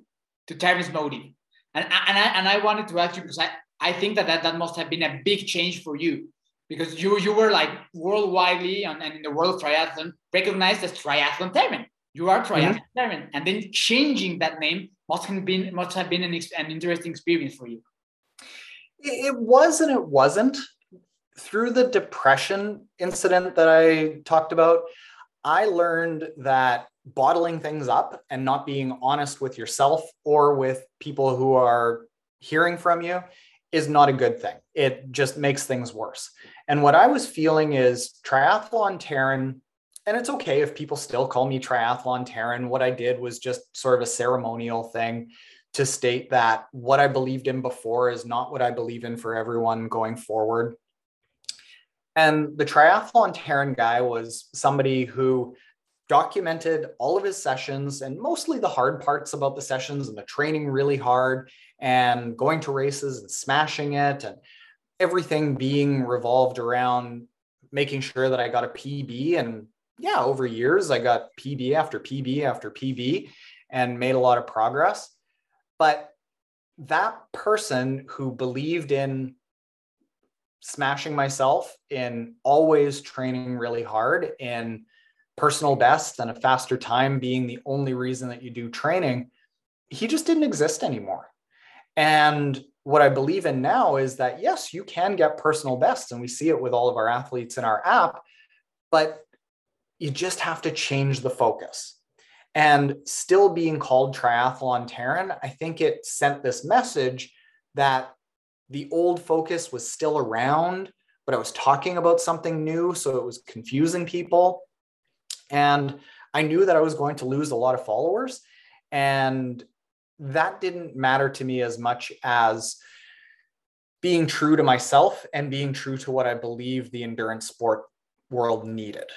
to 0.49 0.55
Taren's 0.57 0.89
MOTTIV. 0.89 1.35
And, 1.75 1.85
and, 1.85 2.19
I, 2.19 2.33
and 2.35 2.49
I 2.49 2.59
wanted 2.65 2.89
to 2.89 2.99
ask 2.99 3.15
you 3.15 3.23
because 3.23 3.39
I, 3.39 3.51
I 3.81 3.93
think 3.93 4.17
that, 4.17 4.27
that 4.27 4.43
that 4.43 4.59
must 4.59 4.77
have 4.77 4.91
been 4.91 5.05
a 5.05 5.21
big 5.25 5.47
change 5.47 5.85
for 5.85 5.95
you 5.95 6.31
because 6.69 7.01
you 7.01 7.19
you 7.21 7.33
were 7.33 7.51
like 7.51 7.71
worldwidely 7.95 8.87
and, 8.87 9.03
and 9.03 9.15
in 9.15 9.23
the 9.23 9.31
world 9.31 9.55
of 9.55 9.61
triathlon 9.63 10.13
recognized 10.35 10.83
as 10.83 10.93
triathlon 10.93 11.53
Taren. 11.53 11.87
You 12.15 12.31
are 12.31 12.45
triathlon 12.45 12.81
mm-hmm. 12.97 13.29
and 13.35 13.47
then 13.47 13.71
changing 13.73 14.39
that 14.41 14.59
name 14.59 14.91
must 15.09 15.27
have 15.27 15.45
been 15.45 15.75
must 15.75 15.97
have 15.97 16.11
been 16.11 16.23
an, 16.23 16.39
an 16.59 16.71
interesting 16.71 17.11
experience 17.11 17.55
for 17.55 17.69
you. 17.69 17.83
It 19.01 19.37
was 19.37 19.81
and 19.81 19.91
it 19.91 20.05
wasn't. 20.05 20.57
Through 21.39 21.71
the 21.71 21.87
depression 21.87 22.89
incident 22.99 23.55
that 23.55 23.69
I 23.69 24.23
talked 24.25 24.53
about, 24.53 24.83
I 25.45 25.67
learned 25.67 26.29
that 26.39 26.89
bottling 27.15 27.61
things 27.61 27.89
up 27.89 28.21
and 28.29 28.45
not 28.45 28.67
being 28.67 28.99
honest 29.03 29.41
with 29.41 29.57
yourself 29.57 30.03
or 30.25 30.57
with 30.57 30.85
people 30.99 31.37
who 31.37 31.55
are 31.55 32.07
hearing 32.41 32.77
from 32.77 33.03
you 33.03 33.23
is 33.73 33.89
not 33.89 34.09
a 34.09 34.13
good 34.13 34.41
thing. 34.41 34.57
It 34.75 35.13
just 35.13 35.37
makes 35.37 35.65
things 35.65 35.93
worse. 35.93 36.31
And 36.67 36.83
what 36.83 36.95
I 36.95 37.07
was 37.07 37.27
feeling 37.27 37.75
is 37.75 38.15
triathlon 38.27 38.99
Taren, 38.99 39.61
and 40.09 40.17
it's 40.17 40.31
okay 40.31 40.63
if 40.63 40.75
people 40.75 40.97
still 40.97 41.29
call 41.29 41.47
me 41.47 41.61
triathlon 41.61 42.27
Taren. 42.27 42.69
What 42.69 42.81
I 42.81 42.91
did 42.91 43.21
was 43.21 43.39
just 43.39 43.77
sort 43.77 43.97
of 43.97 44.03
a 44.03 44.11
ceremonial 44.11 44.85
thing 44.85 45.29
to 45.75 45.85
state 45.85 46.31
that 46.31 46.67
what 46.73 46.99
I 46.99 47.09
believed 47.09 47.47
in 47.47 47.61
before 47.61 48.11
is 48.11 48.25
not 48.25 48.51
what 48.51 48.63
I 48.63 48.71
believe 48.71 49.05
in 49.05 49.19
for 49.19 49.37
everyone 49.37 49.89
going 49.89 50.17
forward. 50.17 50.77
And 52.17 52.57
the 52.57 52.65
triathlon 52.65 53.37
Taren 53.37 53.77
guy 53.77 54.01
was 54.01 54.49
somebody 54.55 55.05
who 55.05 55.55
documented 56.09 56.87
all 56.99 57.19
of 57.19 57.23
his 57.23 57.37
sessions 57.37 58.01
and 58.01 58.19
mostly 58.19 58.59
the 58.59 58.67
hard 58.67 59.03
parts 59.03 59.35
about 59.35 59.57
the 59.57 59.63
sessions 59.63 60.09
and 60.09 60.17
the 60.17 60.23
training 60.23 60.69
really 60.69 60.97
hard 60.97 61.51
and 61.81 62.35
going 62.35 62.61
to 62.61 62.73
races 62.73 63.21
and 63.21 63.31
smashing 63.31 63.93
it 63.93 64.25
and 64.25 64.37
everything 64.99 65.55
being 65.55 66.03
revolved 66.03 66.59
around 66.59 67.29
making 67.71 68.01
sure 68.01 68.31
that 68.31 68.41
I 68.41 68.49
got 68.49 68.65
a 68.65 68.69
PB. 68.69 69.39
And 69.39 69.67
yeah, 69.99 70.23
over 70.23 70.47
years, 70.47 70.91
I 70.91 70.99
got 70.99 71.29
PB 71.41 71.75
after 71.75 71.99
PB 71.99 72.43
after 72.45 72.71
PB 72.71 73.31
and 73.71 73.99
made 73.99 74.15
a 74.15 74.19
lot 74.21 74.39
of 74.39 74.47
progress. 74.47 75.11
But 75.79 76.11
that 76.79 77.21
person 77.33 78.07
who 78.09 78.33
believed 78.33 78.93
in 78.93 79.35
smashing 80.61 81.15
myself, 81.15 81.75
in 81.91 82.35
always 82.43 83.01
training 83.01 83.57
really 83.57 83.83
hard, 83.83 84.33
in 84.39 84.85
personal 85.37 85.77
best 85.77 86.19
and 86.19 86.31
a 86.31 86.35
faster 86.35 86.77
time 86.77 87.19
being 87.19 87.47
the 87.47 87.61
only 87.65 87.95
reason 87.95 88.29
that 88.29 88.43
you 88.43 88.51
do 88.51 88.69
training, 88.69 89.31
he 89.89 90.07
just 90.07 90.27
didn't 90.27 90.43
exist 90.43 90.83
anymore. 90.83 91.29
And 91.97 92.63
what 92.85 93.03
I 93.03 93.09
believe 93.09 93.47
in 93.47 93.61
now 93.61 93.97
is 93.97 94.17
that 94.17 94.41
yes, 94.41 94.73
you 94.73 94.85
can 94.85 95.17
get 95.17 95.39
personal 95.39 95.77
best, 95.77 96.13
and 96.13 96.21
we 96.21 96.29
see 96.29 96.49
it 96.49 96.61
with 96.61 96.73
all 96.73 96.89
of 96.89 96.97
our 96.97 97.09
athletes 97.09 97.59
in 97.59 97.65
our 97.65 97.85
app, 97.85 98.21
but 98.91 99.25
you 99.99 100.11
just 100.11 100.41
have 100.41 100.63
to 100.63 100.71
change 100.71 101.21
the 101.21 101.31
focus 101.31 101.99
and 102.55 102.97
still 103.05 103.51
being 103.51 103.79
called 103.79 104.17
triathlon 104.17 104.91
Taren, 104.91 105.37
I 105.43 105.49
think 105.49 105.81
it 105.81 106.05
sent 106.05 106.43
this 106.43 106.65
message 106.65 107.33
that 107.75 108.13
the 108.71 108.89
old 108.91 109.23
focus 109.23 109.71
was 109.73 109.91
still 109.91 110.19
around, 110.19 110.93
but 111.25 111.35
I 111.35 111.39
was 111.39 111.53
talking 111.53 111.99
about 111.99 112.21
something 112.21 112.65
new. 112.65 112.95
So 112.95 113.17
it 113.17 113.25
was 113.25 113.43
confusing 113.47 114.07
people. 114.07 114.63
And 115.51 116.01
I 116.35 116.43
knew 116.43 116.67
that 116.67 116.77
I 116.77 116.81
was 116.81 116.95
going 116.95 117.17
to 117.17 117.27
lose 117.27 117.51
a 117.51 117.57
lot 117.57 117.75
of 117.75 117.85
followers. 117.85 118.41
And 118.91 119.63
that 120.19 120.61
didn't 120.61 120.97
matter 120.97 121.29
to 121.29 121.45
me 121.45 121.63
as 121.63 121.79
much 121.79 122.13
as 122.25 122.77
being 124.01 124.27
true 124.27 124.57
to 124.57 124.63
myself 124.63 125.25
and 125.33 125.51
being 125.51 125.73
true 125.73 125.97
to 125.99 126.11
what 126.11 126.27
I 126.27 126.35
believe 126.35 126.91
the 126.91 127.05
endurance 127.05 127.47
sport 127.47 127.85
world 128.31 128.67
needed. 128.67 129.11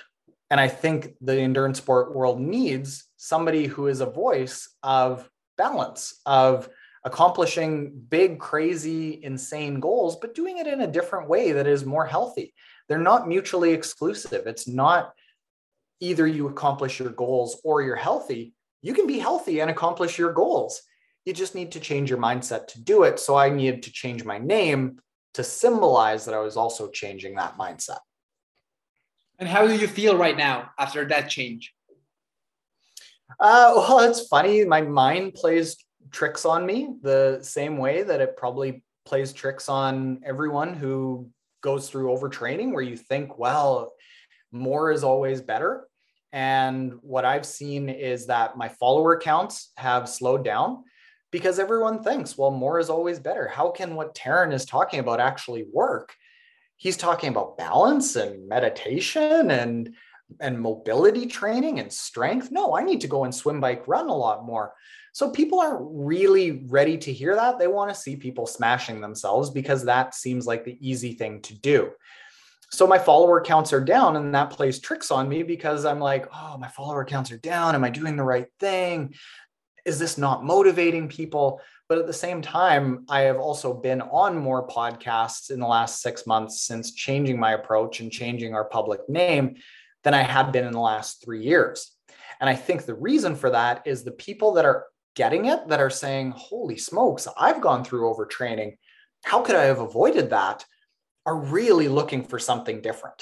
And 0.51 0.59
I 0.59 0.67
think 0.67 1.15
the 1.21 1.37
endurance 1.39 1.77
sport 1.77 2.13
world 2.13 2.41
needs 2.41 3.05
somebody 3.15 3.67
who 3.67 3.87
is 3.87 4.01
a 4.01 4.05
voice 4.05 4.69
of 4.83 5.29
balance, 5.57 6.19
of 6.25 6.67
accomplishing 7.05 7.93
big, 8.09 8.37
crazy, 8.37 9.23
insane 9.23 9.79
goals, 9.79 10.17
but 10.17 10.35
doing 10.35 10.57
it 10.57 10.67
in 10.67 10.81
a 10.81 10.91
different 10.91 11.29
way 11.29 11.53
that 11.53 11.67
is 11.67 11.85
more 11.85 12.05
healthy. 12.05 12.53
They're 12.89 12.97
not 12.97 13.29
mutually 13.29 13.71
exclusive. 13.71 14.45
It's 14.45 14.67
not 14.67 15.13
either 16.01 16.27
you 16.27 16.49
accomplish 16.49 16.99
your 16.99 17.11
goals 17.11 17.61
or 17.63 17.81
you're 17.81 17.95
healthy. 17.95 18.53
You 18.81 18.93
can 18.93 19.07
be 19.07 19.19
healthy 19.19 19.61
and 19.61 19.71
accomplish 19.71 20.19
your 20.19 20.33
goals. 20.33 20.81
You 21.23 21.31
just 21.31 21.55
need 21.55 21.71
to 21.71 21.79
change 21.79 22.09
your 22.09 22.19
mindset 22.19 22.67
to 22.67 22.83
do 22.83 23.03
it. 23.03 23.21
So 23.21 23.37
I 23.37 23.49
needed 23.49 23.83
to 23.83 23.91
change 23.91 24.25
my 24.25 24.37
name 24.37 24.99
to 25.35 25.45
symbolize 25.45 26.25
that 26.25 26.35
I 26.35 26.39
was 26.39 26.57
also 26.57 26.89
changing 26.89 27.35
that 27.35 27.57
mindset. 27.57 27.99
And 29.41 29.49
how 29.49 29.65
do 29.65 29.75
you 29.75 29.87
feel 29.87 30.15
right 30.15 30.37
now 30.37 30.69
after 30.77 31.03
that 31.05 31.27
change? 31.27 31.73
Uh, 33.39 33.73
well, 33.75 33.99
it's 34.01 34.27
funny. 34.27 34.63
My 34.65 34.81
mind 34.81 35.33
plays 35.33 35.77
tricks 36.11 36.45
on 36.45 36.63
me 36.63 36.89
the 37.01 37.39
same 37.41 37.79
way 37.79 38.03
that 38.03 38.21
it 38.21 38.37
probably 38.37 38.83
plays 39.03 39.33
tricks 39.33 39.67
on 39.67 40.21
everyone 40.23 40.75
who 40.75 41.27
goes 41.61 41.89
through 41.89 42.15
overtraining, 42.15 42.71
where 42.71 42.83
you 42.83 42.95
think, 42.95 43.39
well, 43.39 43.93
more 44.51 44.91
is 44.91 45.03
always 45.03 45.41
better. 45.41 45.87
And 46.31 46.99
what 47.01 47.25
I've 47.25 47.45
seen 47.45 47.89
is 47.89 48.27
that 48.27 48.57
my 48.57 48.69
follower 48.69 49.19
counts 49.19 49.71
have 49.75 50.07
slowed 50.07 50.45
down 50.45 50.83
because 51.31 51.57
everyone 51.57 52.03
thinks, 52.03 52.37
well, 52.37 52.51
more 52.51 52.77
is 52.77 52.91
always 52.91 53.17
better. 53.17 53.47
How 53.47 53.71
can 53.71 53.95
what 53.95 54.13
Taren 54.13 54.53
is 54.53 54.65
talking 54.65 54.99
about 54.99 55.19
actually 55.19 55.65
work? 55.73 56.13
He's 56.81 56.97
talking 56.97 57.29
about 57.29 57.59
balance 57.59 58.15
and 58.15 58.49
meditation 58.49 59.51
and 59.51 59.93
and 60.39 60.59
mobility 60.59 61.27
training 61.27 61.79
and 61.79 61.93
strength. 61.93 62.49
No, 62.49 62.75
I 62.75 62.81
need 62.81 63.01
to 63.01 63.07
go 63.07 63.23
and 63.23 63.35
swim, 63.35 63.61
bike, 63.61 63.87
run 63.87 64.09
a 64.09 64.15
lot 64.15 64.45
more. 64.45 64.73
So 65.13 65.29
people 65.29 65.59
aren't 65.59 65.85
really 65.91 66.63
ready 66.69 66.97
to 66.97 67.13
hear 67.13 67.35
that. 67.35 67.59
They 67.59 67.67
want 67.67 67.93
to 67.93 68.01
see 68.01 68.15
people 68.15 68.47
smashing 68.47 68.99
themselves 68.99 69.51
because 69.51 69.85
that 69.85 70.15
seems 70.15 70.47
like 70.47 70.65
the 70.65 70.79
easy 70.81 71.13
thing 71.13 71.43
to 71.43 71.53
do. 71.53 71.91
So 72.71 72.87
my 72.87 72.97
follower 72.97 73.41
counts 73.41 73.73
are 73.73 73.85
down 73.85 74.15
and 74.15 74.33
that 74.33 74.49
plays 74.49 74.79
tricks 74.79 75.11
on 75.11 75.29
me 75.29 75.43
because 75.43 75.85
I'm 75.85 75.99
like, 75.99 76.27
oh, 76.33 76.57
my 76.57 76.69
follower 76.69 77.05
counts 77.05 77.31
are 77.31 77.37
down. 77.37 77.75
Am 77.75 77.83
I 77.83 77.91
doing 77.91 78.15
the 78.15 78.23
right 78.23 78.47
thing? 78.59 79.13
Is 79.85 79.99
this 79.99 80.17
not 80.17 80.43
motivating 80.43 81.09
people? 81.09 81.61
But 81.91 81.97
at 81.97 82.07
the 82.07 82.13
same 82.13 82.41
time, 82.41 83.03
I 83.09 83.23
have 83.23 83.35
also 83.35 83.73
been 83.73 83.99
on 83.99 84.37
more 84.37 84.65
podcasts 84.65 85.51
in 85.51 85.59
the 85.59 85.67
last 85.67 86.01
six 86.01 86.25
months 86.25 86.61
since 86.61 86.93
changing 86.93 87.37
my 87.37 87.51
approach 87.51 87.99
and 87.99 88.09
changing 88.09 88.53
our 88.53 88.63
public 88.63 89.01
name 89.09 89.57
than 90.05 90.13
I 90.13 90.21
had 90.21 90.53
been 90.53 90.63
in 90.63 90.71
the 90.71 90.79
last 90.79 91.21
three 91.21 91.43
years. 91.43 91.91
And 92.39 92.49
I 92.49 92.55
think 92.55 92.85
the 92.85 92.93
reason 92.93 93.35
for 93.35 93.49
that 93.49 93.81
is 93.85 94.05
the 94.05 94.13
people 94.13 94.53
that 94.53 94.63
are 94.63 94.85
getting 95.17 95.47
it, 95.47 95.67
that 95.67 95.81
are 95.81 95.89
saying, 95.89 96.31
holy 96.31 96.77
smokes, 96.77 97.27
I've 97.37 97.59
gone 97.59 97.83
through 97.83 98.09
overtraining. 98.09 98.77
How 99.25 99.41
could 99.41 99.57
I 99.57 99.63
have 99.63 99.81
avoided 99.81 100.29
that? 100.29 100.63
Are 101.25 101.35
really 101.35 101.89
looking 101.89 102.23
for 102.23 102.39
something 102.39 102.79
different. 102.79 103.21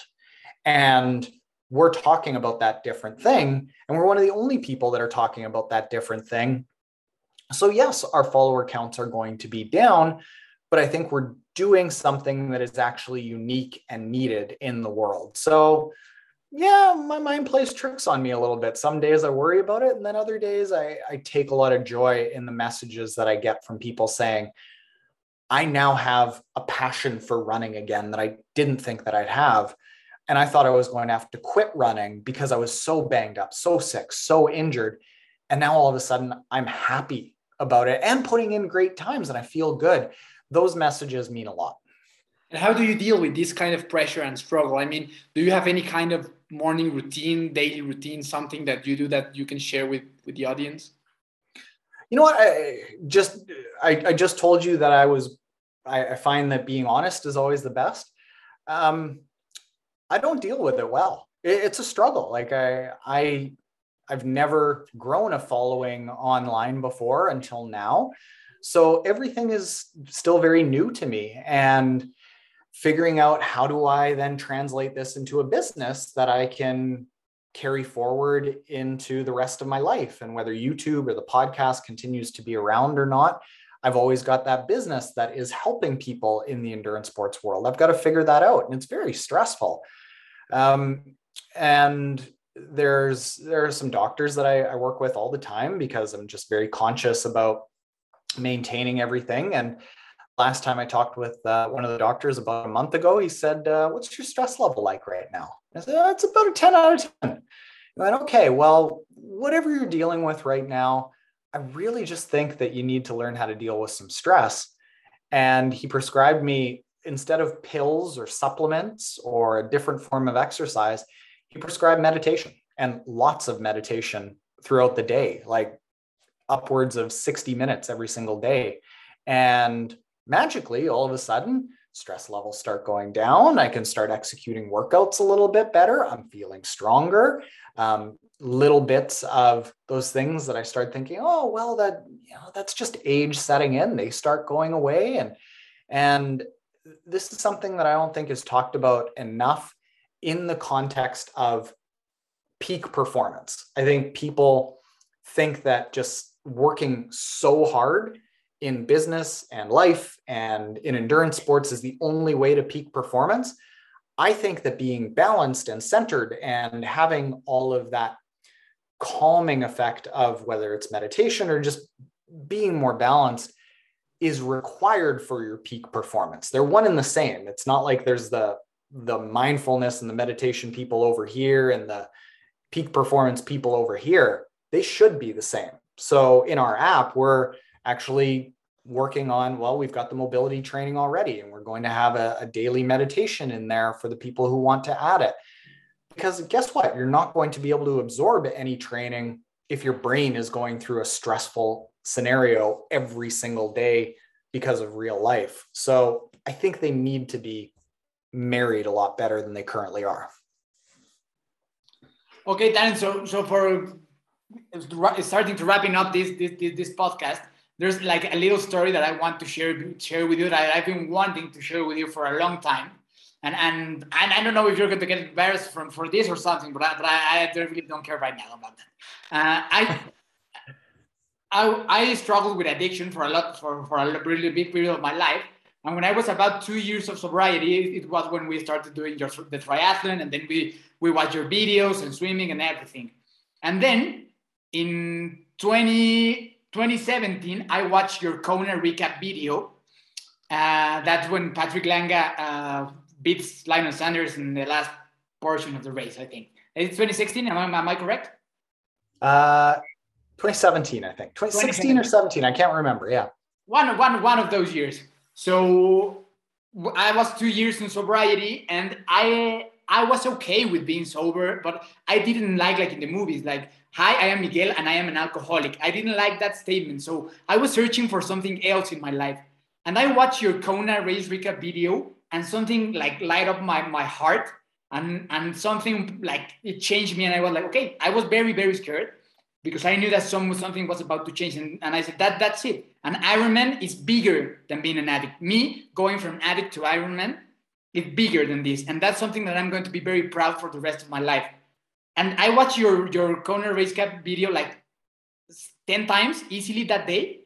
And 0.63 1.27
we're 1.71 1.89
talking 1.89 2.35
about 2.35 2.59
that 2.59 2.83
different 2.83 3.19
thing. 3.19 3.71
And 3.87 3.97
we're 3.97 4.05
one 4.05 4.17
of 4.17 4.23
the 4.23 4.29
only 4.29 4.59
people 4.59 4.91
that 4.91 5.01
are 5.01 5.09
talking 5.09 5.45
about 5.45 5.71
that 5.71 5.89
different 5.89 6.27
thing. 6.27 6.65
So, 7.51 7.69
yes, 7.69 8.03
our 8.03 8.23
follower 8.23 8.65
counts 8.65 8.99
are 8.99 9.07
going 9.07 9.37
to 9.39 9.47
be 9.47 9.63
down, 9.63 10.19
but 10.69 10.79
I 10.79 10.87
think 10.87 11.11
we're 11.11 11.33
doing 11.55 11.89
something 11.89 12.51
that 12.51 12.61
is 12.61 12.77
actually 12.77 13.21
unique 13.21 13.83
and 13.89 14.11
needed 14.11 14.55
in 14.61 14.81
the 14.81 14.89
world. 14.89 15.35
So, 15.37 15.93
yeah, 16.51 16.95
my 16.97 17.19
mind 17.19 17.45
plays 17.45 17.73
tricks 17.73 18.07
on 18.07 18.23
me 18.23 18.31
a 18.31 18.39
little 18.39 18.57
bit. 18.57 18.77
Some 18.77 18.99
days 18.99 19.23
I 19.23 19.29
worry 19.29 19.59
about 19.59 19.83
it, 19.83 19.95
and 19.95 20.05
then 20.05 20.15
other 20.15 20.39
days 20.39 20.71
I, 20.71 20.97
I 21.09 21.17
take 21.17 21.51
a 21.51 21.55
lot 21.55 21.73
of 21.73 21.83
joy 21.83 22.29
in 22.33 22.45
the 22.45 22.51
messages 22.51 23.15
that 23.15 23.27
I 23.27 23.35
get 23.35 23.65
from 23.65 23.77
people 23.77 24.07
saying, 24.07 24.51
I 25.49 25.65
now 25.65 25.95
have 25.95 26.41
a 26.55 26.61
passion 26.61 27.19
for 27.19 27.43
running 27.43 27.75
again 27.75 28.11
that 28.11 28.19
I 28.19 28.37
didn't 28.53 28.81
think 28.81 29.05
that 29.05 29.15
I'd 29.15 29.29
have. 29.29 29.75
And 30.27 30.37
I 30.37 30.45
thought 30.45 30.67
I 30.67 30.71
was 30.71 30.87
going 30.87 31.07
to 31.07 31.13
have 31.13 31.29
to 31.31 31.39
quit 31.39 31.71
running 31.73 32.21
because 32.21 32.51
I 32.51 32.57
was 32.57 32.79
so 32.79 33.01
banged 33.01 33.39
up, 33.39 33.51
so 33.53 33.79
sick, 33.79 34.11
so 34.11 34.49
injured. 34.49 35.01
And 35.49 35.59
now 35.59 35.73
all 35.73 35.89
of 35.89 35.95
a 35.95 35.99
sudden 35.99 36.35
I'm 36.51 36.67
happy 36.67 37.33
about 37.59 37.87
it 37.87 38.01
and 38.03 38.23
putting 38.25 38.53
in 38.53 38.67
great 38.67 38.95
times 38.95 39.29
and 39.29 39.37
I 39.37 39.41
feel 39.41 39.75
good. 39.75 40.09
Those 40.51 40.75
messages 40.75 41.29
mean 41.29 41.47
a 41.47 41.53
lot. 41.53 41.77
And 42.51 42.59
how 42.59 42.73
do 42.73 42.83
you 42.83 42.95
deal 42.95 43.21
with 43.21 43.35
this 43.35 43.53
kind 43.53 43.75
of 43.75 43.87
pressure 43.87 44.21
and 44.21 44.37
struggle? 44.37 44.77
I 44.77 44.85
mean, 44.85 45.11
do 45.35 45.41
you 45.41 45.51
have 45.51 45.67
any 45.67 45.81
kind 45.81 46.11
of 46.11 46.31
morning 46.49 46.93
routine, 46.93 47.53
daily 47.53 47.81
routine, 47.81 48.23
something 48.23 48.65
that 48.65 48.87
you 48.87 48.95
do 48.95 49.07
that 49.09 49.35
you 49.35 49.45
can 49.45 49.59
share 49.59 49.85
with 49.85 50.03
with 50.25 50.35
the 50.35 50.45
audience? 50.45 50.93
You 52.09 52.15
know 52.15 52.23
what? 52.23 52.37
I 52.39 52.79
just 53.05 53.43
I, 53.83 54.03
I 54.07 54.13
just 54.13 54.39
told 54.39 54.65
you 54.65 54.77
that 54.77 54.91
I 54.91 55.05
was 55.05 55.37
I, 55.85 56.07
I 56.07 56.15
find 56.15 56.51
that 56.51 56.65
being 56.65 56.87
honest 56.87 57.25
is 57.25 57.37
always 57.37 57.61
the 57.61 57.69
best. 57.69 58.11
Um, 58.67 59.19
I 60.09 60.17
don't 60.17 60.41
deal 60.41 60.61
with 60.61 60.79
it 60.79 60.89
well. 60.89 61.27
It, 61.43 61.63
it's 61.63 61.79
a 61.79 61.83
struggle. 61.83 62.31
Like 62.31 62.51
I 62.51 62.93
I 63.05 63.51
I've 64.09 64.25
never 64.25 64.87
grown 64.97 65.33
a 65.33 65.39
following 65.39 66.09
online 66.09 66.81
before 66.81 67.29
until 67.29 67.67
now. 67.67 68.11
So 68.61 69.01
everything 69.01 69.51
is 69.51 69.85
still 70.07 70.39
very 70.39 70.63
new 70.63 70.91
to 70.91 71.05
me. 71.05 71.41
And 71.45 72.09
figuring 72.73 73.19
out 73.19 73.41
how 73.41 73.67
do 73.67 73.85
I 73.85 74.13
then 74.13 74.37
translate 74.37 74.95
this 74.95 75.17
into 75.17 75.39
a 75.39 75.43
business 75.43 76.11
that 76.13 76.29
I 76.29 76.45
can 76.45 77.07
carry 77.53 77.83
forward 77.83 78.57
into 78.67 79.23
the 79.23 79.33
rest 79.33 79.61
of 79.61 79.67
my 79.67 79.79
life. 79.79 80.21
And 80.21 80.33
whether 80.33 80.53
YouTube 80.53 81.07
or 81.07 81.13
the 81.13 81.23
podcast 81.23 81.83
continues 81.83 82.31
to 82.31 82.41
be 82.41 82.55
around 82.55 82.99
or 82.99 83.05
not, 83.05 83.41
I've 83.83 83.95
always 83.95 84.21
got 84.21 84.45
that 84.45 84.67
business 84.67 85.13
that 85.15 85.35
is 85.35 85.51
helping 85.51 85.97
people 85.97 86.41
in 86.41 86.61
the 86.61 86.73
endurance 86.73 87.07
sports 87.07 87.43
world. 87.43 87.65
I've 87.65 87.77
got 87.77 87.87
to 87.87 87.93
figure 87.93 88.23
that 88.23 88.43
out. 88.43 88.65
And 88.65 88.73
it's 88.73 88.85
very 88.85 89.13
stressful. 89.13 89.81
Um, 90.51 91.15
and 91.55 92.25
there's 92.55 93.35
there 93.37 93.65
are 93.65 93.71
some 93.71 93.89
doctors 93.89 94.35
that 94.35 94.45
I, 94.45 94.61
I 94.61 94.75
work 94.75 94.99
with 94.99 95.15
all 95.15 95.31
the 95.31 95.37
time 95.37 95.77
because 95.77 96.13
I'm 96.13 96.27
just 96.27 96.49
very 96.49 96.67
conscious 96.67 97.25
about 97.25 97.63
maintaining 98.37 99.01
everything. 99.01 99.53
And 99.53 99.77
last 100.37 100.63
time 100.63 100.79
I 100.79 100.85
talked 100.85 101.17
with 101.17 101.37
uh, 101.45 101.67
one 101.69 101.85
of 101.85 101.91
the 101.91 101.97
doctors 101.97 102.37
about 102.37 102.65
a 102.65 102.69
month 102.69 102.93
ago, 102.93 103.19
he 103.19 103.29
said, 103.29 103.67
uh, 103.67 103.89
What's 103.89 104.17
your 104.17 104.25
stress 104.25 104.59
level 104.59 104.83
like 104.83 105.07
right 105.07 105.27
now? 105.31 105.49
I 105.75 105.81
said, 105.81 105.95
oh, 105.97 106.11
It's 106.11 106.23
about 106.23 106.47
a 106.47 106.51
10 106.51 106.75
out 106.75 106.93
of 106.93 107.11
10. 107.21 107.31
I 107.31 107.37
went, 107.95 108.21
Okay, 108.23 108.49
well, 108.49 109.01
whatever 109.13 109.73
you're 109.73 109.85
dealing 109.85 110.23
with 110.23 110.45
right 110.45 110.67
now, 110.67 111.11
I 111.53 111.59
really 111.59 112.05
just 112.05 112.29
think 112.29 112.57
that 112.59 112.73
you 112.73 112.83
need 112.83 113.05
to 113.05 113.15
learn 113.15 113.35
how 113.35 113.47
to 113.47 113.55
deal 113.55 113.79
with 113.79 113.91
some 113.91 114.09
stress. 114.09 114.67
And 115.31 115.73
he 115.73 115.87
prescribed 115.87 116.43
me, 116.43 116.83
instead 117.05 117.39
of 117.39 117.63
pills 117.63 118.17
or 118.17 118.27
supplements 118.27 119.19
or 119.23 119.59
a 119.59 119.69
different 119.69 120.01
form 120.01 120.27
of 120.27 120.35
exercise, 120.35 121.03
he 121.49 121.59
prescribed 121.59 122.01
meditation 122.01 122.53
and 122.77 123.01
lots 123.05 123.47
of 123.47 123.59
meditation 123.59 124.37
throughout 124.63 124.95
the 124.95 125.03
day, 125.03 125.41
like 125.45 125.79
upwards 126.47 126.95
of 126.95 127.11
60 127.11 127.55
minutes 127.55 127.89
every 127.89 128.07
single 128.07 128.39
day. 128.39 128.79
And 129.27 129.95
magically, 130.25 130.89
all 130.89 131.05
of 131.05 131.11
a 131.11 131.17
sudden, 131.17 131.69
stress 131.91 132.29
levels 132.29 132.59
start 132.59 132.85
going 132.85 133.11
down. 133.11 133.59
I 133.59 133.67
can 133.67 133.83
start 133.83 134.11
executing 134.11 134.71
workouts 134.71 135.19
a 135.19 135.23
little 135.23 135.47
bit 135.47 135.73
better. 135.73 136.05
I'm 136.05 136.29
feeling 136.29 136.63
stronger. 136.63 137.43
Um, 137.75 138.17
little 138.39 138.81
bits 138.81 139.23
of 139.23 139.73
those 139.87 140.11
things 140.11 140.45
that 140.47 140.55
I 140.55 140.63
start 140.63 140.93
thinking, 140.93 141.19
oh, 141.21 141.47
well, 141.47 141.75
that 141.77 142.05
you 142.07 142.35
know, 142.35 142.51
that's 142.53 142.73
just 142.73 142.97
age 143.05 143.37
setting 143.37 143.73
in. 143.73 143.95
They 143.95 144.11
start 144.11 144.47
going 144.47 144.73
away. 144.73 145.17
And 145.17 145.35
and 145.89 146.43
this 147.05 147.33
is 147.33 147.39
something 147.39 147.77
that 147.77 147.85
I 147.85 147.93
don't 147.93 148.13
think 148.13 148.29
is 148.29 148.41
talked 148.41 148.75
about 148.75 149.09
enough 149.17 149.75
in 150.21 150.47
the 150.47 150.55
context 150.55 151.31
of 151.35 151.73
peak 152.59 152.91
performance. 152.91 153.71
I 153.75 153.83
think 153.83 154.13
people 154.13 154.79
think 155.27 155.63
that 155.63 155.93
just 155.93 156.33
working 156.45 157.07
so 157.11 157.65
hard 157.65 158.19
in 158.61 158.85
business 158.85 159.45
and 159.51 159.69
life 159.69 160.17
and 160.27 160.77
in 160.79 160.95
endurance 160.95 161.37
sports 161.37 161.71
is 161.71 161.81
the 161.81 161.97
only 162.01 162.35
way 162.35 162.55
to 162.55 162.63
peak 162.63 162.91
performance. 162.91 163.55
I 164.17 164.33
think 164.33 164.63
that 164.63 164.77
being 164.77 165.13
balanced 165.13 165.69
and 165.69 165.81
centered 165.81 166.35
and 166.41 166.83
having 166.83 167.41
all 167.45 167.73
of 167.73 167.91
that 167.91 168.17
calming 168.99 169.63
effect 169.63 170.07
of 170.07 170.45
whether 170.45 170.73
it's 170.73 170.91
meditation 170.91 171.49
or 171.49 171.61
just 171.61 171.87
being 172.47 172.75
more 172.75 172.95
balanced 172.95 173.53
is 174.19 174.41
required 174.41 175.21
for 175.21 175.43
your 175.43 175.57
peak 175.57 175.89
performance. 175.93 176.49
They're 176.49 176.63
one 176.63 176.85
and 176.85 176.97
the 176.97 177.03
same. 177.03 177.47
It's 177.47 177.65
not 177.65 177.85
like 177.85 178.03
there's 178.03 178.29
the 178.29 178.57
the 178.91 179.19
mindfulness 179.19 180.01
and 180.01 180.09
the 180.09 180.15
meditation 180.15 180.71
people 180.71 181.03
over 181.03 181.25
here 181.25 181.71
and 181.71 181.89
the 181.89 182.09
peak 182.71 182.91
performance 182.91 183.41
people 183.41 183.75
over 183.75 183.95
here. 183.95 184.45
They 184.71 184.81
should 184.81 185.19
be 185.19 185.31
the 185.31 185.41
same. 185.41 185.71
So 185.97 186.43
in 186.43 186.57
our 186.57 186.77
app, 186.77 187.15
we're 187.15 187.53
actually 187.85 188.53
working 188.85 189.29
on 189.29 189.59
well 189.59 189.77
we've 189.77 189.91
got 189.91 190.09
the 190.09 190.15
mobility 190.15 190.61
training 190.63 190.97
already 190.97 191.41
and 191.41 191.51
we're 191.51 191.61
going 191.61 191.83
to 191.83 191.89
have 191.89 192.15
a, 192.15 192.37
a, 192.39 192.45
daily 192.45 192.81
meditation 192.81 193.51
in 193.51 193.67
there 193.67 193.93
for 193.93 194.09
the 194.09 194.15
people 194.15 194.49
who 194.49 194.55
want 194.55 194.83
to 194.83 195.03
add 195.03 195.21
it 195.21 195.35
because 196.19 196.41
guess 196.41 196.75
what? 196.75 196.97
You're 196.97 197.05
not 197.05 197.33
going 197.33 197.51
to 197.51 197.61
be 197.61 197.69
able 197.69 197.85
to 197.85 198.01
absorb 198.01 198.45
any 198.53 198.75
training 198.75 199.39
if 199.69 199.85
your 199.85 199.93
brain 199.93 200.35
is 200.35 200.49
going 200.49 200.77
through 200.77 201.01
a 201.01 201.05
stressful 201.05 201.91
scenario 202.03 202.83
every 202.91 203.29
single 203.29 203.71
day 203.71 204.15
because 204.51 204.81
of 204.81 204.95
real 204.95 205.21
life. 205.21 205.65
So 205.71 206.29
I 206.45 206.51
think 206.51 206.79
they 206.79 206.91
need 206.91 207.29
to 207.29 207.37
be 207.37 207.71
married 208.33 208.85
a 208.85 208.91
lot 208.91 209.17
better 209.17 209.41
than 209.41 209.53
they 209.53 209.63
currently 209.63 210.03
are. 210.03 210.29
Okay, 212.47 212.71
Dan. 212.71 212.95
So, 212.95 213.25
so 213.25 213.43
for 213.43 213.97
starting 215.21 215.55
to 215.55 215.65
wrapping 215.65 215.95
up 215.95 216.13
this, 216.13 216.31
this 216.37 216.75
this 216.75 216.93
podcast, 216.95 217.41
there's 217.77 218.01
like 218.01 218.33
a 218.33 218.37
little 218.37 218.57
story 218.57 218.91
that 218.91 219.03
I 219.03 219.11
want 219.11 219.39
to 219.39 219.45
share 219.45 219.73
share 219.99 220.25
with 220.27 220.39
you 220.39 220.49
that 220.49 220.75
I've 220.75 220.85
been 220.85 221.09
wanting 221.09 221.51
to 221.51 221.61
share 221.61 221.85
with 221.85 221.97
you 221.97 222.07
for 222.07 222.25
a 222.25 222.39
long 222.39 222.59
time. 222.59 222.91
And 223.43 223.55
and, 223.55 224.03
and 224.03 224.33
I 224.33 224.43
don't 224.43 224.53
know 224.53 224.67
if 224.67 224.77
you're 224.77 224.87
going 224.87 224.99
to 224.99 225.05
get 225.05 225.29
embarrassed 225.29 225.71
from 225.71 225.89
for 225.91 226.09
this 226.09 226.27
or 226.27 226.35
something, 226.35 226.73
but 226.73 226.83
I, 226.83 226.93
but 226.97 227.05
I, 227.05 227.51
I 227.53 227.59
really 227.59 227.81
don't 227.81 228.03
care 228.03 228.17
right 228.17 228.35
now 228.35 228.53
about 228.57 228.77
that. 228.77 228.89
Uh, 229.31 229.61
I. 229.69 229.99
I, 231.51 231.83
I 231.89 232.13
struggled 232.13 232.57
with 232.57 232.67
addiction 232.67 233.09
for 233.09 233.23
a 233.23 233.29
lot 233.29 233.59
for, 233.59 233.83
for 233.87 233.97
a 233.97 234.23
really 234.23 234.49
big 234.51 234.71
period 234.71 234.93
of 234.93 235.01
my 235.01 235.13
life. 235.13 235.41
And 235.85 235.95
when 235.95 236.03
I 236.03 236.11
was 236.11 236.27
about 236.27 236.61
two 236.61 236.77
years 236.77 237.07
of 237.07 237.17
sobriety, 237.17 237.97
it 237.97 238.09
was 238.09 238.29
when 238.31 238.47
we 238.47 238.59
started 238.59 238.93
doing 238.93 239.17
your, 239.17 239.29
the 239.29 239.57
triathlon, 239.57 240.21
and 240.21 240.31
then 240.31 240.45
we 240.49 240.75
we 240.99 241.11
watched 241.11 241.33
your 241.33 241.45
videos 241.45 242.03
and 242.03 242.13
swimming 242.13 242.51
and 242.51 242.61
everything. 242.61 243.11
And 243.63 243.81
then 243.81 244.27
in 244.73 245.45
20, 245.59 246.57
2017, 246.71 247.67
I 247.69 247.83
watched 247.83 248.21
your 248.21 248.39
Kona 248.39 248.77
recap 248.77 249.19
video. 249.21 249.71
Uh, 250.51 251.01
that's 251.01 251.29
when 251.29 251.53
Patrick 251.53 251.85
Lange 251.85 252.11
uh, 252.11 252.91
beats 253.21 253.67
Lionel 253.67 253.91
Sanders 253.91 254.35
in 254.35 254.53
the 254.53 254.65
last 254.65 254.89
portion 255.39 255.75
of 255.75 255.83
the 255.83 255.91
race, 255.91 256.17
I 256.19 256.25
think. 256.25 256.49
It's 256.75 256.97
2016, 256.97 257.47
am 257.47 257.57
I, 257.57 257.79
am 257.79 257.87
I 257.87 257.95
correct? 257.95 258.31
Uh, 259.21 259.75
2017, 260.37 261.03
I 261.03 261.11
think. 261.13 261.35
2016 261.35 261.97
or 261.97 262.03
17, 262.03 262.43
I 262.43 262.51
can't 262.51 262.73
remember. 262.73 263.09
Yeah. 263.09 263.27
One, 263.65 263.97
one, 263.97 264.21
one 264.21 264.39
of 264.39 264.49
those 264.49 264.73
years. 264.73 265.03
So 265.39 266.25
I 266.97 267.15
was 267.15 267.33
two 267.39 267.47
years 267.47 267.79
in 267.79 267.89
sobriety 267.89 268.65
and 268.67 268.97
I 269.07 269.69
I 269.87 270.03
was 270.03 270.25
okay 270.25 270.65
with 270.65 270.85
being 270.85 271.05
sober, 271.05 271.61
but 271.63 271.85
I 272.09 272.19
didn't 272.19 272.57
like 272.57 272.77
like 272.77 272.91
in 272.91 272.99
the 272.99 273.07
movies, 273.07 273.45
like, 273.45 273.71
hi, 273.93 274.15
I 274.15 274.27
am 274.33 274.41
Miguel 274.41 274.73
and 274.77 274.89
I 274.89 274.95
am 274.95 275.07
an 275.07 275.15
alcoholic. 275.15 275.77
I 275.81 275.91
didn't 275.91 276.17
like 276.17 276.41
that 276.41 276.57
statement. 276.57 277.03
So 277.03 277.31
I 277.47 277.55
was 277.55 277.71
searching 277.71 278.09
for 278.09 278.21
something 278.21 278.65
else 278.65 278.91
in 278.91 278.99
my 278.99 279.11
life. 279.11 279.39
And 279.85 279.97
I 279.97 280.11
watched 280.11 280.41
your 280.41 280.59
Kona 280.61 281.05
race 281.05 281.29
recap 281.29 281.61
video 281.61 282.11
and 282.33 282.45
something 282.45 282.91
like 282.91 283.21
light 283.21 283.47
up 283.47 283.61
my, 283.61 283.87
my 283.87 284.03
heart 284.03 284.49
and, 284.91 285.25
and 285.29 285.55
something 285.55 286.19
like 286.21 286.51
it 286.63 286.79
changed 286.79 287.15
me. 287.17 287.23
And 287.23 287.33
I 287.33 287.39
was 287.39 287.53
like, 287.53 287.63
okay, 287.71 287.95
I 288.01 288.09
was 288.09 288.25
very, 288.25 288.51
very 288.51 288.75
scared 288.75 289.13
because 289.63 289.85
I 289.85 289.95
knew 289.95 290.09
that 290.09 290.23
some, 290.23 290.53
something 290.53 290.87
was 290.87 291.01
about 291.01 291.25
to 291.25 291.31
change. 291.31 291.57
And, 291.57 291.79
and 291.81 291.95
I 291.95 292.01
said, 292.01 292.17
that, 292.19 292.39
that's 292.39 292.63
it. 292.65 292.85
And 293.03 293.15
Ironman 293.17 293.81
is 293.81 293.95
bigger 293.95 294.61
than 294.69 294.81
being 294.81 294.97
an 294.97 295.09
addict. 295.09 295.41
Me 295.41 295.89
going 295.95 296.19
from 296.19 296.39
addict 296.41 296.73
to 296.75 296.81
Ironman 296.81 297.37
is 297.93 298.05
bigger 298.15 298.45
than 298.45 298.63
this 298.63 298.85
and 298.87 299.01
that's 299.01 299.19
something 299.19 299.45
that 299.45 299.57
i'm 299.57 299.69
going 299.69 299.83
to 299.83 299.89
be 299.89 299.99
very 299.99 300.23
proud 300.23 300.59
for 300.59 300.69
the 300.69 300.79
rest 300.79 301.01
of 301.01 301.09
my 301.09 301.19
life 301.19 301.45
and 302.15 302.37
i 302.37 302.49
watched 302.49 302.77
your 302.77 303.09
your 303.11 303.41
Kona 303.41 303.73
race 303.73 303.93
cap 303.93 304.23
video 304.23 304.51
like 304.51 304.77
10 305.87 306.05
times 306.05 306.43
easily 306.49 306.83
that 306.83 307.07
day 307.07 307.41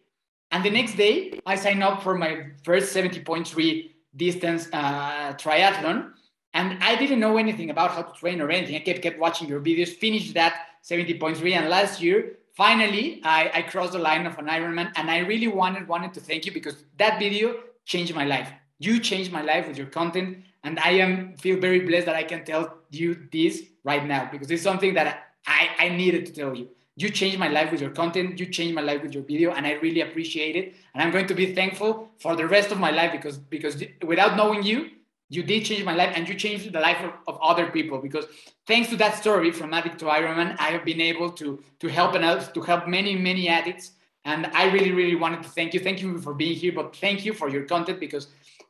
and 0.51 0.63
the 0.63 0.69
next 0.69 0.95
day 0.95 1.39
i 1.45 1.55
signed 1.55 1.83
up 1.83 2.03
for 2.03 2.15
my 2.15 2.47
first 2.63 2.93
70.3 2.93 3.91
distance 4.15 4.67
uh, 4.73 5.33
triathlon 5.33 6.11
and 6.53 6.83
i 6.83 6.95
didn't 6.97 7.19
know 7.19 7.37
anything 7.37 7.69
about 7.69 7.91
how 7.91 8.01
to 8.01 8.19
train 8.19 8.41
or 8.41 8.51
anything 8.51 8.75
i 8.75 8.79
kept, 8.79 9.01
kept 9.01 9.19
watching 9.19 9.47
your 9.47 9.61
videos 9.61 9.89
finished 9.95 10.33
that 10.33 10.67
70.3 10.83 11.53
and 11.53 11.69
last 11.69 12.01
year 12.01 12.37
finally 12.55 13.21
I, 13.23 13.51
I 13.53 13.61
crossed 13.63 13.93
the 13.93 13.99
line 13.99 14.25
of 14.25 14.37
an 14.37 14.47
ironman 14.47 14.91
and 14.95 15.09
i 15.09 15.19
really 15.19 15.47
wanted 15.47 15.87
wanted 15.87 16.13
to 16.15 16.19
thank 16.19 16.45
you 16.45 16.51
because 16.51 16.83
that 16.97 17.19
video 17.19 17.55
changed 17.85 18.15
my 18.15 18.25
life. 18.25 18.49
You 18.79 18.99
changed 18.99 19.31
my 19.31 19.41
life 19.41 19.67
with 19.67 19.77
your 19.77 19.87
content 19.87 20.37
and 20.63 20.79
i 20.79 20.91
am 20.91 21.35
feel 21.37 21.59
very 21.59 21.81
blessed 21.81 22.05
that 22.05 22.15
i 22.15 22.23
can 22.23 22.43
tell 22.45 22.77
you 22.89 23.27
this 23.31 23.63
right 23.83 24.05
now 24.05 24.29
because 24.31 24.49
it's 24.51 24.63
something 24.63 24.93
that 24.93 25.27
i, 25.47 25.69
I 25.79 25.89
needed 25.89 26.25
to 26.27 26.33
tell 26.33 26.55
you. 26.55 26.69
You 26.95 27.09
changed 27.09 27.39
my 27.39 27.47
life 27.47 27.71
with 27.71 27.81
your 27.81 27.89
content 27.89 28.39
you 28.39 28.45
changed 28.45 28.75
my 28.75 28.81
life 28.81 29.01
with 29.01 29.13
your 29.13 29.23
video 29.23 29.51
and 29.51 29.65
i 29.65 29.73
really 29.85 30.01
appreciate 30.01 30.55
it 30.55 30.75
and 30.93 31.01
i'm 31.01 31.11
going 31.11 31.27
to 31.27 31.33
be 31.33 31.53
thankful 31.55 32.09
for 32.19 32.35
the 32.35 32.47
rest 32.47 32.71
of 32.71 32.79
my 32.79 32.91
life 32.91 33.11
because 33.11 33.37
because 33.37 33.83
without 34.05 34.37
knowing 34.37 34.63
you 34.63 34.89
you 35.35 35.43
did 35.43 35.65
change 35.65 35.83
my 35.83 35.95
life 35.95 36.13
and 36.15 36.27
you 36.27 36.35
changed 36.35 36.71
the 36.71 36.79
life 36.79 37.01
of, 37.03 37.13
of 37.27 37.39
other 37.41 37.67
people 37.67 37.99
because 37.99 38.25
thanks 38.67 38.89
to 38.89 38.95
that 38.97 39.15
story 39.15 39.51
from 39.51 39.73
addict 39.73 39.97
to 39.99 40.05
ironman 40.05 40.55
i 40.59 40.69
have 40.75 40.85
been 40.85 41.01
able 41.01 41.29
to 41.31 41.61
to 41.79 41.87
help 41.87 42.15
and 42.15 42.53
to 42.53 42.61
help 42.61 42.87
many 42.87 43.15
many 43.15 43.47
addicts 43.47 43.91
and 44.25 44.45
i 44.47 44.71
really 44.71 44.91
really 44.91 45.15
wanted 45.15 45.41
to 45.43 45.49
thank 45.49 45.73
you 45.73 45.79
thank 45.79 46.01
you 46.01 46.17
for 46.19 46.33
being 46.33 46.55
here 46.55 46.71
but 46.71 46.95
thank 46.95 47.25
you 47.25 47.33
for 47.33 47.49
your 47.49 47.63
content 47.63 47.99
because 47.99 48.27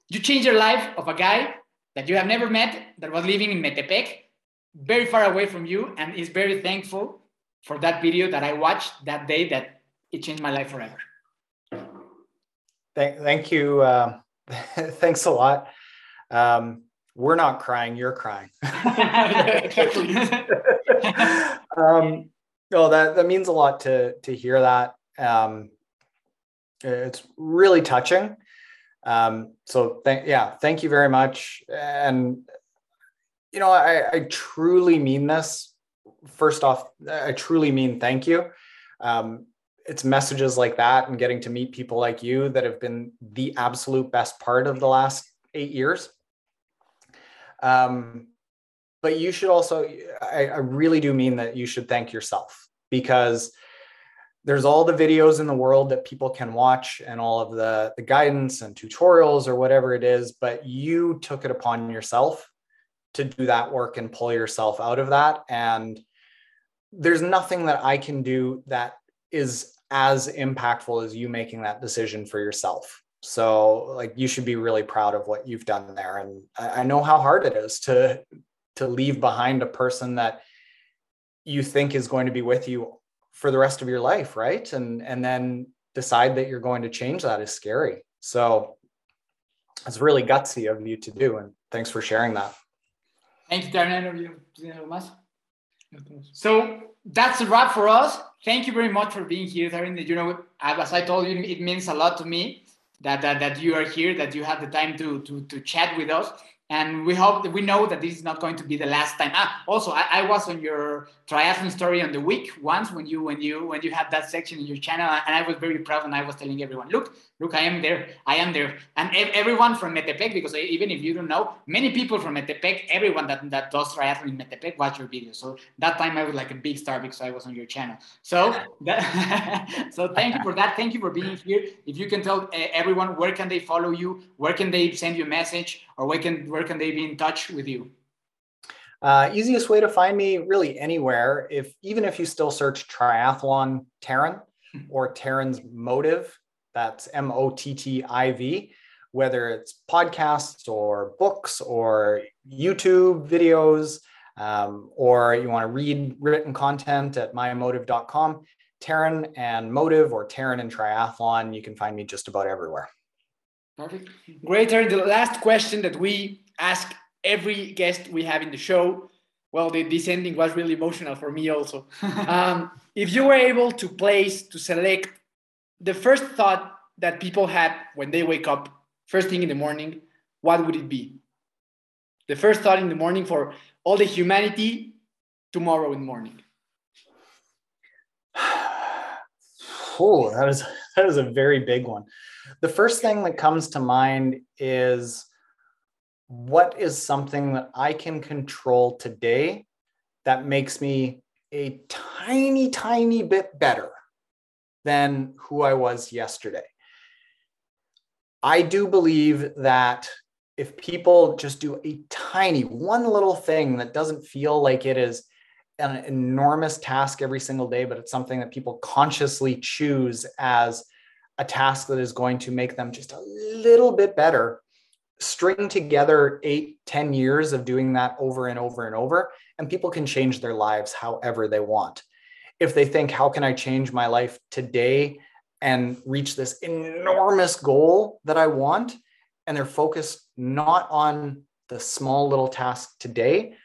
you 0.09 0.19
changed 0.19 0.47
the 0.47 0.53
life 0.53 0.89
of 0.97 1.07
a 1.07 1.13
guy 1.13 1.55
that 1.95 2.09
you 2.09 2.15
have 2.15 2.27
never 2.27 2.49
met 2.49 2.93
that 2.97 3.11
was 3.11 3.25
living 3.25 3.51
in 3.51 3.61
Metepec, 3.61 4.07
very 4.75 5.05
far 5.05 5.25
away 5.25 5.45
from 5.45 5.65
you, 5.65 5.93
and 5.97 6.15
is 6.15 6.29
very 6.29 6.61
thankful 6.61 7.19
for 7.61 7.77
that 7.79 8.01
video 8.01 8.29
that 8.31 8.43
I 8.43 8.53
watched 8.53 9.05
that 9.05 9.27
day 9.27 9.49
that 9.49 9.81
it 10.11 10.23
changed 10.23 10.41
my 10.41 10.51
life 10.51 10.69
forever. 10.69 10.97
Thank, 12.95 13.19
thank 13.19 13.51
you. 13.51 13.81
Uh, 13.81 14.19
thanks 15.01 15.25
a 15.25 15.31
lot. 15.31 15.67
Um, 16.33 16.83
we're 17.15 17.35
not 17.35 17.59
crying, 17.59 17.95
you're 17.95 18.11
crying. 18.11 18.49
um, 21.77 22.29
no, 22.71 22.89
that, 22.89 23.15
that 23.15 23.27
means 23.27 23.47
a 23.47 23.51
lot 23.51 23.81
to, 23.81 24.15
to 24.21 24.35
hear 24.35 24.59
that. 24.59 24.95
Um, 25.19 25.69
it's 26.83 27.21
really 27.37 27.83
touching. 27.83 28.35
Um, 29.05 29.53
so 29.65 30.01
th- 30.03 30.25
yeah, 30.25 30.55
thank 30.55 30.81
you 30.81 30.89
very 30.89 31.09
much. 31.09 31.63
And 31.69 32.39
you 33.51 33.59
know, 33.59 33.69
I, 33.71 34.09
I 34.11 34.19
truly 34.29 34.97
mean 34.97 35.27
this. 35.27 35.73
First 36.27 36.63
off, 36.63 36.89
I 37.09 37.33
truly 37.33 37.71
mean 37.71 37.99
thank 37.99 38.25
you. 38.25 38.45
Um, 38.99 39.45
it's 39.85 40.03
messages 40.03 40.57
like 40.57 40.77
that 40.77 41.09
and 41.09 41.19
getting 41.19 41.41
to 41.41 41.49
meet 41.49 41.73
people 41.73 41.99
like 41.99 42.23
you 42.23 42.49
that 42.49 42.63
have 42.63 42.79
been 42.79 43.11
the 43.21 43.55
absolute 43.57 44.11
best 44.11 44.39
part 44.39 44.65
of 44.65 44.79
the 44.79 44.87
last 44.87 45.29
eight 45.53 45.71
years. 45.71 46.09
Um, 47.63 48.27
but 49.01 49.19
you 49.19 49.31
should 49.31 49.49
also, 49.49 49.89
I, 50.21 50.47
I 50.47 50.57
really 50.57 50.99
do 50.99 51.13
mean 51.13 51.37
that 51.37 51.57
you 51.57 51.65
should 51.65 51.89
thank 51.89 52.13
yourself 52.13 52.67
because 52.91 53.51
there's 54.45 54.65
all 54.65 54.83
the 54.83 54.93
videos 54.93 55.39
in 55.39 55.47
the 55.47 55.55
world 55.55 55.89
that 55.89 56.05
people 56.05 56.29
can 56.29 56.53
watch 56.53 57.01
and 57.05 57.19
all 57.19 57.39
of 57.39 57.51
the, 57.53 57.93
the 57.95 58.03
guidance 58.03 58.61
and 58.61 58.75
tutorials 58.75 59.47
or 59.47 59.55
whatever 59.55 59.93
it 59.93 60.03
is, 60.03 60.33
but 60.33 60.65
you 60.65 61.19
took 61.21 61.45
it 61.45 61.51
upon 61.51 61.89
yourself 61.89 62.49
to 63.13 63.23
do 63.23 63.45
that 63.45 63.71
work 63.71 63.97
and 63.97 64.11
pull 64.11 64.33
yourself 64.33 64.79
out 64.79 64.99
of 64.99 65.09
that. 65.09 65.43
And 65.49 65.99
there's 66.91 67.21
nothing 67.21 67.67
that 67.67 67.83
I 67.83 67.97
can 67.97 68.21
do 68.21 68.63
that 68.67 68.93
is 69.31 69.73
as 69.91 70.27
impactful 70.27 71.05
as 71.05 71.15
you 71.15 71.29
making 71.29 71.63
that 71.63 71.81
decision 71.81 72.25
for 72.25 72.39
yourself. 72.39 73.02
So 73.25 73.85
like 73.95 74.13
you 74.17 74.27
should 74.27 74.43
be 74.43 74.57
really 74.57 74.83
proud 74.83 75.15
of 75.15 75.27
what 75.27 75.47
you've 75.47 75.63
done 75.63 75.95
there. 75.95 76.17
And 76.17 76.43
I, 76.59 76.81
I 76.81 76.83
know 76.83 77.01
how 77.01 77.21
hard 77.21 77.45
it 77.45 77.55
is 77.55 77.79
to 77.81 78.21
to 78.75 78.87
leave 78.87 79.21
behind 79.21 79.61
a 79.61 79.65
person 79.65 80.15
that 80.15 80.41
you 81.45 81.63
think 81.63 81.95
is 81.95 82.09
going 82.09 82.25
to 82.25 82.33
be 82.33 82.41
with 82.41 82.67
you 82.67 82.99
for 83.31 83.49
the 83.49 83.57
rest 83.57 83.81
of 83.81 83.87
your 83.87 84.01
life, 84.01 84.35
right? 84.35 84.71
And 84.73 85.01
and 85.01 85.23
then 85.23 85.67
decide 85.95 86.35
that 86.35 86.49
you're 86.49 86.59
going 86.59 86.81
to 86.81 86.89
change 86.89 87.23
that 87.23 87.39
is 87.39 87.51
scary. 87.51 88.03
So 88.19 88.75
it's 89.87 90.01
really 90.01 90.23
gutsy 90.23 90.69
of 90.69 90.85
you 90.85 90.97
to 90.97 91.11
do. 91.11 91.37
And 91.37 91.53
thanks 91.71 91.89
for 91.89 92.01
sharing 92.01 92.33
that. 92.33 92.53
Thank 93.49 93.65
you, 93.65 93.71
Darren. 93.71 94.31
So 96.33 96.81
that's 97.05 97.39
a 97.39 97.45
wrap 97.45 97.71
for 97.71 97.87
us. 97.87 98.19
Thank 98.43 98.67
you 98.67 98.73
very 98.73 98.89
much 98.89 99.13
for 99.13 99.23
being 99.23 99.47
here, 99.47 99.69
Darren. 99.69 100.05
You 100.05 100.15
know, 100.15 100.39
as 100.59 100.91
I 100.91 101.01
told 101.05 101.27
you, 101.27 101.37
it 101.37 101.61
means 101.61 101.87
a 101.87 101.93
lot 101.93 102.17
to 102.17 102.25
me 102.25 102.63
that, 103.03 103.21
that, 103.21 103.39
that 103.39 103.61
you 103.61 103.75
are 103.75 103.83
here, 103.83 104.15
that 104.15 104.33
you 104.33 104.43
have 104.43 104.61
the 104.61 104.67
time 104.67 104.97
to, 104.97 105.21
to, 105.21 105.41
to 105.41 105.59
chat 105.59 105.97
with 105.97 106.09
us 106.09 106.31
and 106.69 107.05
we 107.05 107.13
hope 107.13 107.43
that 107.43 107.51
we 107.51 107.61
know 107.61 107.85
that 107.85 108.01
this 108.01 108.15
is 108.15 108.23
not 108.23 108.39
going 108.39 108.55
to 108.55 108.63
be 108.63 108.77
the 108.77 108.85
last 108.85 109.17
time. 109.17 109.31
Ah, 109.33 109.63
also, 109.67 109.91
I, 109.91 110.05
I, 110.11 110.21
was 110.29 110.47
on 110.47 110.61
your 110.61 111.07
triathlon 111.27 111.69
story 111.69 112.01
on 112.01 112.11
the 112.11 112.19
week 112.19 112.51
once 112.61 112.91
when 112.91 113.05
you 113.05 113.21
when 113.21 113.41
you 113.41 113.67
when 113.67 113.81
you 113.81 113.91
had 113.91 114.09
that 114.11 114.29
section 114.29 114.59
in 114.59 114.65
your 114.65 114.77
channel, 114.77 115.07
and 115.27 115.35
I 115.35 115.41
was 115.41 115.57
very 115.57 115.79
proud, 115.79 116.05
and 116.05 116.15
I 116.15 116.23
was 116.23 116.35
telling 116.35 116.63
everyone, 116.63 116.89
look, 116.89 117.15
look, 117.39 117.53
I 117.53 117.61
am 117.61 117.81
there, 117.81 118.07
I 118.25 118.35
am 118.35 118.53
there, 118.53 118.77
and 118.95 119.09
everyone 119.15 119.75
from 119.75 119.93
Metepec, 119.93 120.33
because 120.33 120.55
even 120.55 120.89
if 120.89 121.01
you 121.01 121.13
don't 121.13 121.27
know, 121.27 121.55
many 121.67 121.91
people 121.91 122.17
from 122.17 122.35
Metepec, 122.35 122.85
everyone 122.89 123.27
that, 123.27 123.49
that 123.51 123.69
does 123.69 123.93
triathlon 123.93 124.29
in 124.29 124.37
Metepec 124.37 124.77
watch 124.77 124.97
your 124.97 125.07
videos. 125.07 125.35
So 125.35 125.57
that 125.79 125.97
time 125.97 126.17
I 126.17 126.23
was 126.23 126.33
like 126.33 126.51
a 126.51 126.55
big 126.55 126.77
star 126.77 126.99
because 126.99 127.21
I 127.21 127.29
was 127.31 127.45
on 127.45 127.53
your 127.53 127.65
channel. 127.65 127.97
So 128.21 128.55
that, 128.81 129.89
so 129.93 130.13
thank 130.13 130.35
you 130.35 130.41
for 130.43 130.53
that. 130.53 130.75
Thank 130.75 130.93
you 130.93 130.99
for 130.99 131.09
being 131.09 131.37
here. 131.37 131.63
If 131.85 131.97
you 131.97 132.07
can 132.09 132.21
tell 132.21 132.49
everyone 132.53 133.17
where 133.17 133.33
can 133.33 133.49
they 133.49 133.59
follow 133.59 133.91
you, 133.91 134.23
where 134.37 134.53
can 134.53 134.71
they 134.71 134.91
send 134.91 135.17
you 135.17 135.25
a 135.25 135.27
message, 135.27 135.85
or 135.97 136.07
where 136.07 136.19
can 136.19 136.49
where 136.49 136.62
can 136.63 136.77
they 136.77 136.91
be 136.91 137.05
in 137.05 137.17
touch 137.17 137.49
with 137.49 137.67
you? 137.67 137.91
Uh, 139.01 139.29
easiest 139.33 139.69
way 139.69 139.81
to 139.81 139.89
find 139.89 140.15
me 140.15 140.37
really 140.37 140.79
anywhere. 140.79 141.47
If 141.51 141.73
even 141.81 142.05
if 142.05 142.19
you 142.19 142.25
still 142.25 142.51
search 142.51 142.87
triathlon 142.87 143.85
Taren 144.01 144.41
or 144.89 145.13
Taren's 145.13 145.59
MOTTIV, 145.59 146.27
that's 146.73 147.09
M 147.13 147.31
O 147.31 147.49
T 147.49 147.75
T 147.75 148.03
I 148.03 148.31
V, 148.31 148.73
whether 149.11 149.49
it's 149.49 149.81
podcasts 149.91 150.69
or 150.69 151.13
books 151.19 151.59
or 151.59 152.21
YouTube 152.49 153.27
videos, 153.27 153.99
um, 154.37 154.89
or 154.95 155.35
you 155.35 155.49
want 155.49 155.63
to 155.63 155.67
read 155.67 156.15
written 156.19 156.53
content 156.53 157.17
at 157.17 157.33
mymottiv.com. 157.33 158.45
Taren 158.81 159.31
and 159.37 159.71
MOTTIV 159.71 160.11
or 160.11 160.27
Taren 160.27 160.59
and 160.59 160.73
Triathlon, 160.73 161.53
you 161.53 161.61
can 161.61 161.75
find 161.75 161.95
me 161.95 162.03
just 162.03 162.27
about 162.27 162.47
everywhere. 162.47 162.89
Perfect. 163.77 164.09
Great. 164.45 164.69
The 164.69 164.97
last 164.97 165.41
question 165.41 165.81
that 165.81 165.95
we 165.95 166.42
ask 166.71 166.95
every 167.23 167.71
guest 167.71 168.07
we 168.09 168.23
have 168.23 168.41
in 168.41 168.51
the 168.51 168.57
show. 168.57 169.09
Well, 169.51 169.69
the, 169.69 169.83
this 169.83 170.07
ending 170.07 170.35
was 170.35 170.55
really 170.55 170.73
emotional 170.73 171.15
for 171.15 171.31
me 171.31 171.49
also. 171.49 171.85
um, 172.27 172.71
if 172.95 173.13
you 173.13 173.25
were 173.25 173.41
able 173.51 173.71
to 173.71 173.87
place, 173.89 174.47
to 174.47 174.57
select 174.57 175.09
the 175.79 175.93
first 175.93 176.23
thought 176.37 176.79
that 176.97 177.19
people 177.19 177.47
had 177.47 177.75
when 177.95 178.11
they 178.11 178.23
wake 178.23 178.47
up, 178.47 178.69
first 179.05 179.29
thing 179.29 179.43
in 179.43 179.49
the 179.49 179.55
morning, 179.55 180.01
what 180.41 180.65
would 180.65 180.75
it 180.75 180.89
be? 180.89 181.17
The 182.27 182.35
first 182.35 182.61
thought 182.61 182.79
in 182.79 182.89
the 182.89 182.95
morning 182.95 183.25
for 183.25 183.53
all 183.83 183.97
the 183.97 184.05
humanity 184.05 184.95
tomorrow 185.51 185.91
in 185.93 185.99
the 185.99 186.05
morning. 186.05 186.39
oh, 189.99 190.31
that 190.35 190.47
is 190.47 190.63
that 190.95 191.05
is 191.05 191.17
a 191.17 191.23
very 191.23 191.59
big 191.59 191.85
one. 191.85 192.05
The 192.61 192.69
first 192.69 193.01
thing 193.01 193.23
that 193.23 193.37
comes 193.37 193.69
to 193.69 193.79
mind 193.79 194.41
is 194.57 195.25
what 196.33 196.79
is 196.79 196.99
something 196.99 197.53
that 197.53 197.69
I 197.75 197.93
can 197.93 198.19
control 198.19 198.97
today 198.97 199.65
that 200.25 200.47
makes 200.47 200.81
me 200.81 201.21
a 201.51 201.81
tiny, 201.87 202.71
tiny 202.71 203.21
bit 203.21 203.59
better 203.59 203.91
than 204.83 205.35
who 205.37 205.61
I 205.61 205.75
was 205.75 206.11
yesterday. 206.11 206.63
I 208.41 208.63
do 208.63 208.87
believe 208.87 209.51
that 209.57 210.09
if 210.57 210.75
people 210.75 211.35
just 211.35 211.61
do 211.61 211.79
a 211.85 212.01
tiny, 212.09 212.63
one 212.63 213.05
little 213.05 213.35
thing 213.35 213.77
that 213.77 213.93
doesn't 213.93 214.25
feel 214.25 214.59
like 214.59 214.87
it 214.87 214.97
is 214.97 215.25
an 215.77 216.03
enormous 216.05 216.79
task 216.79 217.21
every 217.21 217.39
single 217.39 217.67
day, 217.67 217.85
but 217.85 217.99
it's 217.99 218.11
something 218.11 218.39
that 218.39 218.51
people 218.51 218.79
consciously 218.79 219.57
choose 219.57 220.25
as 220.39 220.83
a 221.37 221.45
task 221.45 221.87
that 221.87 221.99
is 221.99 222.11
going 222.11 222.39
to 222.39 222.51
make 222.51 222.75
them 222.75 222.91
just 222.91 223.13
a 223.13 223.19
little 223.19 223.91
bit 223.91 224.15
better. 224.15 224.62
String 225.19 225.69
together 225.69 226.39
eight, 226.43 226.77
ten 226.85 227.13
years 227.13 227.53
of 227.53 227.65
doing 227.65 227.93
that 227.93 228.15
over 228.19 228.47
and 228.47 228.59
over 228.59 228.87
and 228.87 228.95
over, 228.95 229.31
and 229.57 229.69
people 229.69 229.89
can 229.89 230.05
change 230.05 230.41
their 230.41 230.53
lives 230.53 230.93
however 230.93 231.47
they 231.47 231.59
want. 231.59 232.03
If 232.59 232.73
they 232.73 232.85
think, 232.85 233.11
how 233.11 233.29
can 233.29 233.43
I 233.43 233.53
change 233.53 233.91
my 233.91 234.07
life 234.07 234.39
today 234.51 235.19
and 235.61 235.97
reach 236.05 236.35
this 236.35 236.59
enormous 236.59 237.55
goal 237.55 238.19
that 238.25 238.37
I 238.37 238.47
want? 238.47 238.95
And 239.47 239.55
they're 239.55 239.65
focused 239.65 240.27
not 240.37 240.87
on 240.89 241.43
the 241.69 241.79
small 241.79 242.29
little 242.29 242.47
task 242.47 242.91
today, 242.99 243.55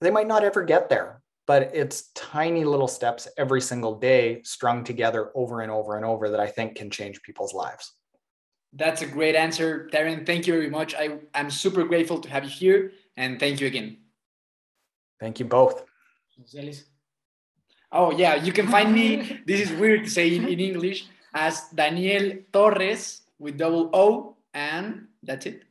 they 0.00 0.10
might 0.10 0.28
not 0.28 0.44
ever 0.44 0.64
get 0.64 0.88
there 0.88 1.22
but 1.48 1.70
it's 1.74 2.10
tiny 2.14 2.62
little 2.62 2.86
steps 2.86 3.26
every 3.38 3.62
single 3.62 3.98
day 3.98 4.42
strung 4.44 4.84
together 4.84 5.30
over 5.34 5.62
and 5.62 5.72
over 5.72 5.96
and 5.96 6.04
over 6.04 6.28
that 6.28 6.38
I 6.38 6.46
think 6.46 6.76
can 6.76 6.90
change 6.90 7.22
people's 7.22 7.54
lives. 7.54 7.94
That's 8.72 9.02
a 9.02 9.06
great 9.06 9.34
answer, 9.34 9.88
Taren. 9.92 10.26
Thank 10.26 10.46
you 10.46 10.52
very 10.52 10.70
much. 10.70 10.94
I, 10.94 11.18
I'm 11.34 11.50
super 11.50 11.84
grateful 11.84 12.20
to 12.20 12.28
have 12.28 12.44
you 12.44 12.50
here 12.50 12.92
and 13.16 13.40
thank 13.40 13.60
you 13.60 13.66
again. 13.66 13.96
Thank 15.20 15.40
you 15.40 15.46
both. 15.46 15.84
Oh, 17.90 18.12
yeah, 18.12 18.34
you 18.36 18.52
can 18.52 18.68
find 18.68 18.92
me. 18.92 19.40
this 19.46 19.60
is 19.60 19.72
weird 19.72 20.04
to 20.04 20.10
say 20.10 20.34
in, 20.36 20.46
in 20.46 20.60
English 20.60 21.06
as 21.34 21.68
Daniel 21.74 22.36
Torres 22.52 23.22
with 23.38 23.56
double 23.56 23.90
O, 23.92 24.36
and 24.52 25.08
that's 25.22 25.46
it. 25.46 25.64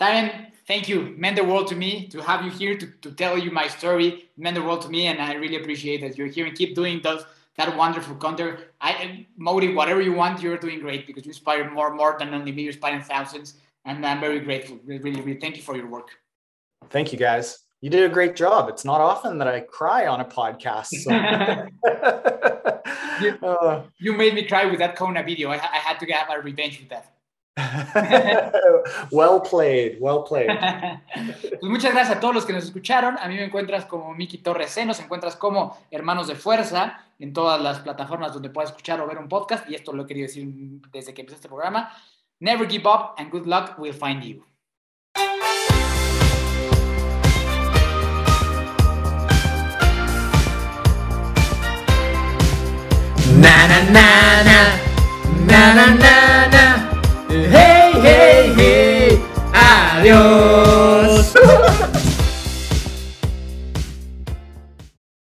Taren, 0.00 0.50
thank 0.66 0.88
you. 0.88 1.06
It 1.06 1.18
meant 1.18 1.36
the 1.36 1.44
world 1.44 1.68
to 1.68 1.76
me 1.76 2.08
to 2.08 2.20
have 2.20 2.44
you 2.44 2.50
here 2.50 2.76
to, 2.76 2.86
to 2.86 3.12
tell 3.12 3.38
you 3.38 3.50
my 3.50 3.68
story. 3.68 4.08
It 4.08 4.38
meant 4.38 4.56
the 4.56 4.62
world 4.62 4.82
to 4.82 4.88
me, 4.88 5.06
and 5.06 5.20
I 5.20 5.34
really 5.34 5.56
appreciate 5.56 6.00
that 6.02 6.18
you're 6.18 6.26
here 6.26 6.46
and 6.46 6.56
keep 6.56 6.74
doing 6.74 7.00
those 7.02 7.24
that 7.56 7.76
wonderful 7.76 8.16
content. 8.16 8.60
I 8.80 9.26
MOTTIV 9.40 9.74
whatever 9.74 10.00
you 10.00 10.12
want. 10.12 10.42
You're 10.42 10.58
doing 10.58 10.80
great 10.80 11.06
because 11.06 11.24
you 11.24 11.30
inspire 11.30 11.70
more 11.70 11.94
more 11.94 12.16
than 12.18 12.34
only 12.34 12.52
me. 12.52 12.62
You're 12.62 12.72
inspiring 12.72 13.02
thousands, 13.02 13.54
and 13.84 14.04
I'm 14.04 14.20
very 14.20 14.40
grateful. 14.40 14.78
Really, 14.84 15.02
really, 15.02 15.20
really 15.20 15.40
thank 15.40 15.56
you 15.56 15.62
for 15.62 15.76
your 15.76 15.88
work. 15.88 16.10
Thank 16.90 17.12
you, 17.12 17.18
guys. 17.18 17.58
You 17.80 17.90
did 17.90 18.10
a 18.10 18.12
great 18.12 18.36
job. 18.36 18.68
It's 18.68 18.84
not 18.84 19.00
often 19.00 19.38
that 19.38 19.48
I 19.48 19.60
cry 19.60 20.06
on 20.06 20.20
a 20.20 20.24
podcast. 20.24 20.86
So. 20.86 21.10
you, 23.20 23.38
uh, 23.46 23.82
you, 23.98 24.14
made 24.14 24.34
me 24.34 24.46
cry 24.46 24.64
with 24.64 24.78
that 24.78 24.96
Kona 24.96 25.22
video. 25.22 25.50
I, 25.50 25.56
I 25.56 25.78
had 25.78 26.00
to 26.00 26.06
have 26.12 26.28
my 26.28 26.36
revenge 26.36 26.80
with 26.80 26.88
that. 26.88 27.12
well 29.10 29.40
played, 29.40 29.96
well 29.98 30.24
played. 30.24 30.50
pues 31.60 31.62
muchas 31.62 31.92
gracias 31.92 32.18
a 32.18 32.20
todos 32.20 32.34
los 32.34 32.44
que 32.44 32.52
nos 32.52 32.64
escucharon. 32.64 33.16
A 33.18 33.28
mí 33.28 33.36
me 33.36 33.44
encuentras 33.44 33.86
como 33.86 34.14
Miki 34.14 34.38
Torres 34.38 34.72
C, 34.72 34.84
nos 34.84 35.00
encuentras 35.00 35.36
como 35.36 35.78
Hermanos 35.90 36.28
de 36.28 36.34
Fuerza 36.34 37.00
en 37.18 37.32
todas 37.32 37.60
las 37.60 37.80
plataformas 37.80 38.34
donde 38.34 38.50
puedas 38.50 38.70
escuchar 38.70 39.00
o 39.00 39.06
ver 39.06 39.18
un 39.18 39.28
podcast. 39.28 39.68
Y 39.70 39.74
esto 39.74 39.92
lo 39.92 40.02
he 40.02 40.06
querido 40.06 40.26
decir 40.26 40.46
desde 40.92 41.14
que 41.14 41.22
empecé 41.22 41.36
este 41.36 41.48
programa. 41.48 41.90
Never 42.40 42.68
give 42.68 42.86
up 42.86 43.14
and 43.16 43.30
good 43.30 43.46
luck 43.46 43.78
will 43.78 43.94
find 43.94 44.22
you. 44.22 44.44
Na 53.40 53.66
na 53.66 53.80
na 53.90 54.42
na 54.44 54.58
na 55.46 55.74
na 55.74 55.86
na 55.94 56.46
na 56.48 56.65
안녕. 60.08 60.45